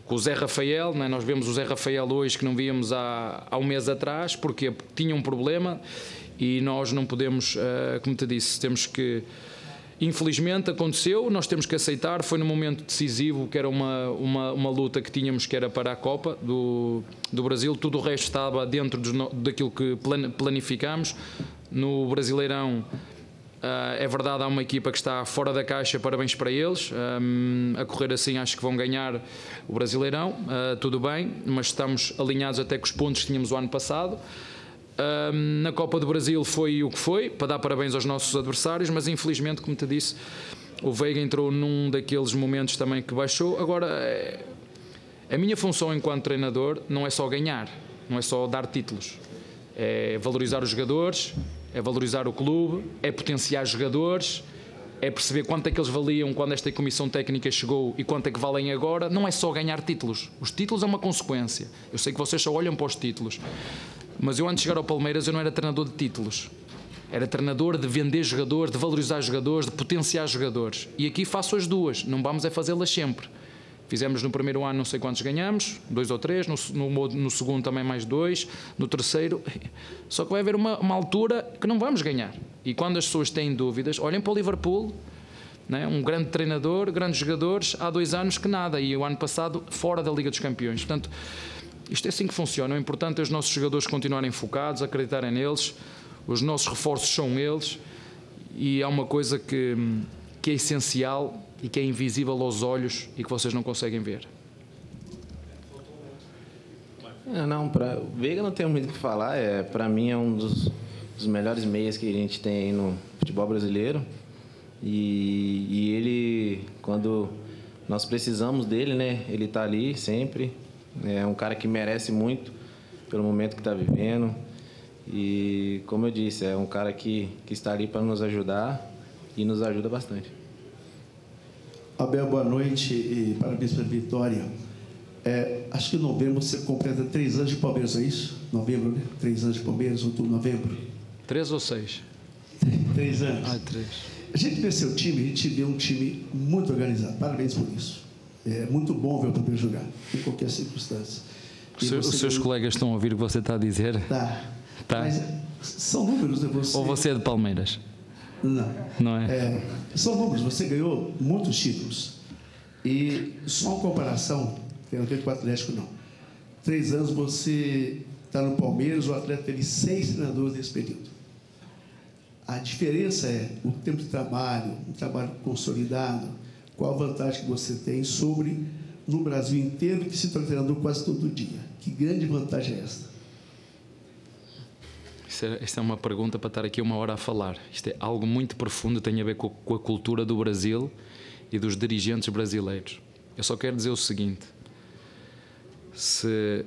com 0.06 0.14
o 0.14 0.18
Zé 0.18 0.32
Rafael. 0.32 0.94
Né? 0.94 1.08
Nós 1.08 1.24
vemos 1.24 1.46
o 1.48 1.52
Zé 1.52 1.64
Rafael 1.64 2.10
hoje 2.10 2.38
que 2.38 2.44
não 2.44 2.56
víamos 2.56 2.92
há, 2.92 3.46
há 3.50 3.58
um 3.58 3.64
mês 3.64 3.88
atrás, 3.88 4.34
porque 4.34 4.72
tinha 4.94 5.14
um 5.14 5.20
problema 5.20 5.80
e 6.38 6.60
nós 6.60 6.92
não 6.92 7.04
podemos, 7.04 7.56
uh, 7.56 8.00
como 8.02 8.16
te 8.16 8.26
disse, 8.26 8.60
temos 8.60 8.86
que. 8.86 9.22
Infelizmente 9.98 10.70
aconteceu, 10.70 11.30
nós 11.30 11.46
temos 11.46 11.64
que 11.64 11.74
aceitar. 11.74 12.22
Foi 12.22 12.38
no 12.38 12.44
momento 12.44 12.84
decisivo, 12.84 13.48
que 13.48 13.56
era 13.56 13.68
uma, 13.68 14.10
uma, 14.10 14.52
uma 14.52 14.70
luta 14.70 15.00
que 15.00 15.10
tínhamos, 15.10 15.46
que 15.46 15.56
era 15.56 15.70
para 15.70 15.92
a 15.92 15.96
Copa 15.96 16.36
do, 16.42 17.02
do 17.32 17.42
Brasil. 17.42 17.74
Tudo 17.74 17.98
o 17.98 18.00
resto 18.00 18.24
estava 18.24 18.66
dentro 18.66 19.00
daquilo 19.32 19.70
que 19.70 19.96
plan, 19.96 20.30
planificámos. 20.30 21.16
No 21.70 22.06
Brasileirão 22.08 22.84
Uh, 23.56 23.96
é 23.98 24.06
verdade, 24.06 24.42
há 24.42 24.46
uma 24.46 24.62
equipa 24.62 24.92
que 24.92 24.98
está 24.98 25.24
fora 25.24 25.52
da 25.52 25.64
caixa, 25.64 25.98
parabéns 25.98 26.34
para 26.34 26.50
eles. 26.50 26.92
Um, 26.92 27.74
a 27.76 27.84
correr 27.84 28.12
assim, 28.12 28.36
acho 28.36 28.54
que 28.54 28.62
vão 28.62 28.76
ganhar 28.76 29.20
o 29.66 29.72
Brasileirão, 29.72 30.30
uh, 30.30 30.76
tudo 30.76 31.00
bem, 31.00 31.32
mas 31.44 31.66
estamos 31.66 32.12
alinhados 32.18 32.60
até 32.60 32.76
com 32.78 32.84
os 32.84 32.92
pontos 32.92 33.22
que 33.22 33.28
tínhamos 33.28 33.50
o 33.50 33.56
ano 33.56 33.68
passado. 33.68 34.18
Um, 34.98 35.60
na 35.62 35.72
Copa 35.72 36.00
do 36.00 36.06
Brasil 36.06 36.42
foi 36.42 36.82
o 36.82 36.88
que 36.88 36.98
foi, 36.98 37.28
para 37.28 37.48
dar 37.48 37.58
parabéns 37.58 37.94
aos 37.94 38.04
nossos 38.04 38.34
adversários, 38.34 38.88
mas 38.88 39.06
infelizmente, 39.06 39.60
como 39.60 39.76
te 39.76 39.86
disse, 39.86 40.16
o 40.82 40.92
Veiga 40.92 41.20
entrou 41.20 41.50
num 41.50 41.90
daqueles 41.90 42.32
momentos 42.32 42.76
também 42.76 43.02
que 43.02 43.12
baixou. 43.12 43.60
Agora, 43.60 43.86
é, 43.86 44.44
a 45.30 45.36
minha 45.36 45.56
função 45.56 45.94
enquanto 45.94 46.24
treinador 46.24 46.80
não 46.88 47.06
é 47.06 47.10
só 47.10 47.28
ganhar, 47.28 47.68
não 48.08 48.18
é 48.18 48.22
só 48.22 48.46
dar 48.46 48.66
títulos, 48.66 49.18
é 49.76 50.16
valorizar 50.18 50.62
os 50.62 50.70
jogadores, 50.70 51.34
é 51.74 51.82
valorizar 51.82 52.26
o 52.26 52.32
clube, 52.32 52.84
é 53.02 53.12
potenciar 53.12 53.66
jogadores, 53.66 54.42
é 55.00 55.10
perceber 55.10 55.44
quanto 55.44 55.66
é 55.66 55.70
que 55.70 55.78
eles 55.78 55.90
valiam 55.90 56.32
quando 56.32 56.52
esta 56.52 56.70
comissão 56.72 57.08
técnica 57.08 57.50
chegou 57.50 57.94
e 57.98 58.04
quanto 58.04 58.28
é 58.28 58.30
que 58.30 58.40
valem 58.40 58.72
agora. 58.72 59.08
Não 59.08 59.26
é 59.26 59.30
só 59.30 59.52
ganhar 59.52 59.80
títulos. 59.82 60.30
Os 60.40 60.50
títulos 60.50 60.82
é 60.82 60.86
uma 60.86 60.98
consequência. 60.98 61.68
Eu 61.92 61.98
sei 61.98 62.12
que 62.12 62.18
vocês 62.18 62.40
só 62.40 62.52
olham 62.52 62.74
para 62.74 62.86
os 62.86 62.96
títulos. 62.96 63.38
Mas 64.18 64.38
eu 64.38 64.48
antes 64.48 64.62
de 64.62 64.68
chegar 64.68 64.78
ao 64.78 64.84
Palmeiras 64.84 65.26
eu 65.26 65.32
não 65.32 65.40
era 65.40 65.52
treinador 65.52 65.84
de 65.84 65.92
títulos. 65.92 66.50
Era 67.12 67.26
treinador 67.26 67.78
de 67.78 67.86
vender 67.86 68.22
jogadores, 68.24 68.72
de 68.72 68.78
valorizar 68.78 69.20
jogadores, 69.20 69.66
de 69.66 69.72
potenciar 69.72 70.26
jogadores. 70.26 70.88
E 70.98 71.06
aqui 71.06 71.24
faço 71.24 71.56
as 71.56 71.66
duas. 71.66 72.04
Não 72.04 72.22
vamos 72.22 72.44
é 72.44 72.50
fazê-las 72.50 72.90
sempre. 72.90 73.28
Fizemos 73.88 74.22
no 74.22 74.30
primeiro 74.30 74.64
ano 74.64 74.78
não 74.78 74.84
sei 74.84 74.98
quantos 74.98 75.22
ganhamos, 75.22 75.80
dois 75.88 76.10
ou 76.10 76.18
três, 76.18 76.46
no, 76.46 76.56
no, 76.74 77.08
no, 77.08 77.30
segundo 77.30 77.62
também 77.62 77.84
mais 77.84 78.04
dois, 78.04 78.48
no 78.76 78.88
terceiro. 78.88 79.42
Só 80.08 80.24
que 80.24 80.30
vai 80.32 80.40
haver 80.40 80.56
uma, 80.56 80.78
uma, 80.78 80.94
altura 80.94 81.48
que 81.60 81.66
não 81.66 81.78
vamos 81.78 82.02
ganhar. 82.02 82.34
E 82.64 82.74
quando 82.74 82.98
as 82.98 83.06
pessoas 83.06 83.30
têm 83.30 83.54
dúvidas, 83.54 84.00
olhem 84.00 84.20
para 84.20 84.32
o 84.32 84.34
Liverpool, 84.34 84.92
né? 85.68 85.86
um 85.86 86.02
grande 86.02 86.30
treinador, 86.30 86.90
grandes 86.90 87.20
jogadores, 87.20 87.76
há 87.78 87.88
dois 87.88 88.12
anos 88.12 88.38
que 88.38 88.48
nada, 88.48 88.80
e 88.80 88.96
o 88.96 89.04
ano 89.04 89.16
passado 89.16 89.62
fora 89.70 90.02
da 90.02 90.10
Liga 90.10 90.30
dos 90.30 90.40
Campeões. 90.40 90.84
Portanto, 90.84 91.08
isto 91.88 92.06
é 92.06 92.08
assim 92.08 92.26
que 92.26 92.34
funciona. 92.34 92.74
O 92.74 92.78
importante 92.78 93.20
é 93.20 93.22
os 93.22 93.30
nossos 93.30 93.52
jogadores 93.52 93.86
continuarem 93.86 94.32
focados, 94.32 94.82
acreditarem 94.82 95.30
neles, 95.30 95.74
os 96.26 96.42
nossos 96.42 96.66
reforços 96.66 97.08
são 97.08 97.38
eles, 97.38 97.78
e 98.56 98.82
há 98.82 98.88
uma 98.88 99.04
coisa 99.04 99.38
que, 99.38 99.76
que 100.42 100.50
é 100.50 100.54
essencial 100.54 101.45
e 101.62 101.68
que 101.68 101.80
é 101.80 101.84
invisível 101.84 102.40
aos 102.42 102.62
olhos 102.62 103.08
e 103.16 103.24
que 103.24 103.30
vocês 103.30 103.52
não 103.54 103.62
conseguem 103.62 104.00
ver? 104.00 104.26
É, 107.34 107.44
não, 107.44 107.68
para 107.68 108.00
Veiga 108.14 108.42
não 108.42 108.52
tenho 108.52 108.68
muito 108.68 108.88
o 108.88 108.92
que 108.92 108.98
falar. 108.98 109.36
É, 109.36 109.62
para 109.62 109.88
mim 109.88 110.10
é 110.10 110.16
um 110.16 110.36
dos, 110.36 110.70
dos, 111.16 111.26
melhores 111.26 111.64
meias 111.64 111.96
que 111.96 112.08
a 112.08 112.12
gente 112.12 112.40
tem 112.40 112.66
aí 112.66 112.72
no 112.72 112.96
futebol 113.18 113.48
brasileiro. 113.48 114.00
E, 114.80 115.66
e 115.68 115.90
ele, 115.94 116.64
quando 116.80 117.28
nós 117.88 118.04
precisamos 118.04 118.64
dele, 118.64 118.94
né? 118.94 119.24
Ele 119.28 119.46
está 119.46 119.64
ali 119.64 119.96
sempre. 119.96 120.52
É 121.04 121.26
um 121.26 121.34
cara 121.34 121.56
que 121.56 121.66
merece 121.66 122.12
muito 122.12 122.52
pelo 123.10 123.24
momento 123.24 123.54
que 123.54 123.60
está 123.60 123.74
vivendo. 123.74 124.32
E 125.08 125.82
como 125.86 126.06
eu 126.06 126.10
disse, 126.10 126.44
é 126.44 126.56
um 126.56 126.66
cara 126.66 126.92
que, 126.92 127.28
que 127.44 127.52
está 127.52 127.72
ali 127.72 127.88
para 127.88 128.02
nos 128.02 128.22
ajudar 128.22 128.88
e 129.36 129.44
nos 129.44 129.62
ajuda 129.62 129.88
bastante. 129.88 130.30
Abel, 131.98 132.28
boa 132.28 132.44
noite 132.44 132.92
e 132.92 133.36
parabéns 133.40 133.72
pela 133.72 133.88
vitória. 133.88 134.44
É, 135.24 135.66
acho 135.70 135.90
que 135.90 135.96
em 135.96 136.00
novembro 136.00 136.42
você 136.42 136.58
completa 136.58 137.02
três 137.04 137.36
anos 137.36 137.50
de 137.50 137.56
Palmeiras, 137.56 137.96
é 137.96 138.02
isso? 138.02 138.36
Novembro, 138.52 138.92
né? 138.92 139.00
Três 139.18 139.42
anos 139.44 139.56
de 139.56 139.62
Palmeiras, 139.62 140.02
outubro, 140.04 140.30
novembro. 140.30 140.76
Três 141.26 141.50
ou 141.50 141.58
seis? 141.58 142.02
Três 142.94 143.22
anos. 143.22 143.48
Ah, 143.48 143.58
três. 143.64 143.86
A 144.32 144.36
gente 144.36 144.60
vê 144.60 144.70
seu 144.70 144.94
time, 144.94 145.22
a 145.22 145.26
gente 145.26 145.48
vê 145.48 145.64
um 145.64 145.76
time 145.76 146.26
muito 146.34 146.70
organizado. 146.70 147.16
Parabéns 147.16 147.54
por 147.54 147.66
isso. 147.74 148.04
É 148.44 148.66
muito 148.66 148.92
bom 148.92 149.20
ver 149.22 149.28
o 149.28 149.32
Palmeiras 149.32 149.58
jogar, 149.58 149.84
em 150.14 150.18
qualquer 150.18 150.50
circunstância. 150.50 151.22
Os, 151.80 151.90
os 151.90 152.18
seus 152.18 152.38
colegas 152.38 152.74
estão 152.74 152.90
a 152.90 152.92
ouvir 152.92 153.12
o 153.12 153.16
que 153.16 153.22
você 153.22 153.38
está 153.38 153.54
a 153.54 153.58
dizer? 153.58 154.00
Tá. 154.06 154.44
tá. 154.86 155.00
Mas 155.00 155.20
são 155.62 156.06
números, 156.06 156.42
né? 156.42 156.50
Você... 156.52 156.76
Ou 156.76 156.84
você 156.84 157.10
é 157.10 157.14
de 157.14 157.20
Palmeiras? 157.20 157.80
Não. 158.42 158.74
Não 159.00 159.16
é? 159.18 159.36
é? 159.36 159.62
São 159.94 160.16
números, 160.16 160.42
você 160.42 160.66
ganhou 160.66 161.14
muitos 161.20 161.58
títulos. 161.58 162.16
E 162.84 163.34
só 163.46 163.74
uma 163.74 163.80
comparação, 163.80 164.54
tem 164.90 165.00
ver 165.00 165.22
com 165.22 165.30
o 165.30 165.32
Atlético, 165.32 165.72
não. 165.72 165.88
Três 166.62 166.92
anos 166.92 167.10
você 167.10 168.02
está 168.26 168.42
no 168.42 168.56
Palmeiras, 168.56 169.08
o 169.08 169.14
Atlético 169.14 169.46
teve 169.46 169.62
seis 169.62 170.10
treinadores 170.10 170.56
nesse 170.56 170.70
período. 170.70 171.10
A 172.46 172.58
diferença 172.58 173.26
é 173.26 173.50
o 173.64 173.72
tempo 173.72 173.98
de 173.98 174.04
trabalho, 174.04 174.72
um 174.88 174.92
trabalho 174.92 175.30
consolidado, 175.42 176.28
qual 176.76 176.94
a 176.94 176.96
vantagem 176.96 177.42
que 177.42 177.48
você 177.48 177.74
tem 177.74 178.04
sobre 178.04 178.64
no 179.06 179.24
Brasil 179.24 179.60
inteiro 179.60 180.04
que 180.04 180.16
se 180.16 180.28
torna 180.28 180.46
treinador 180.46 180.76
quase 180.76 181.04
todo 181.04 181.28
dia. 181.28 181.58
Que 181.80 181.90
grande 181.90 182.26
vantagem 182.26 182.76
é 182.76 182.80
essa? 182.80 183.15
Esta 185.26 185.46
é, 185.46 185.80
é 185.80 185.80
uma 185.80 185.96
pergunta 185.96 186.38
para 186.38 186.48
estar 186.48 186.64
aqui 186.64 186.80
uma 186.80 186.96
hora 186.96 187.14
a 187.14 187.16
falar. 187.16 187.58
Isto 187.72 187.88
é 187.88 187.96
algo 187.98 188.26
muito 188.26 188.56
profundo, 188.56 189.00
tem 189.00 189.20
a 189.20 189.24
ver 189.24 189.34
com, 189.36 189.50
com 189.50 189.74
a 189.74 189.78
cultura 189.78 190.24
do 190.24 190.36
Brasil 190.36 190.90
e 191.50 191.58
dos 191.58 191.76
dirigentes 191.76 192.28
brasileiros. 192.28 193.00
Eu 193.36 193.42
só 193.42 193.56
quero 193.56 193.76
dizer 193.76 193.90
o 193.90 193.96
seguinte: 193.96 194.46
se 195.92 196.64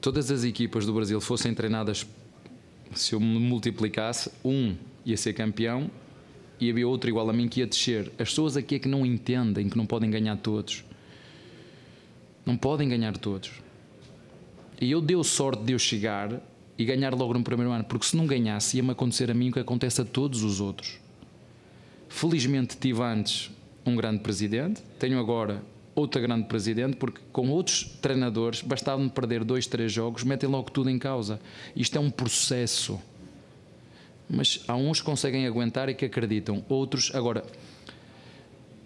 todas 0.00 0.30
as 0.30 0.44
equipas 0.44 0.84
do 0.84 0.92
Brasil 0.92 1.20
fossem 1.20 1.54
treinadas, 1.54 2.06
se 2.94 3.14
eu 3.14 3.20
me 3.20 3.38
multiplicasse, 3.38 4.30
um 4.44 4.76
ia 5.04 5.16
ser 5.16 5.32
campeão 5.32 5.90
e 6.60 6.70
havia 6.70 6.86
outro 6.86 7.08
igual 7.08 7.28
a 7.30 7.32
mim 7.32 7.48
que 7.48 7.60
ia 7.60 7.66
descer. 7.66 8.12
As 8.18 8.28
pessoas 8.28 8.56
aqui 8.56 8.74
é 8.74 8.78
que 8.78 8.88
não 8.88 9.06
entendem 9.06 9.68
que 9.68 9.78
não 9.78 9.86
podem 9.86 10.10
ganhar 10.10 10.36
todos. 10.36 10.84
Não 12.44 12.56
podem 12.56 12.88
ganhar 12.88 13.16
todos. 13.16 13.50
E 14.80 14.90
eu 14.90 15.00
deu 15.00 15.24
sorte 15.24 15.62
de 15.62 15.72
eu 15.72 15.78
chegar 15.78 16.40
e 16.80 16.84
ganhar 16.86 17.12
logo 17.12 17.34
no 17.34 17.44
primeiro 17.44 17.70
ano, 17.70 17.84
porque 17.84 18.06
se 18.06 18.16
não 18.16 18.26
ganhasse 18.26 18.78
ia-me 18.78 18.92
acontecer 18.92 19.30
a 19.30 19.34
mim 19.34 19.50
o 19.50 19.52
que 19.52 19.58
acontece 19.58 20.00
a 20.00 20.04
todos 20.04 20.42
os 20.42 20.62
outros. 20.62 20.98
Felizmente 22.08 22.74
tive 22.74 23.02
antes 23.02 23.50
um 23.84 23.94
grande 23.94 24.20
presidente, 24.20 24.80
tenho 24.98 25.20
agora 25.20 25.62
outra 25.94 26.22
grande 26.22 26.46
presidente, 26.46 26.96
porque 26.96 27.20
com 27.32 27.50
outros 27.50 27.84
treinadores 28.00 28.62
bastava-me 28.62 29.10
perder 29.10 29.44
dois, 29.44 29.66
três 29.66 29.92
jogos, 29.92 30.24
metem 30.24 30.48
logo 30.48 30.70
tudo 30.70 30.88
em 30.88 30.98
causa. 30.98 31.38
Isto 31.76 31.98
é 31.98 32.00
um 32.00 32.10
processo. 32.10 32.98
Mas 34.26 34.64
há 34.66 34.74
uns 34.74 35.00
que 35.00 35.04
conseguem 35.04 35.46
aguentar 35.46 35.90
e 35.90 35.94
que 35.94 36.06
acreditam, 36.06 36.64
outros. 36.66 37.14
Agora, 37.14 37.44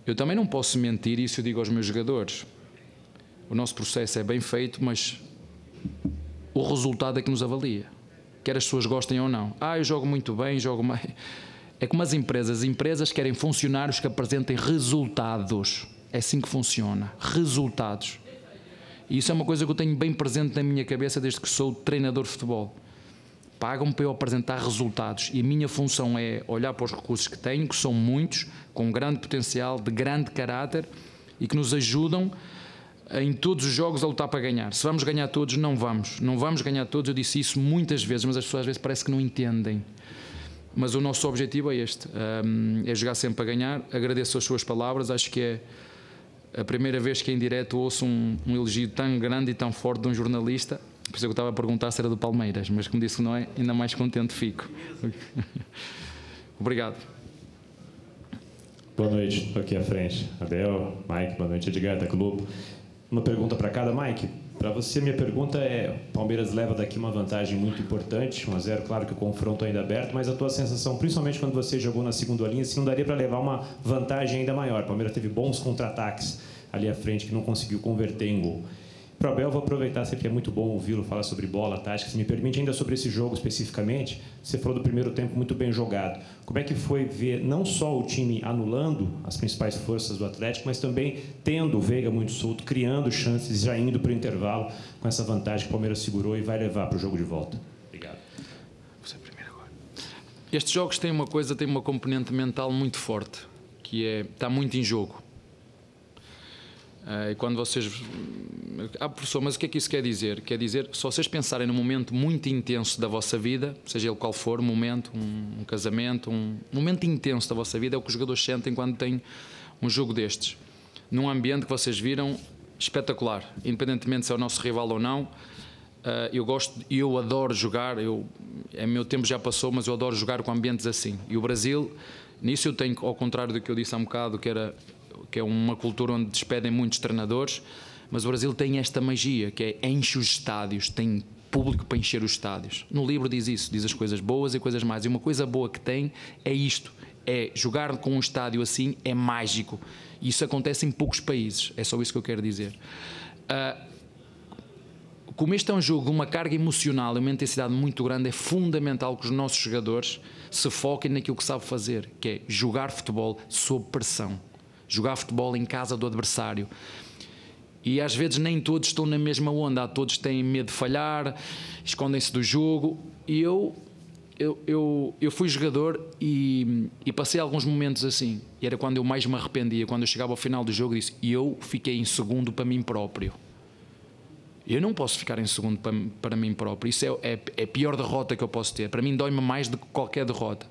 eu 0.05 0.17
também 0.17 0.35
não 0.35 0.49
posso 0.49 0.81
mentir, 0.81 1.21
isso 1.21 1.39
eu 1.39 1.45
digo 1.45 1.61
aos 1.61 1.69
meus 1.69 1.87
jogadores. 1.87 2.45
O 3.49 3.55
nosso 3.55 3.73
processo 3.73 4.19
é 4.19 4.25
bem 4.25 4.41
feito, 4.41 4.83
mas 4.83 5.21
o 6.55 6.63
resultado 6.63 7.19
é 7.19 7.23
que 7.23 7.31
nos 7.31 7.43
avalia. 7.43 7.87
Quer 8.45 8.57
as 8.57 8.65
pessoas 8.65 8.87
gostem 8.87 9.21
ou 9.21 9.29
não. 9.29 9.55
Ah, 9.61 9.77
eu 9.77 9.85
jogo 9.85 10.07
muito 10.07 10.35
bem, 10.35 10.59
jogo 10.59 10.83
mais. 10.83 11.05
É 11.81 11.87
como 11.87 12.03
as 12.03 12.13
empresas. 12.13 12.59
As 12.59 12.65
empresas 12.65 13.11
querem 13.11 13.35
funcionários 13.35 13.99
que 13.99 14.07
apresentem 14.07 14.57
resultados. 14.57 15.87
É 16.13 16.19
assim 16.19 16.41
que 16.41 16.49
funciona. 16.49 17.13
Resultados. 17.19 18.21
E 19.11 19.19
isso 19.19 19.33
é 19.33 19.35
uma 19.35 19.45
coisa 19.45 19.65
que 19.65 19.71
eu 19.71 19.75
tenho 19.75 19.97
bem 19.97 20.13
presente 20.13 20.55
na 20.55 20.63
minha 20.63 20.85
cabeça 20.85 21.21
desde 21.21 21.41
que 21.41 21.49
sou 21.49 21.75
treinador 21.75 22.23
de 22.23 22.31
futebol. 22.31 22.77
Pagam-me 23.59 23.93
para 23.93 24.05
eu 24.05 24.11
apresentar 24.11 24.59
resultados. 24.59 25.31
E 25.33 25.41
a 25.41 25.43
minha 25.43 25.69
função 25.69 26.19
é 26.19 26.43
olhar 26.47 26.73
para 26.75 26.85
os 26.85 26.93
recursos 26.93 27.27
que 27.27 27.37
tenho, 27.37 27.67
que 27.67 27.75
são 27.75 27.93
muitos, 27.93 28.47
com 28.73 28.93
grande 28.93 29.19
potencial, 29.19 29.81
de 29.81 29.91
grande 29.91 30.31
caráter 30.31 30.89
e 31.41 31.49
que 31.49 31.57
nos 31.57 31.75
ajudam 31.75 32.31
em 33.23 33.33
todos 33.33 33.65
os 33.65 33.73
jogos 33.73 34.03
a 34.03 34.07
lutar 34.07 34.29
para 34.29 34.41
ganhar. 34.41 34.73
Se 34.73 34.83
vamos 34.85 35.03
ganhar 35.05 35.29
todos, 35.29 35.57
não 35.57 35.77
vamos. 35.77 36.21
Não 36.21 36.39
vamos 36.39 36.63
ganhar 36.63 36.87
todos. 36.87 37.09
Eu 37.09 37.15
disse 37.15 37.39
isso 37.39 37.59
muitas 37.59 38.03
vezes, 38.03 38.25
mas 38.25 38.37
as 38.37 38.45
pessoas 38.45 38.61
às 38.61 38.67
vezes 38.67 38.79
parece 38.79 39.05
que 39.05 39.11
não 39.11 39.21
entendem. 39.21 39.85
Mas 40.75 40.95
o 40.95 41.01
nosso 41.01 41.29
objetivo 41.29 41.71
é 41.71 41.77
este: 41.77 42.09
um, 42.09 42.83
é 42.87 42.95
jogar 42.95 43.15
sempre 43.15 43.37
para 43.37 43.45
ganhar. 43.45 43.83
Agradeço 43.93 44.37
as 44.39 44.45
suas 44.45 44.65
palavras. 44.65 45.11
Acho 45.11 45.31
que 45.31 45.41
é 45.41 45.61
a 46.57 46.65
primeira 46.65 46.99
vez 46.99 47.23
que 47.23 47.31
em 47.31 47.39
direto 47.39 47.79
ouço 47.79 48.05
um, 48.05 48.37
um 48.47 48.55
elogio 48.55 48.89
tão 48.89 49.19
grande 49.19 49.51
e 49.51 49.55
tão 49.55 49.73
forte 49.73 50.03
de 50.03 50.09
um 50.09 50.15
jornalista. 50.15 50.81
Por 51.11 51.17
isso 51.17 51.27
eu 51.27 51.31
estava 51.31 51.51
a 51.51 51.53
perguntar 51.53 51.91
se 51.91 52.01
era 52.01 52.09
do 52.09 52.17
Palmeiras, 52.17 52.71
mas 52.71 52.89
como 52.89 53.01
disse 53.01 53.17
que 53.17 53.23
não 53.23 53.37
é, 53.37 53.47
ainda 53.57 53.75
mais 53.75 53.95
contente 53.95 54.33
fico. 54.33 54.69
Obrigado. 56.59 56.97
Boa 58.97 59.11
noite, 59.11 59.47
estou 59.47 59.61
aqui 59.61 59.77
à 59.77 59.83
frente. 59.83 60.29
Abel, 60.41 61.05
Mike, 61.09 61.37
boa 61.37 61.49
noite, 61.49 61.69
Edgar 61.69 61.99
da 61.99 62.07
Clube. 62.07 62.45
Uma 63.15 63.23
pergunta 63.23 63.55
para 63.55 63.71
cada, 63.71 63.93
Mike. 63.93 64.29
Para 64.59 64.73
você, 64.73 65.01
minha 65.01 65.15
pergunta 65.15 65.59
é: 65.59 66.01
Palmeiras 66.13 66.53
leva 66.53 66.75
daqui 66.75 66.99
uma 66.99 67.13
vantagem 67.13 67.57
muito 67.57 67.81
importante, 67.81 68.51
1 68.51 68.57
a 68.57 68.59
0 68.59 68.83
claro 68.83 69.07
que 69.07 69.13
o 69.13 69.15
confronto 69.15 69.65
ainda 69.65 69.79
aberto, 69.83 70.13
mas 70.13 70.29
a 70.29 70.35
tua 70.35 70.51
sensação, 70.51 70.97
principalmente 70.97 71.39
quando 71.39 71.53
você 71.53 71.79
jogou 71.79 72.03
na 72.03 72.11
segunda 72.11 72.49
linha, 72.49 72.65
se 72.65 72.77
não 72.77 72.85
daria 72.85 73.05
para 73.05 73.15
levar 73.15 73.39
uma 73.39 73.69
vantagem 73.85 74.41
ainda 74.41 74.53
maior. 74.53 74.85
Palmeiras 74.85 75.15
teve 75.15 75.29
bons 75.29 75.61
contra-ataques 75.61 76.41
ali 76.73 76.89
à 76.89 76.95
frente 76.95 77.27
que 77.27 77.33
não 77.33 77.43
conseguiu 77.43 77.79
converter 77.79 78.27
em 78.27 78.43
gol. 78.43 78.65
Para 79.19 79.31
Abel, 79.31 79.51
vou 79.51 79.63
aproveitar, 79.63 80.05
sempre 80.05 80.29
é 80.29 80.31
muito 80.31 80.51
bom 80.51 80.69
ouvi-lo 80.69 81.03
falar 81.05 81.23
sobre 81.23 81.47
bola, 81.47 81.79
tática. 81.79 82.11
Se 82.11 82.17
me 82.17 82.25
permite, 82.25 82.59
ainda 82.59 82.73
sobre 82.73 82.95
esse 82.95 83.09
jogo 83.09 83.35
especificamente, 83.35 84.21
você 84.43 84.59
falou 84.59 84.77
do 84.77 84.83
primeiro 84.83 85.13
tempo 85.13 85.35
muito 85.35 85.55
bem 85.55 85.73
jogado. 85.73 86.23
Como 86.45 86.59
é 86.59 86.63
que 86.63 86.75
foi 86.75 87.05
ver 87.05 87.43
não 87.43 87.65
só 87.65 87.99
o 87.99 88.03
time 88.03 88.43
anulando 88.45 89.09
as 89.25 89.37
principais 89.37 89.77
forças 89.77 90.19
do 90.19 90.27
Atlético, 90.27 90.67
mas 90.67 90.79
também 90.79 91.21
tendo 91.43 91.79
o 91.79 91.81
Veiga 91.81 92.11
muito 92.11 92.33
solto, 92.33 92.65
criando 92.65 93.11
chances, 93.11 93.63
já 93.63 93.79
indo 93.79 93.99
para 93.99 94.11
o 94.11 94.15
intervalo 94.15 94.71
com 95.01 95.09
essa 95.09 95.23
vantagem 95.23 95.67
que 95.67 95.71
o 95.71 95.73
Palmeiras 95.73 96.01
segurou 96.01 96.37
e 96.37 96.43
vai 96.43 96.59
levar 96.59 96.89
para 96.89 96.97
o 96.97 97.01
jogo 97.01 97.17
de 97.17 97.25
volta? 97.25 97.59
Obrigado. 97.89 98.19
Você 99.03 99.17
primeiro 99.17 99.53
agora. 99.53 99.71
Estes 100.53 100.73
jogos 100.73 100.99
têm 100.99 101.11
uma 101.11 101.27
coisa, 101.27 101.55
têm 101.55 101.67
uma 101.67 101.81
componente 101.81 102.33
mental 102.33 102.71
muito 102.71 102.99
forte, 102.99 103.47
que 103.83 104.05
é 104.05 104.21
está 104.21 104.51
muito 104.51 104.77
em 104.77 104.83
jogo. 104.83 105.24
Uh, 107.05 107.33
e 107.33 107.35
quando 107.35 107.57
vocês. 107.57 108.03
Ah, 108.99 109.09
professor, 109.09 109.41
mas 109.41 109.57
o 109.57 109.59
que 109.59 109.67
é 109.67 109.69
que 109.69 109.77
isso 109.77 109.91
quer 109.91 110.03
dizer? 110.03 110.41
Quer 110.41 110.57
dizer, 110.57 110.89
se 110.93 111.03
vocês 111.03 111.29
pensarem 111.29 111.67
num 111.67 111.75
momento 111.75 112.15
muito 112.15 112.49
intenso 112.49 113.01
da 113.01 113.07
vossa 113.07 113.39
vida, 113.39 113.77
seja 113.85 114.09
ele 114.09 114.17
qual 114.17 114.33
for, 114.33 114.59
um 114.59 114.65
momento, 114.65 115.13
um, 115.15 115.61
um 115.61 115.65
casamento, 115.65 116.31
um, 116.31 116.57
momento 116.73 117.05
intenso 117.05 117.49
da 117.49 117.55
vossa 117.55 117.79
vida, 117.79 117.95
é 117.95 117.99
o 117.99 118.01
que 118.01 118.09
os 118.09 118.13
jogadores 118.15 118.43
sentem 118.43 118.75
quando 118.75 118.97
têm 118.97 119.23
um 119.83 119.89
jogo 119.89 120.15
destes. 120.15 120.57
Num 121.11 121.29
ambiente 121.29 121.65
que 121.65 121.71
vocês 121.71 121.99
viram 122.01 122.39
espetacular, 122.79 123.45
independentemente 123.65 124.27
se 124.27 124.33
é 124.33 124.35
o 124.35 124.39
nosso 124.39 124.61
rival 124.61 124.89
ou 124.89 124.99
não. 124.99 125.23
Uh, 125.23 126.29
eu 126.33 126.45
gosto, 126.45 126.81
eu 126.91 127.17
adoro 127.19 127.55
jogar, 127.55 127.99
eu, 127.99 128.27
é 128.73 128.87
meu 128.87 129.05
tempo 129.05 129.27
já 129.27 129.39
passou, 129.39 129.71
mas 129.71 129.87
eu 129.87 129.95
adoro 129.95 130.17
jogar 130.17 130.43
com 130.43 130.51
ambientes 130.51 130.87
assim. 130.87 131.19
E 131.29 131.37
o 131.37 131.41
Brasil, 131.41 131.95
nisso 132.43 132.67
eu 132.67 132.73
tenho, 132.73 132.97
ao 133.03 133.15
contrário 133.15 133.53
do 133.53 133.61
que 133.61 133.71
eu 133.71 133.75
disse 133.75 133.95
há 133.95 133.99
um 133.99 134.05
bocado, 134.05 134.39
que 134.39 134.49
era 134.49 134.75
que 135.31 135.39
é 135.39 135.43
uma 135.43 135.77
cultura 135.77 136.13
onde 136.13 136.31
despedem 136.31 136.71
muitos 136.71 136.99
treinadores, 136.99 137.63
mas 138.11 138.25
o 138.25 138.29
Brasil 138.29 138.55
tem 138.55 138.79
esta 138.79 139.01
magia, 139.01 139.51
que 139.51 139.79
é 139.83 139.89
enche 139.89 140.19
os 140.19 140.27
estádios, 140.27 140.89
tem 140.89 141.25
público 141.51 141.85
para 141.87 141.97
encher 141.97 142.23
os 142.23 142.33
estádios. 142.33 142.85
No 142.91 143.07
livro 143.07 143.29
diz 143.29 143.47
isso, 143.47 143.71
diz 143.73 143.85
as 143.85 143.93
coisas 143.93 144.21
boas 144.21 144.55
e 144.55 144.61
coisas 144.61 144.83
más. 144.83 145.05
E 145.05 145.09
uma 145.09 145.21
coisa 145.21 145.47
boa 145.47 145.69
que 145.69 145.79
tem 145.79 146.13
é 146.45 146.53
isto, 146.53 146.93
é 147.27 147.51
jogar 147.55 147.97
com 147.99 148.11
um 148.11 148.19
estádio 148.19 148.61
assim 148.61 148.97
é 149.05 149.15
mágico. 149.15 149.81
E 150.21 150.29
isso 150.29 150.45
acontece 150.45 150.85
em 150.85 150.91
poucos 150.91 151.21
países, 151.21 151.73
é 151.77 151.85
só 151.85 152.01
isso 152.03 152.13
que 152.13 152.19
eu 152.19 152.23
quero 152.23 152.43
dizer. 152.43 152.77
Uh, 153.45 153.95
como 155.37 155.55
este 155.55 155.71
é 155.71 155.75
um 155.75 155.81
jogo 155.81 156.05
de 156.05 156.11
uma 156.11 156.27
carga 156.27 156.55
emocional 156.55 157.17
e 157.17 157.19
uma 157.19 157.31
intensidade 157.31 157.73
muito 157.73 158.03
grande, 158.05 158.29
é 158.29 158.33
fundamental 158.33 159.17
que 159.17 159.25
os 159.25 159.31
nossos 159.31 159.59
jogadores 159.59 160.21
se 160.51 160.71
foquem 160.71 161.11
naquilo 161.11 161.37
que 161.37 161.43
sabem 161.43 161.67
fazer, 161.67 162.11
que 162.21 162.29
é 162.29 162.41
jogar 162.47 162.91
futebol 162.91 163.41
sob 163.49 163.87
pressão 163.91 164.41
jogar 164.95 165.17
futebol 165.17 165.57
em 165.57 165.65
casa 165.65 165.97
do 165.97 166.07
adversário. 166.07 166.69
E 167.85 168.01
às 168.01 168.15
vezes 168.15 168.39
nem 168.39 168.61
todos 168.61 168.89
estão 168.89 169.05
na 169.05 169.19
mesma 169.19 169.53
onda, 169.53 169.87
todos 169.87 170.17
têm 170.17 170.43
medo 170.43 170.67
de 170.67 170.73
falhar, 170.73 171.37
escondem-se 171.85 172.33
do 172.33 172.43
jogo. 172.43 172.99
E 173.29 173.41
eu, 173.41 173.75
eu, 174.39 174.59
eu, 174.67 175.15
eu 175.21 175.31
fui 175.31 175.49
jogador 175.49 176.01
e, 176.19 176.89
e, 177.05 177.13
passei 177.13 177.39
alguns 177.39 177.65
momentos 177.65 178.03
assim. 178.05 178.41
E 178.61 178.67
era 178.67 178.79
quando 178.79 178.97
eu 178.97 179.05
mais 179.05 179.27
me 179.27 179.35
arrependia, 179.35 179.87
quando 179.87 180.03
eu 180.03 180.07
chegava 180.07 180.33
ao 180.33 180.37
final 180.37 180.65
do 180.65 180.73
jogo 180.73 180.95
e 180.95 180.99
disse: 180.99 181.15
Eu 181.23 181.59
fiquei 181.61 181.99
em 181.99 182.05
segundo 182.07 182.51
para 182.51 182.65
mim 182.65 182.81
próprio. 182.81 183.35
Eu 184.67 184.81
não 184.81 184.95
posso 184.95 185.19
ficar 185.19 185.39
em 185.39 185.47
segundo 185.47 185.79
para, 185.79 185.93
para 186.23 186.37
mim 186.37 186.55
próprio. 186.55 186.89
Isso 186.89 187.05
é, 187.05 187.09
é, 187.23 187.39
é 187.55 187.65
a 187.65 187.67
pior 187.67 187.97
derrota 187.97 188.35
que 188.35 188.43
eu 188.43 188.49
posso 188.49 188.75
ter. 188.75 188.89
Para 188.89 189.03
mim, 189.03 189.15
dói-me 189.15 189.43
mais 189.43 189.69
do 189.69 189.77
que 189.77 189.85
qualquer 189.93 190.25
derrota. 190.25 190.67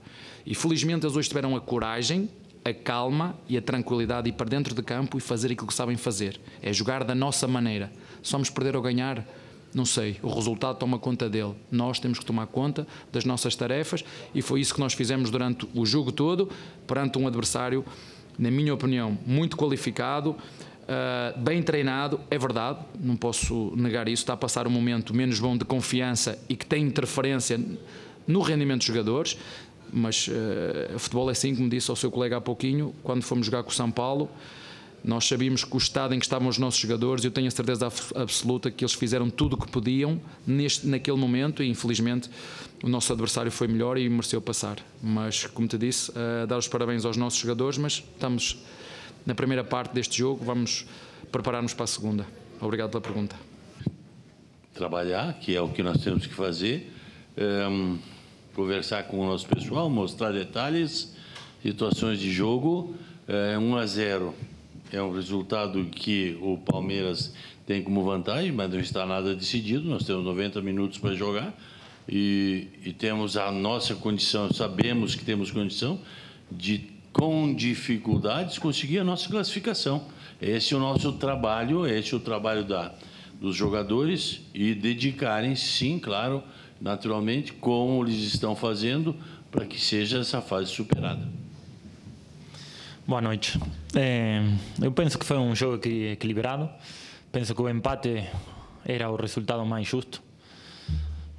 E 0.46 0.56
felizmente 0.56 1.06
eles 1.06 1.16
hoje 1.16 1.28
tiveram 1.28 1.56
a 1.56 1.62
coragem 1.62 2.28
a 2.66 2.74
calma 2.74 3.36
e 3.47 3.57
a 3.57 3.61
tranquilidade 3.61 4.24
de 4.24 4.30
ir 4.30 4.34
para 4.34 4.49
dentro 4.49 4.74
de 4.74 4.82
campo 4.82 5.18
e 5.18 5.22
fazer 5.22 5.51
aquilo 5.51 5.68
que 5.68 5.74
sabem 5.74 5.97
fazer. 5.97 6.39
É 6.61 6.72
jogar 6.72 7.03
da 7.03 7.14
nossa 7.14 7.47
maneira. 7.47 7.91
Somos 8.22 8.49
perder 8.49 8.76
ou 8.76 8.82
ganhar? 8.82 9.26
Não 9.74 9.86
sei. 9.86 10.18
O 10.22 10.30
resultado 10.30 10.78
toma 10.78 10.99
conta 10.99 11.30
dele. 11.30 11.55
Nós 11.72 11.99
temos 11.99 12.20
que 12.20 12.26
tomar 12.26 12.47
conta 12.47 12.88
das 13.11 13.26
nossas 13.26 13.55
tarefas 13.55 14.03
e 14.34 14.41
foi 14.41 14.61
isso 14.61 14.74
que 14.74 14.80
nós 14.80 14.93
fizemos 14.93 15.30
durante 15.30 15.68
o 15.74 15.86
jogo 15.86 16.11
todo, 16.11 16.49
perante 16.88 17.18
um 17.18 17.28
adversário, 17.28 17.84
na 18.38 18.51
minha 18.51 18.74
opinião, 18.74 19.18
muito 19.26 19.57
qualificado. 19.57 20.36
Uh, 20.84 21.39
bem 21.39 21.64
treinado, 21.64 22.20
é 22.30 22.38
verdade, 22.38 22.80
não 22.99 23.16
posso 23.16 23.74
negar 23.76 24.07
isso. 24.07 24.24
Está 24.24 24.34
a 24.34 24.38
passar 24.38 24.68
um 24.68 24.70
momento 24.70 25.14
menos 25.14 25.39
bom 25.39 25.57
de 25.57 25.66
confiança 25.66 26.38
e 26.47 26.55
que 26.55 26.66
tem 26.66 26.84
interferência 26.84 27.59
no 28.28 28.41
rendimento 28.41 28.80
dos 28.80 28.88
jogadores 28.88 29.38
mas 29.94 30.28
uh, 30.28 30.98
futebol 30.98 31.30
é 31.30 31.32
assim, 31.32 31.56
como 31.56 31.70
disse 31.70 31.89
ao 31.89 31.96
seu 31.96 32.10
colega 32.10 32.38
há 32.38 32.41
pouquinho, 32.41 32.94
quando 33.04 33.22
fomos 33.22 33.46
jogar 33.46 33.64
com 33.64 33.70
o 33.70 33.74
São 33.74 33.91
Paulo, 33.91 34.30
nós 35.04 35.28
sabíamos 35.28 35.64
que 35.64 35.76
o 35.76 35.78
estado 35.78 36.14
em 36.14 36.20
que 36.20 36.26
estavam 36.26 36.48
os 36.48 36.58
nossos 36.58 36.80
jogadores, 36.80 37.24
eu 37.26 37.32
tenho 37.32 37.48
a 37.48 37.52
certeza 37.52 37.91
absoluta 38.16 38.72
que 38.72 38.84
eles 38.84 38.94
fizeram 38.94 39.30
tudo 39.30 39.54
o 39.54 39.58
que 39.58 39.70
podiam 39.70 40.20
neste, 40.48 40.88
naquele 40.88 41.18
momento 41.18 41.62
e 41.62 41.70
infelizmente 41.70 42.30
o 42.82 42.88
nosso 42.88 43.12
adversário 43.12 43.52
foi 43.52 43.68
melhor 43.68 43.98
e 43.98 44.10
mereceu 44.10 44.41
passar. 44.41 44.78
Mas, 45.02 45.46
como 45.46 45.68
te 45.68 45.78
disse, 45.78 46.10
uh, 46.12 46.48
dar 46.48 46.58
os 46.58 46.68
parabéns 46.68 47.06
aos 47.06 47.18
nossos 47.18 47.39
jogadores, 47.39 47.78
mas 47.78 48.04
estamos 48.14 48.58
na 49.26 49.36
primeira 49.36 49.64
parte 49.64 49.94
deste 49.94 50.18
jogo, 50.18 50.44
vamos 50.44 50.86
preparar-nos 51.32 51.74
para 51.74 51.84
a 51.84 51.88
segunda. 51.88 52.26
Obrigado 52.60 52.89
pela 52.89 53.02
pergunta. 53.02 53.36
Trabalhar, 54.74 55.34
que 55.34 55.56
é 55.56 55.62
o 55.62 55.70
que 55.70 55.84
nós 55.84 56.02
temos 56.02 56.26
que 56.26 56.34
fazer. 56.34 56.91
Um 57.38 57.98
conversar 58.54 59.04
com 59.04 59.20
o 59.20 59.26
nosso 59.26 59.47
pessoal, 59.47 59.89
mostrar 59.89 60.32
detalhes, 60.32 61.16
situações 61.62 62.20
de 62.20 62.32
jogo. 62.32 62.95
É, 63.28 63.58
1 63.58 63.76
a 63.76 63.86
0 63.86 64.34
é 64.91 65.01
um 65.01 65.12
resultado 65.12 65.86
que 65.86 66.38
o 66.41 66.58
Palmeiras 66.58 67.34
tem 67.66 67.82
como 67.82 68.04
vantagem, 68.04 68.51
mas 68.51 68.70
não 68.70 68.80
está 68.80 69.06
nada 69.06 69.36
decidido. 69.36 69.88
Nós 69.89 70.06
temos 70.06 70.24
90 70.24 70.62
minutos 70.62 70.99
para 70.99 71.14
jogar 71.14 71.54
e, 72.08 72.68
e 72.86 72.93
temos 72.93 73.38
a 73.38 73.51
nossa 73.51 73.95
condição, 73.95 74.51
sabemos 74.51 75.16
que 75.16 75.24
temos 75.24 75.49
condição 75.49 75.99
de, 76.51 76.89
com 77.12 77.54
dificuldades, 77.54 78.60
conseguir 78.60 78.99
a 78.99 79.04
nossa 79.04 79.30
classificação. 79.30 80.06
Esse 80.41 80.74
é 80.74 80.78
o 80.78 80.80
nosso 80.80 81.14
trabalho, 81.14 81.88
esse 81.88 82.14
é 82.14 82.18
o 82.18 82.20
trabalho 82.20 82.66
da, 82.66 82.93
dos 83.39 83.56
jogadores 83.56 84.41
e 84.54 84.76
dedicarem, 84.76 85.56
sim, 85.56 85.97
claro, 85.97 86.43
naturalmente, 86.84 87.54
como 87.54 88.04
eles 88.04 88.18
estão 88.34 88.58
fazendo 88.58 89.16
para 89.50 89.66
que 89.66 89.80
seja 89.80 90.20
essa 90.20 90.42
fase 90.42 90.70
superada. 90.70 91.26
Boa 93.08 93.22
noite. 93.22 93.58
É, 93.96 94.42
eu 94.82 94.92
penso 94.92 95.18
que 95.18 95.26
foi 95.26 95.38
um 95.38 95.56
jogo 95.56 95.80
equilibrado. 95.88 96.70
Penso 97.32 97.56
que 97.56 97.62
o 97.62 97.70
empate 97.70 98.30
era 98.86 99.10
o 99.10 99.16
resultado 99.16 99.66
mais 99.66 99.88
justo. 99.88 100.22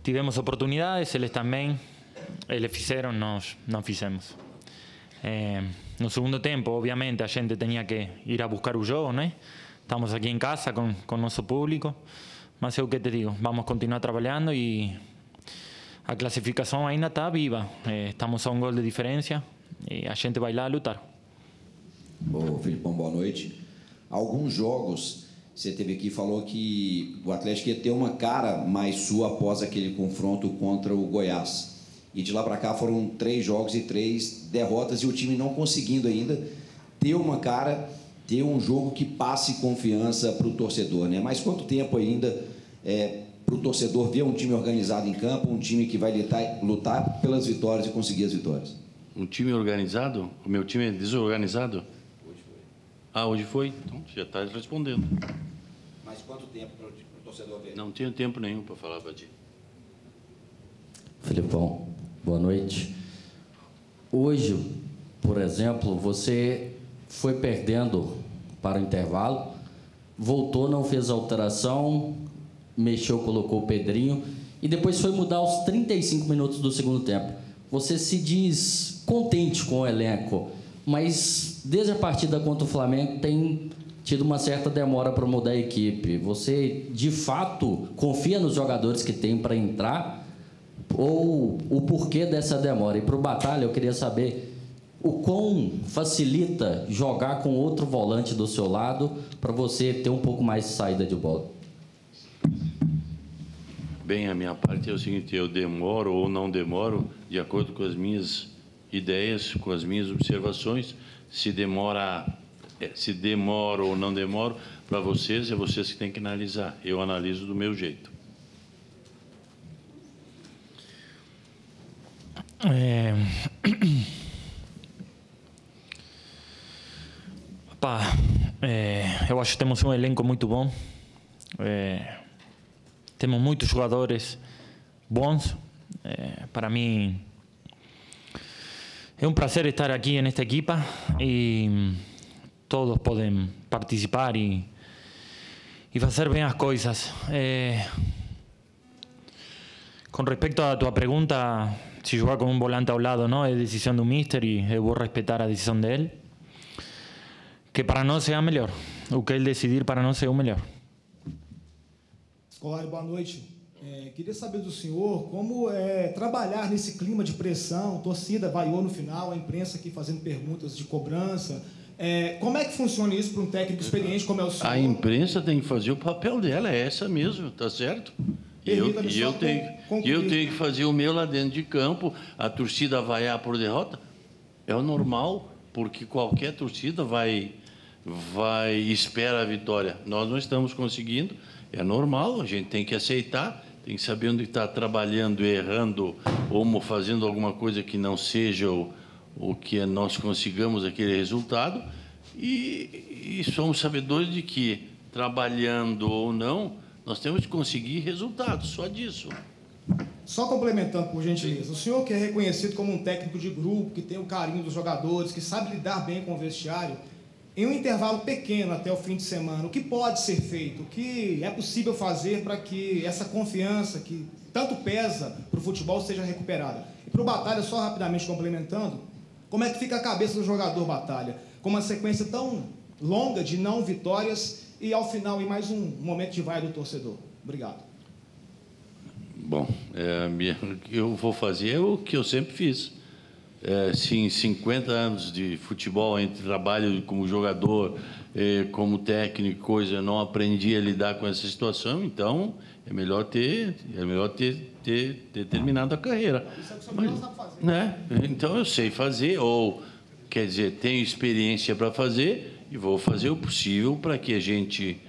Tivemos 0.02 0.38
oportunidades, 0.38 1.14
eles 1.14 1.30
também. 1.30 1.78
Eles 2.48 2.74
fizeram, 2.74 3.12
nós 3.12 3.56
não 3.66 3.82
fizemos. 3.82 4.34
É, 5.22 5.62
no 6.00 6.08
segundo 6.08 6.40
tempo, 6.40 6.70
obviamente, 6.70 7.22
a 7.22 7.26
gente 7.26 7.54
tinha 7.56 7.84
que 7.84 8.08
ir 8.24 8.40
a 8.40 8.48
buscar 8.48 8.76
o 8.76 8.84
jogo, 8.84 9.12
né? 9.12 9.34
Estamos 9.82 10.14
aqui 10.14 10.30
em 10.30 10.38
casa 10.38 10.72
com, 10.72 10.94
com 11.06 11.18
nosso 11.18 11.42
público. 11.42 11.94
Mas 12.58 12.78
é 12.78 12.82
o 12.82 12.88
que 12.88 12.98
te 12.98 13.10
digo, 13.10 13.36
vamos 13.40 13.66
continuar 13.66 14.00
trabalhando 14.00 14.52
e 14.52 14.96
a 16.06 16.14
classificação 16.14 16.86
ainda 16.86 17.06
está 17.06 17.30
viva. 17.30 17.66
É, 17.86 18.10
estamos 18.10 18.46
a 18.46 18.50
um 18.50 18.60
gol 18.60 18.72
de 18.72 18.82
diferença 18.82 19.42
e 19.90 20.06
a 20.06 20.14
gente 20.14 20.38
vai 20.38 20.52
lá 20.52 20.66
lutar. 20.66 21.02
Bom, 22.20 22.58
Filipão, 22.58 22.92
boa 22.92 23.10
noite. 23.10 23.60
Alguns 24.10 24.52
jogos, 24.52 25.24
você 25.54 25.72
teve 25.72 25.94
aqui 25.94 26.10
falou 26.10 26.42
que 26.42 27.20
o 27.24 27.32
Atlético 27.32 27.70
ia 27.70 27.74
ter 27.76 27.90
uma 27.90 28.10
cara 28.10 28.58
mais 28.58 28.96
sua 28.96 29.28
após 29.28 29.62
aquele 29.62 29.94
confronto 29.94 30.50
contra 30.50 30.94
o 30.94 31.06
Goiás. 31.06 31.74
E 32.14 32.22
de 32.22 32.32
lá 32.32 32.42
para 32.42 32.58
cá 32.58 32.74
foram 32.74 33.08
três 33.08 33.44
jogos 33.44 33.74
e 33.74 33.80
três 33.80 34.48
derrotas 34.52 35.00
e 35.00 35.06
o 35.06 35.12
time 35.12 35.36
não 35.36 35.54
conseguindo 35.54 36.06
ainda 36.06 36.40
ter 37.00 37.14
uma 37.14 37.40
cara, 37.40 37.90
ter 38.26 38.42
um 38.42 38.60
jogo 38.60 38.92
que 38.92 39.04
passe 39.04 39.54
confiança 39.54 40.32
para 40.32 40.46
o 40.46 40.52
torcedor. 40.52 41.08
Né? 41.08 41.18
Mas 41.18 41.40
quanto 41.40 41.64
tempo 41.64 41.96
ainda 41.96 42.44
é, 42.84 43.23
para 43.44 43.54
o 43.54 43.58
torcedor 43.58 44.10
ver 44.10 44.22
um 44.22 44.32
time 44.32 44.54
organizado 44.54 45.08
em 45.08 45.14
campo, 45.14 45.50
um 45.50 45.58
time 45.58 45.86
que 45.86 45.98
vai 45.98 46.16
lutar, 46.16 46.62
lutar 46.62 47.20
pelas 47.20 47.46
vitórias 47.46 47.86
e 47.86 47.90
conseguir 47.90 48.24
as 48.24 48.32
vitórias? 48.32 48.76
Um 49.16 49.26
time 49.26 49.52
organizado? 49.52 50.30
O 50.44 50.48
meu 50.48 50.64
time 50.64 50.88
é 50.88 50.90
desorganizado? 50.90 51.84
Hoje 52.26 52.40
foi. 52.44 52.56
Ah, 53.12 53.26
hoje 53.26 53.44
foi? 53.44 53.72
Então 53.84 54.02
já 54.14 54.22
está 54.22 54.44
respondendo. 54.44 55.06
Mas 56.04 56.22
quanto 56.22 56.46
tempo 56.46 56.72
para 56.76 56.88
o 56.88 56.90
torcedor 57.24 57.60
ver? 57.60 57.76
Não 57.76 57.90
tenho 57.90 58.10
tempo 58.12 58.40
nenhum 58.40 58.62
para 58.62 58.76
falar 58.76 59.00
ti. 59.12 59.28
Filipão, 61.22 61.88
boa 62.22 62.38
noite. 62.38 62.94
Hoje, 64.10 64.72
por 65.20 65.40
exemplo, 65.40 65.96
você 65.96 66.72
foi 67.08 67.34
perdendo 67.34 68.16
para 68.60 68.78
o 68.78 68.82
intervalo, 68.82 69.52
voltou, 70.18 70.68
não 70.68 70.84
fez 70.84 71.10
alteração, 71.10 72.14
mexeu, 72.76 73.18
colocou 73.18 73.60
o 73.60 73.66
Pedrinho 73.66 74.22
e 74.62 74.68
depois 74.68 75.00
foi 75.00 75.10
mudar 75.12 75.36
aos 75.36 75.64
35 75.64 76.28
minutos 76.28 76.58
do 76.58 76.70
segundo 76.70 77.00
tempo. 77.00 77.32
Você 77.70 77.98
se 77.98 78.18
diz 78.18 79.02
contente 79.06 79.64
com 79.64 79.80
o 79.80 79.86
elenco, 79.86 80.48
mas 80.86 81.62
desde 81.64 81.92
a 81.92 81.96
partida 81.96 82.38
contra 82.40 82.64
o 82.64 82.68
Flamengo 82.68 83.18
tem 83.20 83.70
tido 84.04 84.22
uma 84.22 84.38
certa 84.38 84.68
demora 84.68 85.10
para 85.10 85.26
mudar 85.26 85.52
a 85.52 85.56
equipe. 85.56 86.18
Você, 86.18 86.86
de 86.92 87.10
fato, 87.10 87.88
confia 87.96 88.38
nos 88.38 88.54
jogadores 88.54 89.02
que 89.02 89.12
tem 89.12 89.38
para 89.38 89.56
entrar? 89.56 90.26
Ou 90.96 91.58
o 91.70 91.80
porquê 91.80 92.26
dessa 92.26 92.58
demora? 92.58 92.98
E 92.98 93.00
para 93.00 93.16
o 93.16 93.20
Batalha, 93.20 93.64
eu 93.64 93.72
queria 93.72 93.92
saber 93.92 94.54
o 95.02 95.14
quão 95.14 95.72
facilita 95.86 96.86
jogar 96.88 97.42
com 97.42 97.56
outro 97.56 97.84
volante 97.84 98.34
do 98.34 98.46
seu 98.46 98.68
lado 98.68 99.10
para 99.40 99.52
você 99.52 99.92
ter 99.92 100.10
um 100.10 100.18
pouco 100.18 100.42
mais 100.42 100.64
de 100.64 100.70
saída 100.70 101.04
de 101.04 101.14
bola? 101.14 101.46
Bem, 104.04 104.28
a 104.28 104.34
minha 104.34 104.54
parte 104.54 104.90
é 104.90 104.92
o 104.92 104.98
seguinte: 104.98 105.34
eu 105.34 105.48
demoro 105.48 106.12
ou 106.12 106.28
não 106.28 106.50
demoro 106.50 107.10
de 107.28 107.40
acordo 107.40 107.72
com 107.72 107.82
as 107.82 107.94
minhas 107.94 108.50
ideias, 108.92 109.54
com 109.54 109.70
as 109.70 109.82
minhas 109.82 110.10
observações. 110.10 110.94
Se 111.30 111.50
demora 111.50 112.26
é, 112.80 112.90
se 112.94 113.12
demoro 113.12 113.86
ou 113.88 113.96
não 113.96 114.12
demoro, 114.12 114.56
para 114.88 115.00
vocês, 115.00 115.50
é 115.50 115.54
vocês 115.54 115.92
que 115.92 115.98
têm 115.98 116.12
que 116.12 116.18
analisar. 116.18 116.76
Eu 116.84 117.00
analiso 117.00 117.46
do 117.46 117.54
meu 117.54 117.72
jeito. 117.74 118.12
É... 122.66 123.14
Pá, 127.80 128.00
é, 128.60 129.26
eu 129.28 129.40
acho 129.40 129.52
que 129.52 129.58
temos 129.58 129.82
um 129.84 129.92
elenco 129.92 130.24
muito 130.24 130.48
bom. 130.48 130.72
É, 131.58 132.23
temos 133.18 133.40
muitos 133.40 133.68
jogadores 133.68 134.38
bons. 135.08 135.56
É, 136.02 136.46
para 136.52 136.68
mim 136.68 137.20
é 139.16 139.28
um 139.28 139.32
prazer 139.32 139.64
estar 139.66 139.90
aqui 139.90 140.20
nesta 140.20 140.42
equipa 140.42 140.84
e 141.20 141.94
todos 142.68 142.98
podem 142.98 143.48
participar 143.70 144.36
e, 144.36 144.64
e 145.94 146.00
fazer 146.00 146.28
bem 146.28 146.42
as 146.42 146.54
coisas. 146.54 147.12
É, 147.30 147.86
com 150.10 150.24
respeito 150.24 150.62
à 150.62 150.76
tua 150.76 150.92
pergunta, 150.92 151.72
se 152.02 152.18
jogar 152.18 152.36
com 152.36 152.46
um 152.46 152.58
volante 152.58 152.90
ao 152.90 152.98
lado 152.98 153.26
não 153.28 153.44
é 153.44 153.54
decisão 153.54 153.94
do 153.94 154.04
mister 154.04 154.44
e 154.44 154.72
eu 154.72 154.82
vou 154.82 154.94
respeitar 154.94 155.40
a 155.40 155.46
decisão 155.46 155.80
dele. 155.80 156.10
Que 157.72 157.82
para 157.82 158.04
nós 158.04 158.28
é 158.28 158.34
a 158.34 158.42
melhor. 158.42 158.70
O 159.10 159.22
que 159.22 159.32
ele 159.32 159.44
decidir 159.44 159.84
para 159.84 160.02
nós 160.02 160.22
é 160.22 160.28
o 160.28 160.34
melhor. 160.34 160.60
Escolar, 162.64 162.86
boa 162.86 163.02
noite. 163.02 163.42
É, 163.84 164.08
queria 164.16 164.32
saber 164.32 164.62
do 164.62 164.70
senhor 164.70 165.28
como 165.28 165.68
é 165.68 166.08
trabalhar 166.08 166.70
nesse 166.70 166.96
clima 166.96 167.22
de 167.22 167.34
pressão, 167.34 167.98
torcida 167.98 168.48
vaiou 168.48 168.80
no 168.80 168.88
final, 168.88 169.32
a 169.32 169.36
imprensa 169.36 169.76
aqui 169.76 169.90
fazendo 169.90 170.22
perguntas 170.22 170.74
de 170.74 170.84
cobrança, 170.84 171.62
é, 171.98 172.38
como 172.40 172.56
é 172.56 172.64
que 172.64 172.72
funciona 172.72 173.14
isso 173.14 173.34
para 173.34 173.42
um 173.42 173.50
técnico 173.50 173.82
experiente 173.82 174.24
como 174.24 174.40
é 174.40 174.44
o 174.44 174.50
senhor? 174.50 174.70
A 174.72 174.78
imprensa 174.78 175.42
tem 175.42 175.60
que 175.60 175.66
fazer 175.66 175.90
o 175.90 175.96
papel 175.96 176.40
dela, 176.40 176.72
é 176.72 176.86
essa 176.86 177.06
mesmo, 177.06 177.50
tá 177.50 177.68
certo? 177.68 178.14
E 178.64 178.70
eu, 178.70 178.98
e 179.02 179.20
eu, 179.20 179.34
tenho, 179.34 179.70
e 180.02 180.08
eu 180.08 180.26
tenho 180.26 180.50
que 180.50 180.56
fazer 180.56 180.86
o 180.86 180.92
meu 180.94 181.12
lá 181.12 181.26
dentro 181.26 181.50
de 181.50 181.64
campo, 181.64 182.14
a 182.38 182.48
torcida 182.48 183.02
vaiar 183.02 183.38
por 183.40 183.58
derrota. 183.58 184.00
É 184.66 184.74
o 184.74 184.80
normal, 184.80 185.52
porque 185.70 186.06
qualquer 186.06 186.56
torcida 186.56 187.04
vai, 187.04 187.56
vai 188.06 188.74
espera 188.74 189.42
a 189.42 189.44
vitória. 189.44 189.98
Nós 190.06 190.30
não 190.30 190.38
estamos 190.38 190.72
conseguindo, 190.72 191.36
é 191.76 191.82
normal, 191.82 192.40
a 192.40 192.46
gente 192.46 192.68
tem 192.68 192.84
que 192.84 192.94
aceitar, 192.94 193.64
tem 193.84 193.96
que 193.96 194.02
saber 194.02 194.28
onde 194.28 194.44
está 194.44 194.66
trabalhando, 194.66 195.44
errando, 195.44 196.16
ou 196.50 196.80
fazendo 196.80 197.26
alguma 197.26 197.52
coisa 197.52 197.82
que 197.82 197.98
não 197.98 198.16
seja 198.16 198.70
o 198.70 198.92
o 199.36 199.54
que 199.54 199.84
nós 199.84 200.16
consigamos 200.16 200.84
aquele 200.84 201.16
resultado 201.16 201.82
e, 202.36 203.40
e 203.40 203.52
somos 203.52 203.78
sabedores 203.80 204.32
de 204.32 204.42
que, 204.42 204.88
trabalhando 205.12 206.10
ou 206.10 206.32
não, 206.32 206.74
nós 207.04 207.20
temos 207.20 207.42
que 207.42 207.48
conseguir 207.48 208.00
resultados, 208.00 208.70
só 208.70 208.86
disso. 208.86 209.28
Só 210.24 210.46
complementando, 210.46 211.08
por 211.08 211.22
gentileza, 211.22 211.70
o 211.70 211.76
senhor 211.76 212.04
que 212.04 212.14
é 212.14 212.16
reconhecido 212.16 212.74
como 212.74 212.92
um 212.92 213.02
técnico 213.02 213.38
de 213.38 213.50
grupo, 213.50 213.90
que 213.90 214.00
tem 214.00 214.18
o 214.18 214.24
carinho 214.24 214.62
dos 214.62 214.72
jogadores, 214.72 215.32
que 215.32 215.40
sabe 215.40 215.74
lidar 215.74 216.00
bem 216.06 216.24
com 216.24 216.34
o 216.34 216.38
vestiário, 216.38 216.96
em 217.56 217.66
um 217.66 217.72
intervalo 217.72 218.20
pequeno 218.20 218.72
até 218.72 218.92
o 218.92 218.96
fim 218.96 219.16
de 219.16 219.22
semana, 219.22 219.64
o 219.64 219.70
que 219.70 219.80
pode 219.80 220.20
ser 220.20 220.40
feito? 220.40 220.82
O 220.82 220.86
que 220.86 221.42
é 221.42 221.50
possível 221.50 221.94
fazer 221.94 222.42
para 222.42 222.56
que 222.56 223.04
essa 223.06 223.26
confiança 223.26 224.00
que 224.00 224.26
tanto 224.52 224.76
pesa 224.76 225.36
para 225.50 225.60
o 225.60 225.62
futebol 225.62 226.00
seja 226.00 226.22
recuperada? 226.24 226.84
E 227.06 227.10
para 227.10 227.20
o 227.20 227.24
Batalha, 227.24 227.62
só 227.62 227.80
rapidamente 227.80 228.26
complementando, 228.26 229.00
como 229.48 229.62
é 229.62 229.70
que 229.70 229.78
fica 229.78 229.96
a 229.96 230.00
cabeça 230.00 230.34
do 230.34 230.44
jogador 230.44 230.84
Batalha? 230.84 231.38
Com 231.62 231.68
uma 231.68 231.80
sequência 231.80 232.24
tão 232.24 232.64
longa 233.00 233.44
de 233.44 233.56
não 233.56 233.84
vitórias 233.84 234.64
e 234.80 234.92
ao 234.92 235.08
final 235.10 235.40
em 235.40 235.46
mais 235.46 235.70
um 235.70 235.92
momento 236.00 236.32
de 236.32 236.42
vai 236.42 236.60
do 236.60 236.72
torcedor. 236.72 237.16
Obrigado. 237.42 237.82
Bom, 239.36 239.68
é, 239.94 240.28
eu 240.90 241.14
vou 241.14 241.32
fazer 241.32 241.74
é 241.74 241.78
o 241.78 241.98
que 241.98 242.16
eu 242.16 242.24
sempre 242.24 242.52
fiz. 242.52 242.92
É, 243.66 243.94
se 243.94 244.18
em 244.18 244.28
50 244.28 244.92
anos 244.92 245.32
de 245.32 245.56
futebol, 245.56 246.20
entre 246.20 246.42
trabalho 246.42 247.00
como 247.00 247.26
jogador, 247.26 247.98
é, 248.36 248.64
como 248.64 248.98
técnico, 248.98 249.60
coisa, 249.62 250.02
não 250.02 250.20
aprendi 250.20 250.76
a 250.76 250.80
lidar 250.80 251.14
com 251.14 251.26
essa 251.26 251.46
situação, 251.46 252.04
então 252.04 252.56
é 252.86 252.92
melhor 252.92 253.24
ter, 253.24 253.74
é 253.96 254.04
melhor 254.04 254.28
ter, 254.28 254.74
ter, 254.82 255.30
ter 255.32 255.46
terminado 255.46 255.94
a 255.94 255.96
carreira. 255.96 256.46
Isso 256.60 256.74
é 256.74 256.76
o 256.76 256.78
que 256.78 256.90
o 256.90 256.94
Mas, 256.94 257.18
sabe 257.18 257.36
fazer. 257.36 257.64
Né? 257.64 257.98
Então 258.24 258.54
eu 258.58 258.66
sei 258.66 258.90
fazer, 258.90 259.38
ou 259.38 259.82
quer 260.28 260.46
dizer, 260.46 260.72
tenho 260.72 261.02
experiência 261.02 261.74
para 261.74 261.90
fazer 261.90 262.66
e 262.70 262.76
vou 262.76 262.98
fazer 262.98 263.30
o 263.30 263.36
possível 263.36 263.96
para 263.96 264.18
que 264.18 264.34
a 264.34 264.40
gente 264.40 265.00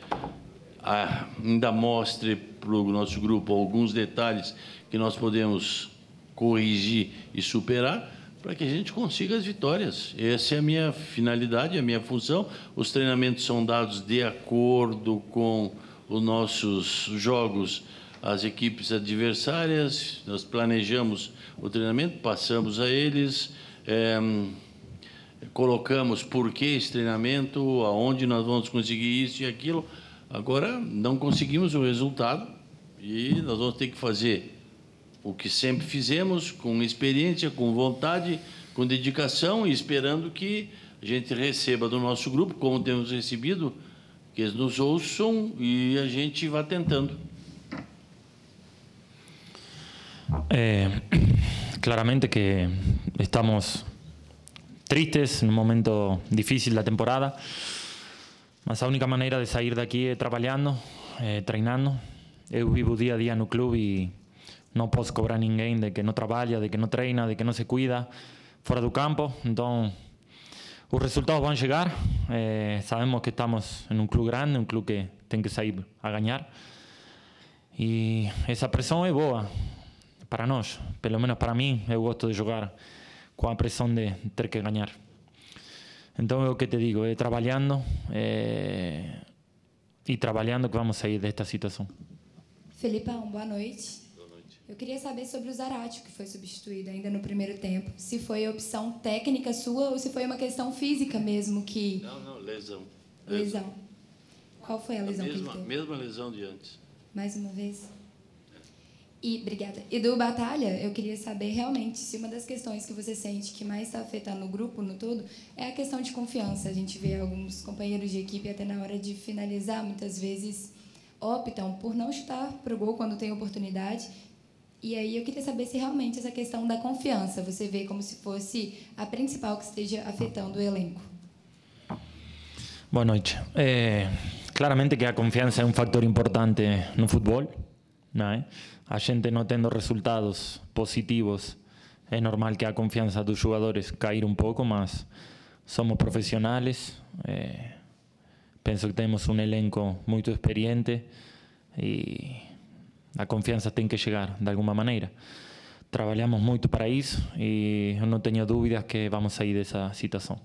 ah, 0.81 1.27
ainda 1.43 1.73
mostre 1.73 2.37
para 2.37 2.69
o 2.69 2.89
nosso 2.89 3.19
grupo 3.19 3.51
alguns 3.51 3.91
detalhes 3.91 4.55
que 4.89 4.97
nós 4.97 5.17
podemos 5.17 5.91
corrigir 6.33 7.11
e 7.33 7.41
superar 7.41 8.14
para 8.45 8.53
que 8.53 8.63
a 8.63 8.69
gente 8.69 8.93
consiga 8.93 9.35
as 9.35 9.43
vitórias. 9.43 10.13
Essa 10.19 10.53
é 10.53 10.57
a 10.59 10.61
minha 10.61 10.91
finalidade, 10.91 11.79
a 11.79 11.81
minha 11.81 11.99
função. 11.99 12.47
Os 12.75 12.91
treinamentos 12.91 13.43
são 13.43 13.65
dados 13.65 14.05
de 14.05 14.21
acordo 14.21 15.19
com 15.31 15.73
os 16.07 16.21
nossos 16.21 17.09
jogos 17.15 17.85
às 18.21 18.43
equipes 18.43 18.91
adversárias, 18.91 20.21
nós 20.27 20.43
planejamos 20.43 21.31
o 21.57 21.71
treinamento, 21.71 22.19
passamos 22.19 22.79
a 22.79 22.87
eles, 22.87 23.51
é, 23.87 24.19
colocamos 25.51 26.21
por 26.21 26.51
que 26.51 26.65
esse 26.65 26.91
treinamento, 26.91 27.59
aonde 27.81 28.27
nós 28.27 28.45
vamos 28.45 28.69
conseguir 28.69 29.23
isso 29.23 29.41
e 29.41 29.47
aquilo. 29.47 29.83
Agora, 30.29 30.77
não 30.79 31.17
conseguimos 31.17 31.73
o 31.73 31.81
resultado 31.81 32.47
e 33.01 33.41
nós 33.41 33.57
vamos 33.57 33.75
ter 33.75 33.87
que 33.87 33.97
fazer 33.97 34.54
o 35.25 35.33
que 35.33 35.49
sempre 35.49 35.83
fizemos, 35.87 36.51
com 36.51 36.83
experiência, 36.83 37.49
com 37.49 37.73
vontade, 37.73 38.39
com 38.75 38.85
dedicação 38.85 39.65
e 39.65 39.71
esperando 39.71 40.29
que 40.29 40.69
a 41.01 41.05
gente 41.05 41.33
receba 41.33 41.89
do 41.89 41.99
nosso 41.99 42.29
grupo, 42.29 42.53
como 42.53 42.79
temos 42.79 43.11
recebido, 43.11 43.73
que 44.35 44.43
eles 44.43 44.53
nos 44.53 44.79
ouçam 44.79 45.51
e 45.59 45.97
a 45.97 46.07
gente 46.07 46.47
vá 46.47 46.63
tentando. 46.63 47.17
Eh, 50.51 50.91
claramente 51.81 52.29
que 52.29 52.69
estamos 53.17 53.83
tristes 54.87 55.41
en 55.41 55.49
un 55.49 55.55
momento 55.55 56.21
difícil 56.29 56.73
de 56.73 56.75
la 56.75 56.83
temporada, 56.83 57.35
mas 58.63 58.83
a 58.83 58.87
única 58.87 59.07
maneira 59.07 59.39
de 59.39 59.47
sair 59.47 59.73
daqui 59.73 60.05
é 60.09 60.15
trabalhando, 60.15 60.77
é, 61.19 61.41
treinando. 61.41 61.99
Eu 62.51 62.69
vivo 62.69 62.95
dia 62.95 63.15
a 63.15 63.17
dia 63.17 63.35
no 63.35 63.47
clube 63.47 63.79
e 63.79 64.24
não 64.75 64.89
posso 64.89 65.13
cobrar 65.13 65.37
ninguém 65.37 65.79
de 65.79 65.89
que 65.89 66.03
não 66.03 66.11
trabalha, 66.11 66.59
de 66.59 66.67
que 66.67 66.77
não 66.77 66.89
treina, 66.89 67.25
de 67.27 67.35
que 67.35 67.43
não 67.43 67.53
se 67.53 67.63
cuida 67.63 68.07
fora 68.61 68.81
do 68.81 68.91
campo. 68.91 69.33
Então, 69.45 69.91
os 70.91 71.01
resultados 71.01 71.41
vão 71.41 71.55
chegar. 71.55 71.91
É, 72.29 72.81
sabemos 72.83 73.21
que 73.21 73.29
estamos 73.29 73.85
em 73.89 73.97
um 73.97 74.05
clube 74.05 74.27
grande, 74.27 74.59
um 74.59 74.65
clube 74.65 74.85
que 74.85 75.07
tem 75.29 75.41
que 75.41 75.47
sair 75.47 75.73
a 76.03 76.11
ganhar. 76.11 76.47
E 77.79 78.29
essa 78.47 78.67
pressão 78.67 79.05
é 79.05 79.11
boa 79.13 79.49
para 80.29 80.45
nós, 80.45 80.79
pelo 81.01 81.19
menos 81.19 81.37
para 81.37 81.53
mim, 81.55 81.83
eu 81.87 82.01
gosto 82.01 82.27
de 82.27 82.33
jogar 82.33 82.73
com 83.35 83.47
a 83.47 83.55
pressão 83.55 83.93
de 83.93 84.11
ter 84.35 84.49
que 84.49 84.61
ganhar. 84.61 84.91
Então 86.19 86.43
é 86.43 86.49
o 86.49 86.55
que 86.55 86.67
te 86.67 86.77
digo, 86.77 87.05
é 87.05 87.15
trabalhando 87.15 87.81
é, 88.11 89.21
e 90.07 90.17
trabalhando 90.17 90.69
que 90.69 90.77
vamos 90.77 90.97
sair 90.97 91.19
desta 91.19 91.45
situação. 91.45 91.87
Felipão, 92.69 93.29
boa 93.29 93.45
noite. 93.45 94.04
Eu 94.67 94.75
queria 94.75 94.97
saber 94.97 95.27
sobre 95.27 95.49
o 95.49 95.53
Zarate, 95.53 96.01
que 96.01 96.11
foi 96.11 96.25
substituído 96.25 96.89
ainda 96.89 97.09
no 97.09 97.19
primeiro 97.19 97.57
tempo. 97.59 97.91
Se 97.97 98.17
foi 98.17 98.47
opção 98.47 98.93
técnica 98.93 99.53
sua 99.53 99.91
ou 99.91 99.99
se 99.99 100.09
foi 100.09 100.25
uma 100.25 100.37
questão 100.37 100.73
física 100.73 101.19
mesmo 101.19 101.63
que... 101.63 102.01
Não, 102.01 102.19
não, 102.21 102.37
lesão. 102.39 102.81
Lesão. 103.27 103.61
lesão. 103.61 103.73
Qual 104.59 104.83
foi 104.83 104.97
a 104.97 105.03
lesão 105.03 105.25
a 105.25 105.27
mesma, 105.27 105.51
que 105.51 105.57
ele 105.57 105.67
teve? 105.67 105.77
Mesma 105.77 105.97
lesão 105.97 106.31
de 106.31 106.43
antes. 106.43 106.79
Mais 107.13 107.35
uma 107.35 107.49
vez? 107.49 107.83
E, 109.21 109.41
obrigada. 109.41 109.81
E 109.89 109.99
do 109.99 110.15
Batalha, 110.17 110.79
eu 110.81 110.91
queria 110.91 111.17
saber 111.17 111.49
realmente 111.49 111.97
se 111.99 112.17
uma 112.17 112.27
das 112.27 112.45
questões 112.45 112.85
que 112.85 112.93
você 112.93 113.15
sente 113.15 113.53
que 113.53 113.63
mais 113.63 113.87
está 113.87 113.99
afetando 113.99 114.45
o 114.45 114.47
grupo 114.47 114.81
no 114.81 114.95
todo 114.95 115.23
é 115.55 115.67
a 115.67 115.71
questão 115.71 116.01
de 116.01 116.11
confiança. 116.11 116.69
A 116.69 116.73
gente 116.73 116.97
vê 116.97 117.15
alguns 117.19 117.61
companheiros 117.61 118.11
de 118.11 118.19
equipe 118.19 118.49
até 118.49 118.65
na 118.65 118.81
hora 118.81 118.97
de 118.97 119.13
finalizar, 119.13 119.83
muitas 119.83 120.19
vezes 120.19 120.71
optam 121.19 121.73
por 121.73 121.95
não 121.95 122.11
chutar 122.11 122.51
para 122.63 122.73
o 122.73 122.77
gol 122.77 122.95
quando 122.95 123.17
tem 123.17 123.31
oportunidade. 123.31 124.07
E 124.85 124.95
aí 124.95 125.17
eu 125.17 125.23
queria 125.23 125.41
saber 125.41 125.65
se 125.65 125.79
realmente 125.79 126.19
essa 126.19 126.29
questão 126.29 126.67
da 126.67 126.77
confiança 126.77 127.41
você 127.41 127.67
vê 127.67 127.85
como 127.85 128.03
se 128.03 128.17
fosse 128.17 128.85
a 128.95 129.03
principal 129.03 129.57
que 129.57 129.63
esteja 129.63 130.03
afetando 130.03 130.59
o 130.59 130.61
elenco. 130.61 131.01
Boa 132.91 133.03
noite. 133.03 133.35
É, 133.55 134.07
claramente 134.53 134.95
que 134.95 135.03
a 135.03 135.11
confiança 135.11 135.63
é 135.63 135.65
um 135.65 135.73
fator 135.73 136.03
importante 136.03 136.61
no 136.95 137.07
futebol, 137.07 137.51
não 138.13 138.27
é? 138.27 138.45
a 138.87 138.99
gente 138.99 139.31
não 139.31 139.43
tendo 139.43 139.69
resultados 139.69 140.61
positivos, 140.71 141.57
é 142.11 142.21
normal 142.21 142.55
que 142.55 142.63
a 142.63 142.71
confiança 142.71 143.23
dos 143.23 143.39
jogadores 143.39 143.89
cair 143.89 144.23
um 144.23 144.35
pouco, 144.35 144.63
mas 144.63 145.03
somos 145.65 145.97
profissionais. 145.97 147.01
É, 147.27 147.71
penso 148.63 148.85
que 148.85 148.93
temos 148.93 149.27
um 149.27 149.39
elenco 149.39 149.97
muito 150.05 150.29
experiente 150.29 151.05
e 151.75 152.53
a 153.17 153.25
confiança 153.25 153.71
tem 153.71 153.87
que 153.87 153.97
chegar 153.97 154.37
de 154.39 154.49
alguma 154.49 154.73
maneira. 154.73 155.11
Trabalhamos 155.89 156.41
muito 156.41 156.67
para 156.67 156.89
isso 156.89 157.25
e 157.37 157.95
eu 157.99 158.05
não 158.05 158.19
tenho 158.19 158.45
dúvidas 158.45 158.83
que 158.83 159.07
vamos 159.09 159.33
sair 159.33 159.53
dessa 159.53 159.93
situação. 159.93 160.37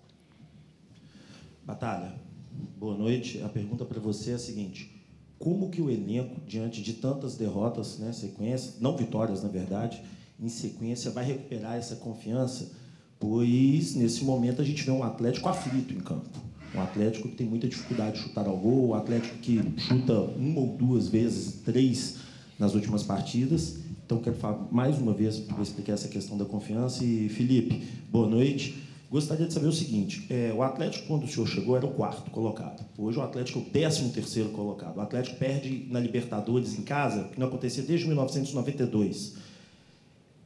Batalha, 1.64 2.14
boa 2.78 2.96
noite. 2.96 3.42
A 3.42 3.48
pergunta 3.48 3.84
para 3.84 3.98
você 3.98 4.32
é 4.32 4.34
a 4.34 4.38
seguinte: 4.38 5.04
como 5.38 5.70
que 5.70 5.82
o 5.82 5.90
elenco, 5.90 6.40
diante 6.46 6.82
de 6.82 6.94
tantas 6.94 7.36
derrotas, 7.36 7.98
né, 7.98 8.12
sequência, 8.12 8.74
não 8.80 8.96
vitórias 8.96 9.42
na 9.42 9.48
verdade, 9.48 10.00
em 10.38 10.48
sequência, 10.48 11.10
vai 11.10 11.24
recuperar 11.24 11.76
essa 11.76 11.96
confiança? 11.96 12.72
Pois 13.18 13.94
nesse 13.96 14.24
momento 14.24 14.62
a 14.62 14.64
gente 14.64 14.82
vê 14.82 14.90
um 14.90 15.02
Atlético 15.02 15.48
aflito 15.48 15.92
em 15.92 16.00
campo. 16.00 16.38
Um 16.74 16.80
Atlético 16.80 17.28
que 17.28 17.34
tem 17.34 17.46
muita 17.46 17.68
dificuldade 17.68 18.16
de 18.16 18.22
chutar 18.22 18.46
ao 18.46 18.56
gol, 18.56 18.90
um 18.90 18.94
Atlético 18.94 19.36
que 19.38 19.60
chuta 19.78 20.12
uma 20.12 20.60
ou 20.60 20.76
duas 20.76 21.08
vezes, 21.08 21.60
três 21.62 22.29
nas 22.60 22.74
últimas 22.74 23.02
partidas. 23.02 23.78
Então, 24.04 24.18
quero 24.18 24.36
falar 24.36 24.68
mais 24.70 24.98
uma 24.98 25.14
vez 25.14 25.38
para 25.38 25.62
explicar 25.62 25.94
essa 25.94 26.08
questão 26.08 26.36
da 26.36 26.44
confiança. 26.44 27.02
E, 27.04 27.28
Felipe, 27.30 27.82
boa 28.10 28.28
noite. 28.28 28.76
Gostaria 29.10 29.46
de 29.46 29.52
saber 29.52 29.66
o 29.66 29.72
seguinte: 29.72 30.26
é, 30.30 30.52
o 30.54 30.62
Atlético, 30.62 31.08
quando 31.08 31.24
o 31.24 31.28
senhor 31.28 31.46
chegou, 31.46 31.76
era 31.76 31.86
o 31.86 31.90
quarto 31.90 32.30
colocado. 32.30 32.84
Hoje 32.96 33.18
o 33.18 33.22
Atlético 33.22 33.58
é 33.58 33.62
o 33.62 33.64
décimo 33.64 34.10
terceiro 34.10 34.50
colocado. 34.50 34.98
O 34.98 35.00
Atlético 35.00 35.36
perde 35.36 35.86
na 35.90 35.98
Libertadores 35.98 36.78
em 36.78 36.82
casa, 36.82 37.24
que 37.32 37.40
não 37.40 37.48
acontecia 37.48 37.82
desde 37.82 38.06
1992. 38.06 39.34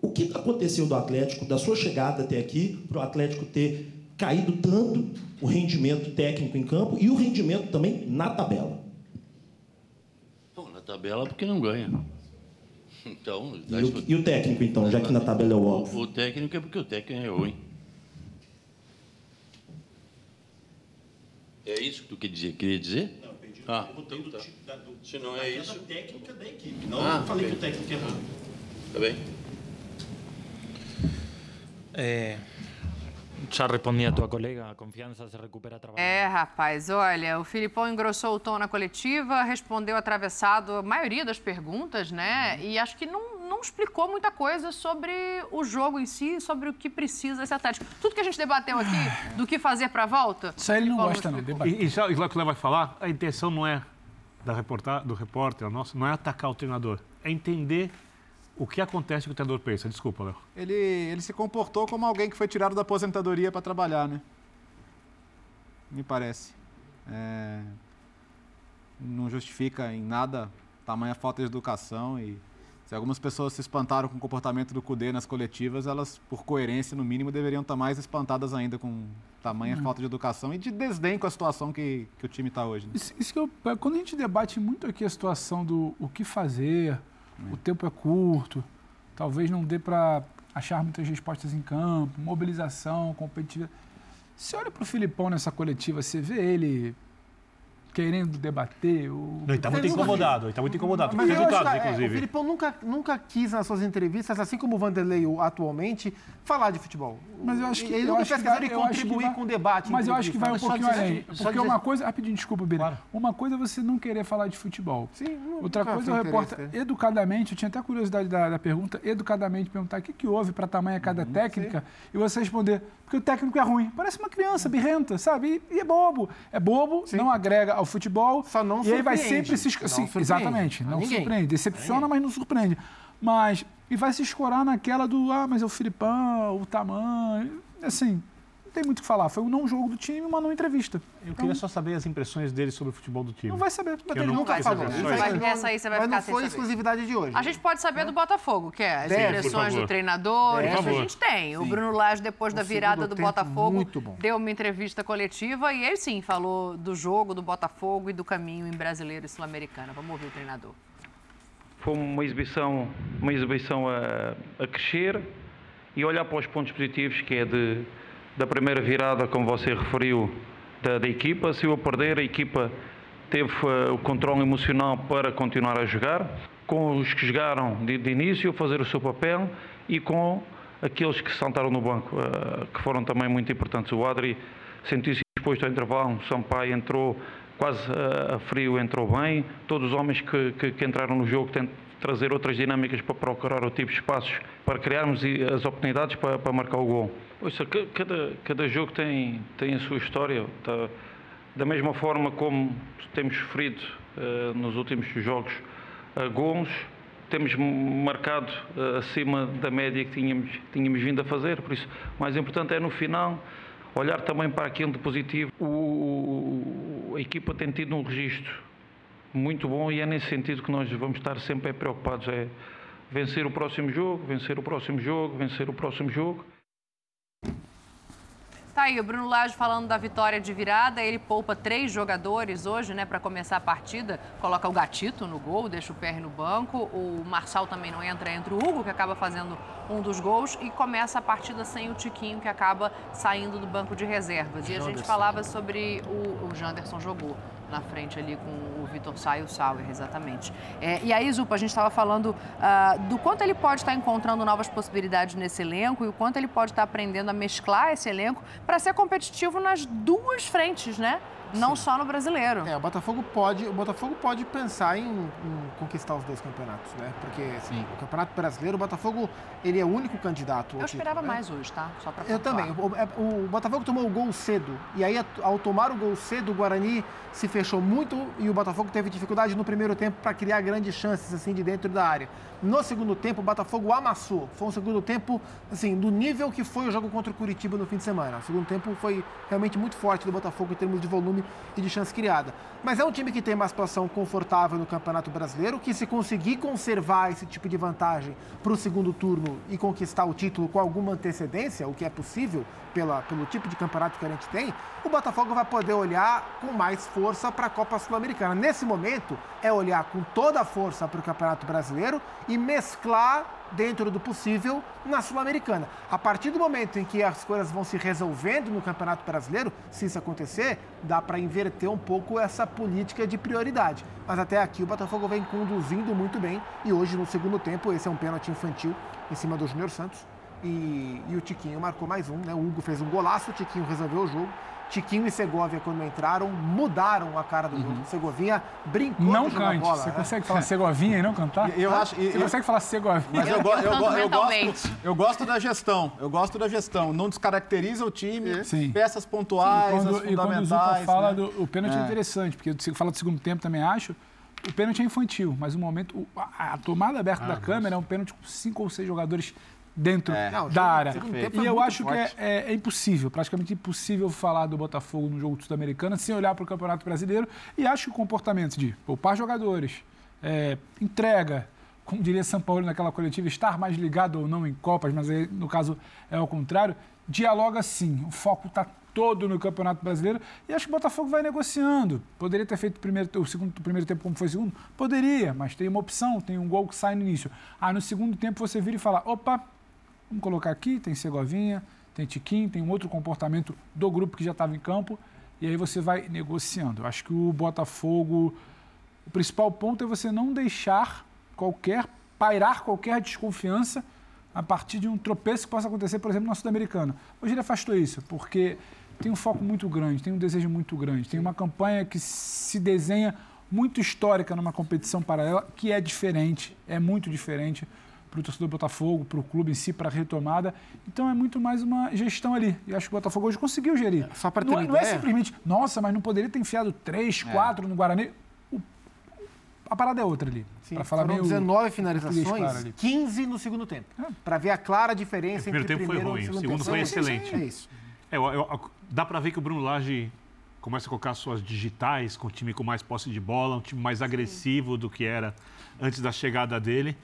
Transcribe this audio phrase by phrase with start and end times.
[0.01, 4.53] O que aconteceu do Atlético, da sua chegada até aqui, para o Atlético ter caído
[4.53, 5.11] tanto
[5.41, 8.85] o rendimento técnico em campo e o rendimento também na tabela?
[10.87, 11.91] Tabela porque não ganha.
[13.07, 15.99] Então, e o, e o técnico, então, já que na tabela é o óbvio?
[15.99, 17.55] O, o técnico é porque o técnico é ruim.
[21.67, 23.21] É isso que tu quer dizer, queria dizer?
[23.23, 23.63] Não, entendi.
[23.67, 24.39] Ah, então tá.
[24.67, 25.79] da, do, Se não é isso.
[25.81, 26.87] técnica da equipe.
[26.87, 27.59] Não ah, falei okay.
[27.59, 28.23] que o técnico é ruim.
[28.93, 29.17] Tá bem.
[31.95, 32.39] É,
[33.51, 36.07] já respondi a tua colega, a confiança se recupera trabalhando.
[36.07, 41.39] É, rapaz, olha, o Filipão engrossou o tom na coletiva, respondeu atravessado a maioria das
[41.39, 42.59] perguntas, né?
[42.61, 45.13] E acho que não, não explicou muita coisa sobre
[45.51, 47.87] o jogo em si, sobre o que precisa esse Atlético.
[48.01, 50.55] Tudo que a gente debateu aqui, do que fazer para a volta.
[50.57, 51.41] Isso aí ele não gosta, não.
[51.41, 51.67] não.
[51.67, 53.83] E, e já o que vai falar, a intenção não é
[54.45, 57.91] da reportar, do repórter, nosso, não é atacar o treinador, é entender
[58.57, 59.89] o que acontece com o treinador pensa?
[59.89, 60.37] Desculpa, Léo.
[60.57, 64.21] Ele, ele se comportou como alguém que foi tirado da aposentadoria para trabalhar, né?
[65.91, 66.55] Me parece.
[67.11, 67.63] É...
[69.01, 70.51] Não justifica em nada
[70.87, 72.39] tamanha falta de educação e
[72.87, 76.95] se algumas pessoas se espantaram com o comportamento do CUDE nas coletivas, elas, por coerência,
[76.95, 79.07] no mínimo, deveriam estar mais espantadas ainda com
[79.43, 79.83] tamanha hum.
[79.83, 82.87] falta de educação e de desdém com a situação que, que o time está hoje.
[82.87, 82.93] Né?
[82.95, 86.25] Isso, isso que eu, quando a gente debate muito aqui a situação do o que
[86.25, 87.01] fazer,
[87.51, 88.63] o tempo é curto,
[89.17, 90.23] talvez não dê para
[90.55, 93.73] achar muitas respostas em campo, mobilização, competitividade.
[94.37, 96.95] Você olha para o Filipão nessa coletiva, você vê ele
[97.95, 99.09] querendo debater.
[99.11, 99.43] O...
[99.47, 102.05] Não, ele está muito incomodado, ele está muito incomodado com os resultados, que, inclusive.
[102.05, 106.13] É, o Filipão nunca, nunca quis, nas suas entrevistas, assim como o Vanderlei atualmente,
[106.45, 107.19] falar de futebol.
[107.43, 107.93] Mas eu acho que.
[107.93, 109.93] Ele nunca fez questão contribuir com o debate.
[109.93, 111.23] Mas eu acho que vai um pouquinho além.
[111.23, 112.05] Porque uma coisa.
[112.05, 112.81] Rapidinho, desculpa, Bira.
[112.81, 112.99] Claro.
[113.13, 115.09] Uma coisa é você não querer falar de futebol.
[115.13, 119.71] Sim, Outra coisa é o repórter, educadamente, eu tinha até curiosidade da, da pergunta, educadamente
[119.71, 123.21] perguntar o que, que houve para tamanha cada uhum, técnica e você responder, porque o
[123.21, 123.91] técnico é ruim.
[123.97, 125.63] Parece uma criança birrenta, sabe?
[125.71, 126.29] E, e é bobo.
[126.51, 127.17] É bobo, sim.
[127.17, 128.45] não agrega ao futebol.
[128.45, 129.71] Só não e aí vai sempre se.
[129.71, 130.83] Sim, exatamente.
[130.85, 131.19] Não ninguém.
[131.19, 131.47] surpreende.
[131.47, 132.77] Decepciona, mas não surpreende.
[133.21, 133.65] Mas.
[133.91, 137.63] E vai se escorar naquela do, ah, mas é o Filipão, o tamanho.
[137.83, 138.23] Assim,
[138.75, 139.29] tem muito o que falar.
[139.29, 141.01] Foi um não jogo do time, uma não entrevista.
[141.23, 143.51] Eu então, queria só saber as impressões dele sobre o futebol do time.
[143.51, 144.85] Não vai saber, porque ele nunca falou.
[144.85, 147.37] Essa aí você vai Mas ficar não foi exclusividade de hoje.
[147.37, 148.05] A gente pode saber é.
[148.05, 150.63] do Botafogo, que é as Deve, impressões do treinador.
[150.63, 150.75] Deve.
[150.81, 151.53] Isso a gente tem.
[151.53, 151.57] Sim.
[151.57, 153.87] O Bruno Lage, depois o da virada do Botafogo,
[154.19, 158.67] deu uma entrevista coletiva e ele sim falou do jogo do Botafogo e do caminho
[158.67, 159.93] em brasileiro e sul-americana.
[159.93, 160.73] Vamos ouvir o treinador.
[161.79, 162.89] Foi uma exibição,
[163.21, 165.21] uma exibição a, a crescer
[165.95, 167.85] e olhar para os pontos positivos, que é de
[168.37, 170.33] da primeira virada, como você referiu,
[170.83, 171.53] da, da equipa.
[171.53, 172.71] Se eu perder, a equipa
[173.31, 176.29] teve uh, o controle emocional para continuar a jogar,
[176.67, 179.49] com os que jogaram de, de, início, fazer o seu papel
[179.89, 180.43] e com
[180.83, 183.93] aqueles que saltaram no banco, uh, que foram também muito importantes.
[183.93, 184.37] O Adri
[184.85, 187.17] sentiu-se exposto ao intervalo, o Sampaio entrou
[187.57, 189.45] quase uh, a frio, entrou bem.
[189.67, 191.51] Todos os homens que, que, que entraram no jogo
[192.01, 194.33] trazer outras dinâmicas para procurar o tipo de espaços,
[194.65, 195.23] para criarmos
[195.55, 197.11] as oportunidades para, para marcar o gol.
[197.41, 197.65] Ouça,
[197.95, 200.45] cada, cada jogo tem, tem a sua história.
[200.63, 200.89] Tá?
[201.57, 202.75] Da mesma forma como
[203.15, 203.81] temos sofrido
[204.17, 205.53] uh, nos últimos jogos
[206.17, 206.69] uh, gols,
[207.31, 211.61] temos marcado uh, acima da média que tínhamos, tínhamos vindo a fazer.
[211.63, 211.89] Por isso,
[212.19, 213.43] o mais importante é no final
[213.95, 215.53] olhar também para aquilo de positivo.
[215.61, 218.53] O, a equipa tem tido um registro
[219.35, 222.29] muito bom e é nesse sentido que nós vamos estar sempre preocupados.
[222.29, 222.47] É
[223.11, 226.45] vencer o próximo jogo, vencer o próximo jogo, vencer o próximo jogo.
[228.75, 231.01] Tá aí, o Bruno Lage falando da vitória de virada.
[231.01, 234.19] Ele poupa três jogadores hoje, né, para começar a partida.
[234.41, 236.91] Coloca o Gatito no gol, deixa o PR no banco.
[236.93, 239.57] O Marçal também não entra, entra o Hugo, que acaba fazendo
[239.89, 240.59] um dos gols.
[240.61, 244.69] E começa a partida sem o Tiquinho, que acaba saindo do banco de reservas.
[244.69, 247.37] E a gente falava sobre o, o Janderson jogou
[247.75, 250.53] na frente ali com o Vitor Sá e o Sauer, exatamente.
[250.81, 254.45] É, e aí, Zupa, a gente estava falando uh, do quanto ele pode estar encontrando
[254.45, 258.43] novas possibilidades nesse elenco e o quanto ele pode estar aprendendo a mesclar esse elenco
[258.65, 261.21] para ser competitivo nas duas frentes, né?
[261.53, 261.83] Não Sim.
[261.83, 262.67] só no brasileiro.
[262.67, 267.13] É, o Botafogo pode, o Botafogo pode pensar em, em conquistar os dois campeonatos, né?
[267.21, 269.29] Porque assim, o Campeonato Brasileiro, o Botafogo,
[269.65, 270.77] ele é o único candidato.
[270.77, 271.35] Eu esperava título, né?
[271.35, 271.91] mais hoje, tá?
[272.03, 272.71] Só pra Eu também.
[272.73, 276.53] O, é, o, Botafogo tomou o gol cedo e aí ao tomar o gol cedo,
[276.53, 280.61] o Guarani se fechou muito e o Botafogo teve dificuldade no primeiro tempo para criar
[280.61, 282.29] grandes chances assim de dentro da área.
[282.63, 284.49] No segundo tempo, o Botafogo amassou.
[284.55, 285.39] Foi um segundo tempo,
[285.71, 288.39] assim, do nível que foi o jogo contra o Curitiba no fim de semana.
[288.39, 291.44] O segundo tempo foi realmente muito forte do Botafogo em termos de volume
[291.77, 292.55] e de chance criada.
[292.83, 296.59] Mas é um time que tem uma situação confortável no Campeonato Brasileiro, que se conseguir
[296.59, 301.13] conservar esse tipo de vantagem para o segundo turno e conquistar o título com alguma
[301.13, 304.73] antecedência, o que é possível pela, pelo tipo de campeonato que a gente tem,
[305.03, 308.55] o Botafogo vai poder olhar com mais força para a Copa Sul-Americana.
[308.55, 313.47] Nesse momento, é olhar com toda a força para o Campeonato Brasileiro e mesclar
[313.77, 315.89] dentro do possível na Sul-Americana.
[316.11, 320.07] A partir do momento em que as coisas vão se resolvendo no Campeonato Brasileiro, se
[320.07, 324.05] isso acontecer, dá para inverter um pouco essa política de prioridade.
[324.27, 328.09] Mas até aqui o Botafogo vem conduzindo muito bem e hoje no segundo tempo esse
[328.09, 328.95] é um pênalti infantil
[329.31, 330.34] em cima do Júnior Santos
[330.65, 332.55] e, e, o Tiquinho marcou mais um, né?
[332.55, 334.49] O Hugo fez um golaço, o Tiquinho resolveu o jogo.
[334.91, 337.95] Tiquinho e Segovia, quando entraram, mudaram a cara do jogo.
[337.95, 338.05] Uhum.
[338.05, 339.81] Segovinha brincou Não cante.
[339.81, 340.15] Bola, Você né?
[340.15, 341.77] consegue falar Segovinha e não cantar?
[341.79, 343.25] Eu ah, acho, Você eu, consegue falar Segovinha?
[343.33, 346.13] Mas eu, eu, eu, eu, gosto, eu gosto da gestão.
[346.21, 347.13] Eu gosto da gestão.
[347.13, 348.65] Não descaracteriza o time.
[348.65, 348.93] Sim.
[348.93, 351.35] Peças pontuais, e quando, as E quando o Zupa fala né?
[351.35, 352.01] do o pênalti é.
[352.01, 354.15] é interessante, porque você fala do segundo tempo também, acho.
[354.69, 357.99] O pênalti é infantil, mas o momento, a, a tomada aberta ah, da câmera é
[357.99, 359.55] um pênalti com cinco ou seis jogadores
[359.97, 360.51] dentro é.
[360.71, 361.15] Da área.
[361.53, 362.35] E eu acho forte.
[362.35, 366.55] que é, é, é, impossível, praticamente impossível falar do Botafogo no jogo sul-americano sem olhar
[366.55, 367.49] para o Campeonato Brasileiro.
[367.77, 370.03] E acho que o comportamento de poupar jogadores,
[370.43, 371.69] é, entrega,
[372.05, 375.47] como diria São Paulo naquela coletiva, estar mais ligado ou não em Copas, mas aí,
[375.47, 375.97] no caso
[376.31, 376.97] é o contrário,
[377.29, 378.25] dialoga sim.
[378.27, 382.21] O foco está todo no Campeonato Brasileiro e acho que o Botafogo vai negociando.
[382.37, 384.75] Poderia ter feito o, primeiro, o, segundo, o primeiro tempo como foi o segundo?
[384.97, 387.51] Poderia, mas tem uma opção, tem um gol que sai no início.
[387.81, 389.63] Ah, no segundo tempo você vira e fala, opa,
[390.31, 391.83] Vamos colocar aqui, tem Segovinha,
[392.15, 395.19] tem Tiquinho, tem um outro comportamento do grupo que já estava em campo,
[395.61, 397.03] e aí você vai negociando.
[397.03, 398.55] Eu acho que o Botafogo,
[399.27, 401.27] o principal ponto é você não deixar
[401.57, 402.07] qualquer,
[402.39, 404.05] pairar qualquer desconfiança
[404.55, 407.15] a partir de um tropeço que possa acontecer, por exemplo, na Sul-Americana.
[407.43, 408.77] Hoje ele afastou isso, porque
[409.19, 412.79] tem um foco muito grande, tem um desejo muito grande, tem uma campanha que se
[412.79, 413.35] desenha
[413.71, 417.87] muito histórica numa competição paralela, que é diferente, é muito diferente
[418.35, 420.75] para o torcedor do Botafogo, para o clube em si, para a retomada.
[421.07, 422.77] Então é muito mais uma gestão ali.
[422.85, 424.27] E acho que o Botafogo hoje conseguiu gerir.
[424.29, 426.93] É, só para ter não, uma não é simplesmente, nossa, mas não poderia ter enfiado
[426.93, 427.53] três, é.
[427.53, 428.33] quatro no Guarani.
[428.73, 428.81] O,
[429.89, 430.67] a parada é outra ali.
[430.83, 434.07] Sim, para falar foram meio 19 finalizações, 15 no segundo tempo.
[434.21, 434.27] É.
[434.45, 437.01] Para ver a clara diferença entre o primeiro tempo foi ruim, e o segundo, foi
[437.01, 437.55] excelente.
[437.55, 437.89] É isso.
[438.33, 440.31] É, eu, eu, dá para ver que o Bruno Lage
[440.81, 444.03] começa a colocar suas digitais com um time com mais posse de bola, um time
[444.03, 445.55] mais agressivo do que era
[446.01, 447.17] antes da chegada dele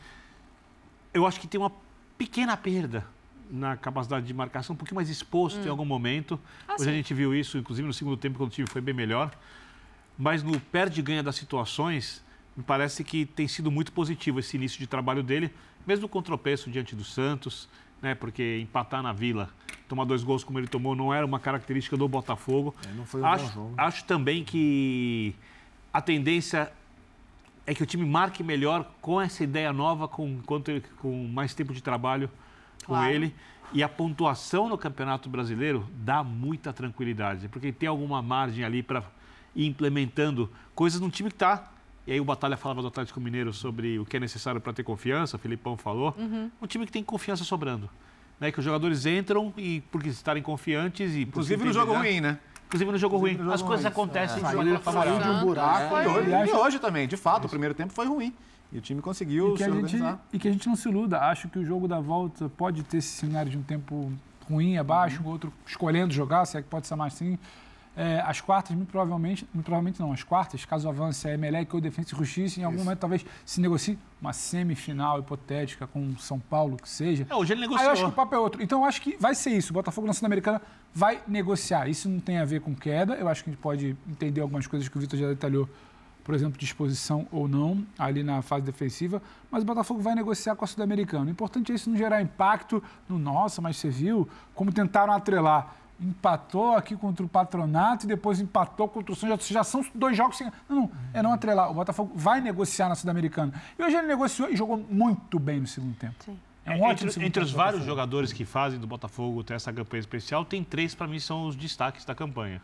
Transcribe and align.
eu 1.12 1.26
acho 1.26 1.40
que 1.40 1.46
tem 1.46 1.60
uma 1.60 1.72
pequena 2.16 2.56
perda 2.56 3.04
na 3.50 3.76
capacidade 3.76 4.26
de 4.26 4.32
marcação, 4.32 4.74
um 4.74 4.76
pouquinho 4.76 4.96
mais 4.96 5.08
exposto 5.10 5.58
hum. 5.58 5.66
em 5.66 5.68
algum 5.68 5.84
momento. 5.84 6.38
Ah, 6.68 6.74
Hoje 6.74 6.84
sim. 6.84 6.90
a 6.90 6.92
gente 6.92 7.12
viu 7.12 7.34
isso, 7.34 7.58
inclusive 7.58 7.86
no 7.86 7.92
segundo 7.92 8.16
tempo, 8.16 8.38
quando 8.38 8.50
o 8.50 8.52
time 8.52 8.68
foi 8.68 8.80
bem 8.80 8.94
melhor. 8.94 9.30
Mas 10.16 10.42
no 10.42 10.58
perde 10.60 11.02
ganha 11.02 11.22
das 11.22 11.36
situações, 11.36 12.22
me 12.56 12.62
parece 12.62 13.02
que 13.02 13.24
tem 13.24 13.48
sido 13.48 13.70
muito 13.70 13.90
positivo 13.90 14.38
esse 14.38 14.56
início 14.56 14.78
de 14.78 14.86
trabalho 14.86 15.22
dele, 15.22 15.52
mesmo 15.86 16.08
com 16.08 16.22
tropeço 16.22 16.70
diante 16.70 16.94
do 16.94 17.04
Santos, 17.04 17.68
né? 18.02 18.14
Porque 18.14 18.58
empatar 18.60 19.02
na 19.02 19.12
Vila, 19.12 19.48
tomar 19.88 20.04
dois 20.04 20.22
gols 20.22 20.44
como 20.44 20.58
ele 20.58 20.68
tomou, 20.68 20.94
não 20.94 21.12
era 21.12 21.24
uma 21.24 21.40
característica 21.40 21.96
do 21.96 22.06
Botafogo. 22.06 22.74
É, 22.86 22.92
não 22.92 23.06
foi 23.06 23.20
um 23.20 23.26
acho, 23.26 23.44
bom 23.46 23.50
jogo. 23.50 23.74
acho 23.76 24.04
também 24.04 24.44
que 24.44 25.34
a 25.92 26.00
tendência 26.00 26.70
é 27.70 27.74
que 27.74 27.84
o 27.84 27.86
time 27.86 28.04
marque 28.04 28.42
melhor 28.42 28.84
com 29.00 29.20
essa 29.20 29.44
ideia 29.44 29.72
nova, 29.72 30.08
com, 30.08 30.40
com 30.42 31.28
mais 31.28 31.54
tempo 31.54 31.72
de 31.72 31.80
trabalho 31.80 32.28
com 32.84 32.94
claro. 32.94 33.12
ele. 33.12 33.32
E 33.72 33.80
a 33.80 33.88
pontuação 33.88 34.68
no 34.68 34.76
Campeonato 34.76 35.28
Brasileiro 35.28 35.88
dá 35.94 36.24
muita 36.24 36.72
tranquilidade, 36.72 37.46
porque 37.48 37.70
tem 37.70 37.88
alguma 37.88 38.20
margem 38.20 38.64
ali 38.64 38.82
para 38.82 39.04
ir 39.54 39.66
implementando 39.66 40.50
coisas 40.74 41.00
num 41.00 41.08
time 41.08 41.28
que 41.28 41.36
está. 41.36 41.70
E 42.08 42.12
aí 42.12 42.20
o 42.20 42.24
Batalha 42.24 42.56
falava 42.56 42.82
do 42.82 42.88
Atlético 42.88 43.20
Mineiro 43.20 43.52
sobre 43.52 44.00
o 44.00 44.04
que 44.04 44.16
é 44.16 44.20
necessário 44.20 44.60
para 44.60 44.72
ter 44.72 44.82
confiança, 44.82 45.36
o 45.36 45.38
Filipão 45.38 45.76
falou. 45.76 46.12
Uhum. 46.18 46.50
Um 46.60 46.66
time 46.66 46.84
que 46.84 46.90
tem 46.90 47.04
confiança 47.04 47.44
sobrando. 47.44 47.88
Né, 48.40 48.50
que 48.50 48.58
os 48.58 48.64
jogadores 48.64 49.04
entram 49.04 49.52
e 49.54 49.82
porque 49.92 50.08
estarem 50.08 50.42
confiantes 50.42 51.14
e 51.14 51.22
inclusive 51.24 51.62
no 51.62 51.74
jogo 51.74 51.92
ruim, 51.92 52.22
né? 52.22 52.38
Inclusive 52.70 52.92
no 52.92 52.98
jogo 52.98 53.16
ruim. 53.16 53.36
As 53.52 53.60
coisas 53.62 53.84
acontecem 53.84 54.44
é. 54.44 54.48
de 54.48 54.54
maneira 54.54 54.78
favorável. 54.78 55.20
de 55.20 55.28
um 55.28 55.40
buraco. 55.44 55.96
É. 55.96 56.04
E, 56.04 56.06
hoje, 56.06 56.30
e 56.30 56.52
hoje 56.54 56.78
também, 56.78 57.08
de 57.08 57.16
fato, 57.16 57.38
Isso. 57.40 57.46
o 57.48 57.50
primeiro 57.50 57.74
tempo 57.74 57.92
foi 57.92 58.06
ruim. 58.06 58.32
E 58.72 58.78
o 58.78 58.80
time 58.80 59.02
conseguiu 59.02 59.48
e 59.48 59.52
que, 59.54 59.58
se 59.58 59.64
a 59.64 59.66
gente, 59.72 59.82
organizar. 59.82 60.24
e 60.32 60.38
que 60.38 60.46
a 60.46 60.52
gente 60.52 60.68
não 60.68 60.76
se 60.76 60.88
iluda. 60.88 61.18
Acho 61.18 61.48
que 61.48 61.58
o 61.58 61.64
jogo 61.66 61.88
da 61.88 61.98
volta 61.98 62.48
pode 62.48 62.84
ter 62.84 62.98
esse 62.98 63.08
cenário 63.08 63.50
de 63.50 63.58
um 63.58 63.62
tempo 63.62 64.12
ruim, 64.48 64.76
abaixo, 64.78 65.20
Uhum. 65.20 65.26
o 65.28 65.32
outro 65.32 65.52
escolhendo 65.66 66.14
jogar, 66.14 66.44
se 66.46 66.56
é 66.56 66.62
que 66.62 66.68
pode 66.68 66.86
ser 66.86 66.94
mais 66.94 67.12
assim. 67.14 67.36
É, 67.96 68.20
as 68.20 68.40
quartas, 68.40 68.74
muito 68.74 68.88
provavelmente, 68.88 69.46
muito 69.52 69.66
provavelmente 69.66 70.00
não, 70.00 70.12
as 70.12 70.22
quartas, 70.22 70.64
caso 70.64 70.88
avance 70.88 71.26
a 71.28 71.34
Emelec 71.34 71.74
ou 71.74 71.80
Defensa 71.80 72.14
e 72.14 72.18
Justiça, 72.18 72.60
em 72.60 72.64
algum 72.64 72.78
momento 72.78 72.98
talvez 73.00 73.26
se 73.44 73.60
negocie 73.60 73.98
uma 74.22 74.32
semifinal 74.32 75.18
hipotética 75.18 75.86
com 75.88 76.16
São 76.16 76.38
Paulo, 76.38 76.76
que 76.76 76.88
seja. 76.88 77.26
É, 77.28 77.34
hoje 77.34 77.52
ele 77.52 77.62
Aí 77.62 77.64
eu 77.64 77.70
negociou. 77.70 77.92
acho 77.92 78.02
que 78.04 78.08
o 78.08 78.12
papo 78.12 78.34
é 78.34 78.38
outro. 78.38 78.62
Então 78.62 78.80
eu 78.80 78.84
acho 78.84 79.02
que 79.02 79.16
vai 79.18 79.34
ser 79.34 79.50
isso. 79.50 79.70
O 79.70 79.74
Botafogo 79.74 80.06
na 80.06 80.12
Sul-Americana 80.12 80.62
vai 80.94 81.20
negociar. 81.26 81.88
Isso 81.88 82.08
não 82.08 82.20
tem 82.20 82.38
a 82.38 82.44
ver 82.44 82.60
com 82.60 82.74
queda. 82.74 83.14
Eu 83.14 83.28
acho 83.28 83.42
que 83.42 83.50
a 83.50 83.52
gente 83.52 83.60
pode 83.60 83.96
entender 84.08 84.40
algumas 84.40 84.66
coisas 84.66 84.88
que 84.88 84.96
o 84.96 85.00
Vitor 85.00 85.18
já 85.18 85.26
detalhou, 85.26 85.68
por 86.22 86.34
exemplo, 86.34 86.58
disposição 86.58 87.26
ou 87.32 87.48
não, 87.48 87.84
ali 87.98 88.22
na 88.22 88.40
fase 88.40 88.64
defensiva. 88.64 89.20
Mas 89.50 89.62
o 89.62 89.66
Botafogo 89.66 90.00
vai 90.00 90.14
negociar 90.14 90.54
com 90.54 90.64
a 90.64 90.68
Sul-Americana. 90.68 91.26
O 91.26 91.30
importante 91.30 91.72
é 91.72 91.74
isso 91.74 91.90
não 91.90 91.96
gerar 91.96 92.22
impacto 92.22 92.82
no 93.08 93.18
nossa, 93.18 93.60
mas 93.60 93.76
você 93.76 93.90
viu 93.90 94.28
como 94.54 94.72
tentaram 94.72 95.12
atrelar. 95.12 95.74
Empatou 96.00 96.74
aqui 96.74 96.96
contra 96.96 97.24
o 97.24 97.28
Patronato 97.28 98.06
e 98.06 98.08
depois 98.08 98.40
empatou 98.40 98.88
contra 98.88 99.12
o 99.12 99.16
São 99.16 99.28
José. 99.28 99.52
Já 99.52 99.62
são 99.62 99.84
dois 99.94 100.16
jogos 100.16 100.38
sem. 100.38 100.50
Não, 100.68 100.76
não, 100.76 100.90
é 101.12 101.22
não 101.22 101.32
atrelar. 101.32 101.70
O 101.70 101.74
Botafogo 101.74 102.12
vai 102.14 102.40
negociar 102.40 102.88
na 102.88 102.94
Sul-Americana. 102.94 103.52
E 103.78 103.82
hoje 103.82 103.96
ele 103.96 104.06
negociou 104.06 104.48
e 104.48 104.56
jogou 104.56 104.78
muito 104.78 105.38
bem 105.38 105.60
no 105.60 105.66
segundo 105.66 105.94
tempo. 105.96 106.36
É 106.64 106.72
um 106.72 106.82
ótimo 106.82 107.10
entre, 107.10 107.26
entre 107.26 107.42
os 107.42 107.52
vários 107.52 107.84
jogadores 107.84 108.32
que 108.32 108.44
fazem 108.44 108.78
do 108.78 108.86
Botafogo 108.86 109.42
ter 109.42 109.54
essa 109.54 109.72
campanha 109.72 110.00
especial, 110.00 110.44
tem 110.44 110.62
três 110.62 110.94
para 110.94 111.06
mim 111.06 111.18
são 111.18 111.46
os 111.46 111.56
destaques 111.56 112.04
da 112.04 112.14
campanha. 112.14 112.62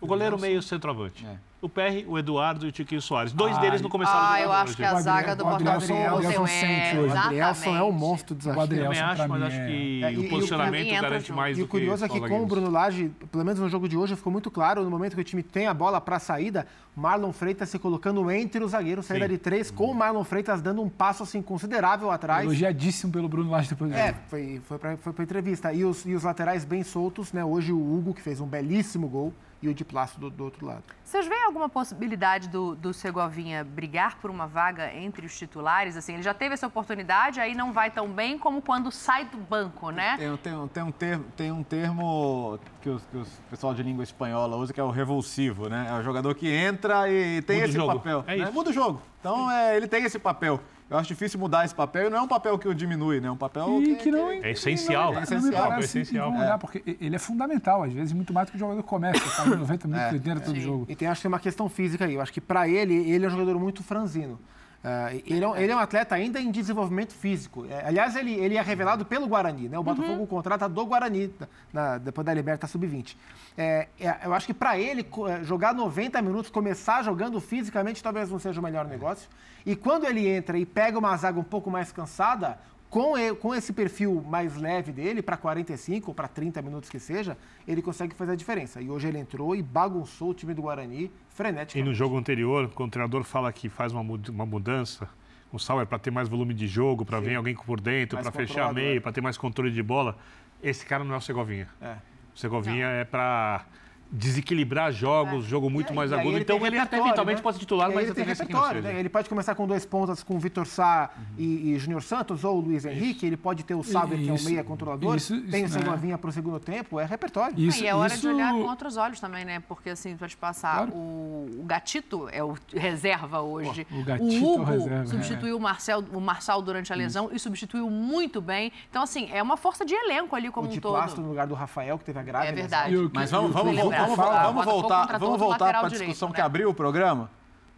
O 0.00 0.06
goleiro 0.06 0.38
meio 0.38 0.62
centroavante. 0.62 1.26
O 1.60 1.68
PR, 1.68 2.04
o 2.06 2.16
Eduardo 2.16 2.66
e 2.66 2.68
o 2.68 2.72
Tiquinho 2.72 3.02
Soares. 3.02 3.32
Dois 3.32 3.56
Ah, 3.56 3.60
deles 3.60 3.80
não 3.82 3.90
começaram 3.90 4.20
a 4.20 4.32
ah, 4.34 4.40
eu 4.40 4.52
acho 4.52 4.76
que 4.76 4.84
a 4.84 4.92
hoje. 4.94 5.02
zaga 5.02 5.34
do 5.34 5.44
O 5.44 5.48
Adrielson- 5.48 5.88
Botafogo 5.88 6.14
o 6.14 6.16
Adrielson 6.18 6.42
ontem 6.42 6.60
sente 6.60 6.70
é, 6.96 7.00
hoje. 7.00 7.14
O 7.14 7.18
Adrielson 7.18 7.40
é 7.40 7.72
um 7.72 7.74
exatamente. 7.74 7.98
monstro 8.00 8.34
do 8.36 8.38
desafio. 8.38 8.62
Eu 8.62 8.68
também 8.84 9.00
acho, 9.00 9.28
mas 9.28 9.42
acho 9.42 9.56
que 9.56 10.02
É, 10.04 10.12
e- 10.12 10.16
o 10.18 10.22
e 10.22 10.26
o- 10.26 10.30
posicionamento 10.30 10.90
garante 11.02 11.32
mais 11.32 11.56
E 11.58 11.60
do 11.60 11.64
o 11.64 11.68
curioso 11.68 12.04
é 12.04 12.08
que 12.08 12.20
que 12.20 12.28
com 12.28 12.42
o. 12.44 12.46
Bruno 12.46 12.70
Lage, 12.70 13.10
pelo 13.32 13.44
menos 13.44 13.58
no 13.58 13.68
jogo 13.68 13.88
de 13.88 13.96
hoje, 13.96 14.14
ficou 14.14 14.32
muito 14.32 14.52
claro, 14.52 14.84
no 14.84 14.90
momento 14.90 15.16
que 15.16 15.20
o 15.20 15.24
time 15.24 15.42
tem 15.42 15.66
a 15.66 15.74
bola 15.74 16.00
para 16.00 16.14
a 16.14 16.20
saída, 16.20 16.64
Marlon 16.94 17.32
Freitas 17.32 17.68
se 17.68 17.76
colocando 17.80 18.30
entre 18.30 18.62
os 18.62 18.70
zagueiros, 18.70 19.06
saída 19.06 19.26
Sim. 19.26 19.32
de 19.32 19.38
três, 19.38 19.68
com 19.68 19.90
o 19.90 19.94
Marlon 19.96 20.22
Freitas 20.22 20.62
dando 20.62 20.80
um 20.80 20.88
passo 20.88 21.24
assim 21.24 21.42
considerável 21.42 22.08
atrás. 22.12 22.44
Elogiadíssimo 22.44 23.12
pelo 23.12 23.28
Bruno 23.28 23.50
Lage 23.50 23.70
depois 23.70 23.90
do 23.90 23.96
É, 23.96 24.06
jogo. 24.10 24.18
foi, 24.28 24.60
foi 24.64 24.78
para 24.78 24.96
foi 24.96 25.12
pra 25.12 25.24
entrevista. 25.24 25.72
E 25.72 25.84
os, 25.84 26.06
e 26.06 26.14
os 26.14 26.22
laterais 26.22 26.64
bem 26.64 26.84
soltos, 26.84 27.32
né? 27.32 27.44
Hoje 27.44 27.72
o 27.72 27.78
Hugo, 27.96 28.14
que 28.14 28.22
fez 28.22 28.40
um 28.40 28.46
belíssimo 28.46 29.08
gol, 29.08 29.34
e 29.60 29.68
o 29.68 29.74
de 29.74 29.84
Plácido 29.84 30.30
do, 30.30 30.36
do 30.36 30.44
outro 30.44 30.64
lado. 30.66 30.82
Vocês 31.02 31.26
veem 31.26 31.44
alguma 31.44 31.68
possibilidade 31.68 32.48
do, 32.48 32.76
do 32.76 32.92
Segovinha 32.92 33.64
brigar 33.64 34.16
por 34.18 34.30
uma 34.30 34.46
vaga 34.46 34.94
entre 34.94 35.26
os 35.26 35.36
titulares? 35.36 35.96
Assim, 35.96 36.14
ele 36.14 36.22
já 36.22 36.32
teve 36.34 36.54
essa 36.54 36.66
oportunidade, 36.66 37.40
aí 37.40 37.54
não 37.54 37.72
vai 37.72 37.90
tão 37.90 38.08
bem 38.08 38.38
como 38.38 38.62
quando 38.62 38.92
sai 38.92 39.24
do 39.24 39.36
banco, 39.38 39.90
né? 39.90 40.16
Tem, 40.16 40.36
tem, 40.36 40.54
um- 40.54 40.68
tem, 40.68 40.82
um 40.82 40.92
termo, 40.92 41.24
tem 41.36 41.52
um 41.52 41.62
termo 41.62 42.58
que, 42.80 42.88
os, 42.90 43.02
que 43.06 43.16
os 43.16 43.28
pessoal 43.50 43.74
de 43.74 43.82
língua 43.82 44.04
espanhola 44.04 44.56
usa 44.56 44.72
que 44.72 44.80
é 44.80 44.84
o 44.84 44.90
revulsivo, 44.90 45.68
né? 45.68 45.86
É 45.90 45.94
o 45.94 46.02
jogador 46.02 46.34
que 46.34 46.48
entra 46.50 47.10
e 47.10 47.42
tem 47.42 47.56
Muda 47.56 47.66
o 47.66 47.68
esse 47.68 47.76
jogo. 47.78 47.94
papel. 47.94 48.24
É 48.26 48.36
né? 48.36 48.44
isso. 48.44 48.52
Muda 48.52 48.70
o 48.70 48.72
jogo. 48.72 49.02
Então 49.20 49.50
é, 49.50 49.76
ele 49.76 49.88
tem 49.88 50.04
esse 50.04 50.18
papel. 50.18 50.60
Eu 50.90 50.96
acho 50.96 51.08
difícil 51.08 51.38
mudar 51.38 51.64
esse 51.66 51.74
papel 51.74 52.06
e 52.06 52.10
não 52.10 52.16
é 52.18 52.22
um 52.22 52.28
papel 52.28 52.58
que 52.58 52.66
o 52.66 52.74
diminui, 52.74 53.20
né? 53.20 53.28
É 53.28 53.30
um 53.30 53.36
papel 53.36 53.66
que, 53.84 53.94
que 53.96 54.10
não, 54.10 54.30
É 54.30 54.52
essencial. 54.52 55.10
É 55.10 55.12
Não 55.12 55.20
me 55.20 55.22
essencial. 55.22 55.68
parece 55.68 56.00
incomodar, 56.16 56.58
porque 56.58 56.96
ele 57.00 57.14
é 57.14 57.18
fundamental, 57.18 57.82
às 57.82 57.92
vezes, 57.92 58.12
muito 58.14 58.32
mais 58.32 58.46
do 58.46 58.52
que 58.52 58.56
o 58.56 58.58
jogador 58.58 58.82
começa, 58.82 59.20
tá 59.36 59.44
90 59.44 59.86
minutos 59.88 60.12
É. 60.12 60.16
inteiro 60.16 60.40
todo 60.40 60.54
Sim. 60.54 60.60
jogo. 60.62 60.86
E 60.88 60.96
tem, 60.96 61.06
acho 61.06 61.18
que 61.20 61.22
tem 61.24 61.28
uma 61.32 61.38
questão 61.40 61.68
física 61.68 62.06
aí. 62.06 62.14
Eu 62.14 62.22
acho 62.22 62.32
que 62.32 62.40
para 62.40 62.66
ele, 62.68 62.94
ele 62.94 63.24
é 63.24 63.28
um 63.28 63.30
jogador 63.30 63.58
muito 63.58 63.82
franzino. 63.82 64.40
Ah, 64.82 65.08
ele, 65.12 65.42
é 65.44 65.48
um, 65.48 65.56
ele 65.56 65.72
é 65.72 65.76
um 65.76 65.78
atleta 65.80 66.14
ainda 66.14 66.40
em 66.40 66.50
desenvolvimento 66.52 67.12
físico. 67.12 67.66
É, 67.68 67.84
aliás, 67.86 68.14
ele, 68.14 68.32
ele 68.34 68.56
é 68.56 68.62
revelado 68.62 69.04
pelo 69.04 69.26
Guarani, 69.26 69.68
né? 69.68 69.76
O 69.78 69.82
Botafogo 69.82 70.26
contrata 70.26 70.68
do 70.68 70.86
Guarani, 70.86 71.34
na- 71.72 71.98
depois 71.98 72.24
da 72.24 72.32
Liberta 72.32 72.66
Sub-20. 72.66 73.16
É, 73.56 73.88
é, 74.00 74.18
eu 74.24 74.32
acho 74.32 74.46
que 74.46 74.54
para 74.54 74.78
ele, 74.78 75.04
é, 75.28 75.42
jogar 75.42 75.74
90 75.74 76.22
minutos, 76.22 76.48
começar 76.50 77.02
jogando 77.02 77.40
fisicamente, 77.40 78.00
talvez 78.02 78.30
não 78.30 78.38
seja 78.38 78.60
o 78.60 78.62
melhor 78.62 78.86
negócio. 78.86 79.28
E 79.66 79.74
quando 79.74 80.06
ele 80.06 80.26
entra 80.28 80.56
e 80.56 80.64
pega 80.64 80.96
uma 80.98 81.16
zaga 81.16 81.40
um 81.40 81.44
pouco 81.44 81.68
mais 81.70 81.90
cansada, 81.90 82.56
com, 82.90 83.16
e- 83.18 83.34
com 83.34 83.54
esse 83.54 83.72
perfil 83.72 84.22
mais 84.26 84.56
leve 84.56 84.92
dele, 84.92 85.20
para 85.22 85.36
45 85.36 86.10
ou 86.10 86.14
para 86.14 86.26
30 86.28 86.62
minutos 86.62 86.88
que 86.88 86.98
seja, 86.98 87.36
ele 87.66 87.82
consegue 87.82 88.14
fazer 88.14 88.32
a 88.32 88.36
diferença. 88.36 88.80
E 88.80 88.88
hoje 88.90 89.08
ele 89.08 89.18
entrou 89.18 89.54
e 89.54 89.62
bagunçou 89.62 90.30
o 90.30 90.34
time 90.34 90.54
do 90.54 90.62
Guarani 90.62 91.04
E 91.04 91.10
freneticamente. 91.28 91.86
no 91.88 91.94
jogo 91.94 92.16
anterior, 92.16 92.68
quando 92.74 92.88
o 92.88 92.92
treinador 92.92 93.22
fala 93.24 93.52
que 93.52 93.68
faz 93.68 93.92
uma, 93.92 94.00
uma 94.30 94.46
mudança, 94.46 95.08
o 95.52 95.58
Sauer 95.58 95.86
para 95.86 95.98
ter 95.98 96.10
mais 96.10 96.28
volume 96.28 96.52
de 96.54 96.66
jogo, 96.66 97.04
para 97.04 97.20
vir 97.20 97.34
alguém 97.36 97.54
por 97.54 97.80
dentro, 97.80 98.18
para 98.18 98.30
fechar 98.32 98.72
meio, 98.72 99.00
para 99.00 99.12
ter 99.12 99.20
mais 99.20 99.36
controle 99.38 99.70
de 99.70 99.82
bola, 99.82 100.16
esse 100.62 100.84
cara 100.84 101.04
não 101.04 101.14
é 101.14 101.18
o 101.18 101.20
Segovinha. 101.20 101.68
É. 101.80 101.96
O 102.34 102.38
Segovinha 102.38 102.86
é 102.86 103.04
para 103.04 103.64
desequilibrar 104.10 104.90
jogos, 104.92 105.44
jogo 105.44 105.68
muito 105.68 105.92
mais 105.92 106.12
É. 106.12 106.14
Aí 106.14 106.20
agudo. 106.20 106.36
ele 106.36 106.42
Então 106.42 106.66
ele 106.66 106.78
até 106.78 106.98
eventualmente 106.98 107.38
né? 107.38 107.42
pode 107.42 107.56
ser 107.56 107.60
titular, 107.60 107.90
mas 107.92 108.04
ele 108.04 108.14
tem 108.14 108.24
é 108.24 108.26
repertório, 108.26 108.82
né? 108.82 108.98
Ele 108.98 109.08
pode 109.08 109.28
começar 109.28 109.54
com 109.54 109.66
dois 109.66 109.84
pontas 109.84 110.22
com 110.22 110.36
o 110.36 110.38
Vitor 110.38 110.66
Sá 110.66 111.10
e, 111.36 111.72
e 111.72 111.78
Júnior 111.78 112.02
Santos 112.02 112.44
ou 112.44 112.56
o 112.56 112.60
Luiz 112.60 112.84
Henrique. 112.84 113.26
Ele 113.26 113.36
pode 113.36 113.64
ter 113.64 113.74
o 113.74 113.82
Sábio, 113.82 114.18
que 114.18 114.28
é 114.28 114.32
um 114.32 114.36
Isso, 114.36 114.48
meia 114.48 114.64
controlador. 114.64 115.16
isso, 115.16 115.34
isso, 115.34 115.50
tem 115.50 115.64
o 115.64 115.68
né? 115.68 115.78
Segovinha 115.78 116.18
para 116.18 116.30
o 116.30 116.32
segundo 116.32 116.58
tempo. 116.58 116.98
É 116.98 117.04
repertório. 117.04 117.54
Ah, 117.56 117.60
e 117.60 117.86
é 117.86 117.94
hora 117.94 118.16
de 118.16 118.26
olhar 118.26 118.52
com 118.52 118.62
outros 118.62 118.96
olhos 118.96 119.20
também, 119.20 119.44
né? 119.44 119.60
Porque, 119.60 119.90
assim, 119.90 120.16
pra 120.16 120.28
te 120.28 120.36
passar, 120.36 120.88
o, 120.88 121.46
o 121.58 121.64
Gatito 121.64 122.28
é 122.32 122.42
o 122.42 122.56
reserva 122.74 123.40
hoje. 123.40 123.86
o 123.90 124.04
Gatito 124.04 124.34
é 124.34 124.38
o 124.38 124.44
Hugo 124.44 124.64
reserva, 124.64 125.06
substituiu 125.06 125.56
o, 125.56 125.60
Marcel, 125.60 126.04
o 126.12 126.20
Marçal 126.20 126.62
durante 126.62 126.92
a 126.92 126.96
lesão 126.96 127.30
e 127.32 127.38
substituiu 127.38 127.90
muito 127.90 128.40
bem. 128.40 128.72
Então, 128.90 129.02
assim, 129.02 129.28
é 129.32 129.42
uma 129.42 129.56
força 129.56 129.84
de 129.84 129.94
elenco 129.94 130.34
ali 130.34 130.50
como 130.50 130.68
o 130.68 130.72
um 130.72 130.78
todo. 130.78 130.92
Plástico 130.92 131.20
no 131.20 131.28
lugar 131.28 131.46
do 131.46 131.54
Rafael, 131.54 131.98
que 131.98 132.04
teve 132.04 132.18
a 132.18 132.22
grave 132.22 132.46
É 132.46 132.52
verdade. 132.52 132.96
O 132.96 133.10
Mas 133.12 133.30
vamos, 133.30 133.50
o 133.50 133.52
vamos, 133.52 133.76
que 133.76 133.97
vamos, 134.02 134.18
lembrar, 134.18 134.42
vamos, 134.46 134.64
vamos 134.64 134.80
voltar, 134.80 135.18
vamos 135.18 135.38
voltar 135.38 135.58
para 135.72 135.78
a 135.80 135.82
direito, 135.88 136.00
discussão 136.06 136.28
né? 136.28 136.34
que 136.34 136.40
abriu 136.40 136.70
o 136.70 136.74
programa, 136.74 137.30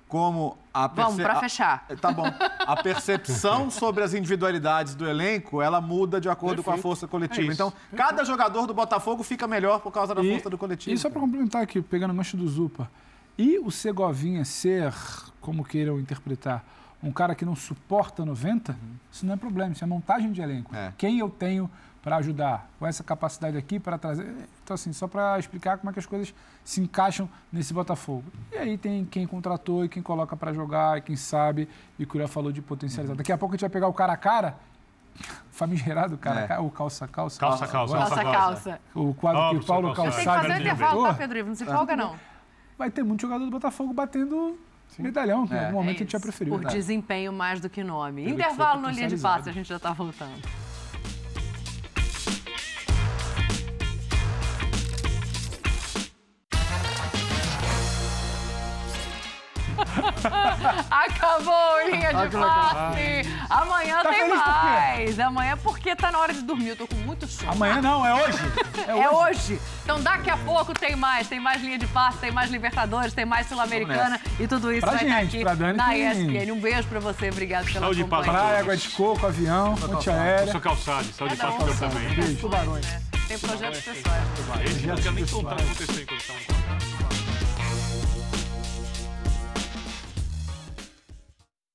como 0.09 0.59
a 0.75 0.87
Vamos, 0.89 1.15
perce- 1.17 1.23
pra 1.23 1.33
a- 1.35 1.41
fechar. 1.41 1.87
Tá 2.01 2.11
bom. 2.13 2.25
A 2.59 2.83
percepção 2.83 3.71
sobre 3.71 4.03
as 4.03 4.13
individualidades 4.15 4.95
do 4.95 5.09
elenco, 5.09 5.63
ela 5.63 5.81
muda 5.81 6.21
de 6.21 6.29
acordo 6.29 6.63
com 6.63 6.71
a 6.71 6.75
Perfeito. 6.75 6.83
força 6.83 7.07
coletiva. 7.09 7.51
É 7.53 7.55
então, 7.55 7.73
cada 7.97 8.25
jogador 8.25 8.67
do 8.67 8.75
Botafogo 8.75 9.23
fica 9.23 9.47
melhor 9.47 9.81
por 9.81 9.93
causa 9.93 10.15
da 10.15 10.23
E- 10.23 10.33
força 10.33 10.51
do 10.51 10.59
coletivo. 10.59 10.95
E 10.95 10.99
só 10.99 11.09
para 11.11 11.21
complementar 11.21 11.63
aqui, 11.63 11.81
pegando 11.81 12.13
o 12.13 12.17
gancho 12.17 12.37
do 12.37 12.47
Zupa, 12.49 12.91
e 13.39 13.59
o 13.59 13.71
Segovinha 13.71 14.45
ser, 14.45 14.93
como 15.41 15.65
queiram 15.65 15.99
interpretar, 16.01 16.65
um 17.03 17.11
cara 17.13 17.35
que 17.35 17.45
não 17.47 17.57
suporta 17.57 18.25
90, 18.27 18.77
isso 19.11 19.25
não 19.25 19.33
é 19.33 19.37
problema, 19.37 19.73
isso 19.73 19.83
é 19.83 19.87
montagem 19.87 20.33
de 20.33 20.43
elenco. 20.43 20.71
Quem 20.99 21.19
eu 21.21 21.31
tenho 21.31 21.71
para 22.03 22.17
ajudar 22.17 22.69
com 22.79 22.87
essa 22.87 23.05
capacidade 23.05 23.57
aqui 23.57 23.79
para 23.79 23.99
trazer. 23.99 24.27
Então, 24.65 24.75
assim, 24.75 24.93
só 24.93 25.07
para 25.07 25.39
explicar 25.39 25.77
como 25.79 25.91
é 25.91 25.93
que 25.93 25.99
as 25.99 26.07
coisas 26.07 26.35
se 26.65 26.81
encaixam 26.81 27.29
nesse 27.53 27.75
Botafogo. 27.75 28.25
E 28.53 28.57
aí 28.57 28.79
tem 28.79 29.05
quem 29.05 29.27
contratou 29.27 29.85
e 29.85 29.89
quem 29.89 30.03
coloca 30.03 30.35
para 30.37 30.53
jogar, 30.53 30.99
e 30.99 31.03
quem 31.03 31.17
sabe, 31.17 31.69
e 31.99 32.05
o 32.05 32.07
Curiel 32.07 32.29
falou 32.29 32.51
de 32.53 32.63
potencializar. 32.63 33.15
Daqui 33.15 33.33
a 33.33 33.37
pouco 33.39 33.55
a 33.55 33.57
gente 33.57 33.63
vai 33.63 33.71
pegar 33.71 33.89
o 33.89 33.93
cara 33.93 34.13
a 34.15 34.17
cara. 34.17 34.55
Famigerado 35.51 36.17
cara 36.17 36.41
a 36.41 36.45
É. 36.45 36.47
cara, 36.49 36.63
o 36.63 36.71
calça 36.71 37.07
calça. 37.07 37.39
Calça, 37.39 37.67
calça, 37.67 37.95
Agora- 37.97 38.17
calça, 38.17 38.33
calça. 38.33 38.81
O 38.95 39.13
quadro 39.13 39.51
que 39.59 39.65
o 39.65 39.67
Paulo 39.67 39.93
Calçado. 39.95 40.15
Tem 40.17 40.25
que 40.25 40.31
fazer 40.31 40.53
um 40.53 40.57
intervalo, 40.61 41.03
tá. 41.03 41.15
Pedro 41.15 41.39
Ivo? 41.39 41.49
Não 41.49 41.55
se 41.57 41.67
folga, 41.67 41.97
não. 41.97 42.17
Vai 42.79 42.91
ter 42.91 43.03
muito 43.03 43.21
jogador 43.21 43.45
do 43.45 43.51
Botafogo 43.51 43.93
batendo 43.93 44.59
medalhão, 44.99 45.47
que 45.47 45.53
em 45.53 45.57
É. 45.57 45.67
algum 45.67 45.77
momento 45.77 45.91
É 45.91 45.97
a 45.97 45.99
gente 45.99 46.13
já 46.13 46.19
isso, 46.19 46.27
preferiu. 46.27 46.55
Por 46.59 46.65
desempenho 46.65 47.33
mais 47.33 47.61
do 47.61 47.69
que 47.69 47.85
nome. 47.85 48.25
Que 48.25 48.31
Intervalo 48.31 48.81
ser 48.81 48.87
no 48.87 48.91
linha 48.95 49.09
de 49.09 49.19
passe, 49.19 49.51
a 49.51 49.53
gente 49.53 49.69
já 49.69 49.79
tá 49.79 49.93
voltando. 49.93 50.41
Acabou 60.91 61.55
o 61.55 61.91
linha 61.91 62.09
Ah, 62.11 62.27
de 62.27 62.37
legal. 62.37 62.49
passe. 62.49 63.37
Amanhã 63.49 64.03
Tá 64.03 64.09
tem 64.11 64.19
feliz 64.21 64.43
por 64.43 64.53
mais. 64.65 65.21
Amanhã 65.21 65.57
porque 65.63 65.97
tá 65.97 66.11
na 66.13 66.19
hora 66.19 66.33
de 66.33 66.43
dormir. 66.43 66.69
Eu 66.71 66.77
tô 66.77 66.87
com 66.87 66.97
muito 66.97 67.27
sono. 67.27 67.53
Amanhã 67.53 67.81
não, 67.81 68.05
é 68.07 68.15
hoje. 68.15 68.39
É, 68.87 69.09
hoje. 69.11 69.61
Então 69.85 70.01
daqui 70.01 70.31
a 70.31 70.37
pouco 70.37 70.73
tem 70.73 70.97
mais. 70.97 71.29
Tem 71.29 71.41
mais 71.41 71.61
linha 71.63 71.79
de 71.79 71.87
passe, 71.89 72.19
tem 72.19 72.31
mais 72.31 72.51
Libertadores, 72.51 73.13
tem 73.13 73.25
mais 73.25 73.47
Sul-Americana 73.49 74.21
e 74.39 74.47
tudo 74.47 74.73
isso 74.73 74.81
Pra 74.83 74.93
vai 74.93 75.05
estar 75.05 75.21
gente, 75.21 75.35
aqui 75.37 75.45
pra 75.45 75.55
Dani 75.55 75.77
na 75.77 75.89
tem- 75.89 76.11
ESPN. 76.11 76.53
Um 76.53 76.61
beijo 76.61 76.89
pra 76.89 77.01
você. 77.01 77.31
Obrigado 77.31 77.65
pela 77.67 77.81
Saúde 77.81 78.03
companhia. 78.05 78.33
Praia, 78.33 78.59
água 78.61 78.77
de 78.77 78.89
coco, 78.91 79.27
avião, 79.27 79.75
ponte 79.75 80.11
aérea. 80.11 80.53
Sou 80.53 80.61
calçado, 80.61 81.05
saúde 81.13 81.35
e 81.35 81.37
paz 81.37 81.55
pra 81.55 81.75
são 81.75 81.89
também. 81.91 82.15
pessoas, 82.15 82.85
né? 82.87 83.03
Tem 83.29 83.39
projetos 83.39 83.81
pessoais. 83.81 84.23
Eu 84.85 85.05
não 85.05 85.13
nem 85.13 85.27
contar 85.27 85.55
o 85.55 85.57
que 85.57 85.63
aconteceu 85.63 86.03
enquanto 86.03 86.21
estava 86.21 86.39
no 86.41 86.60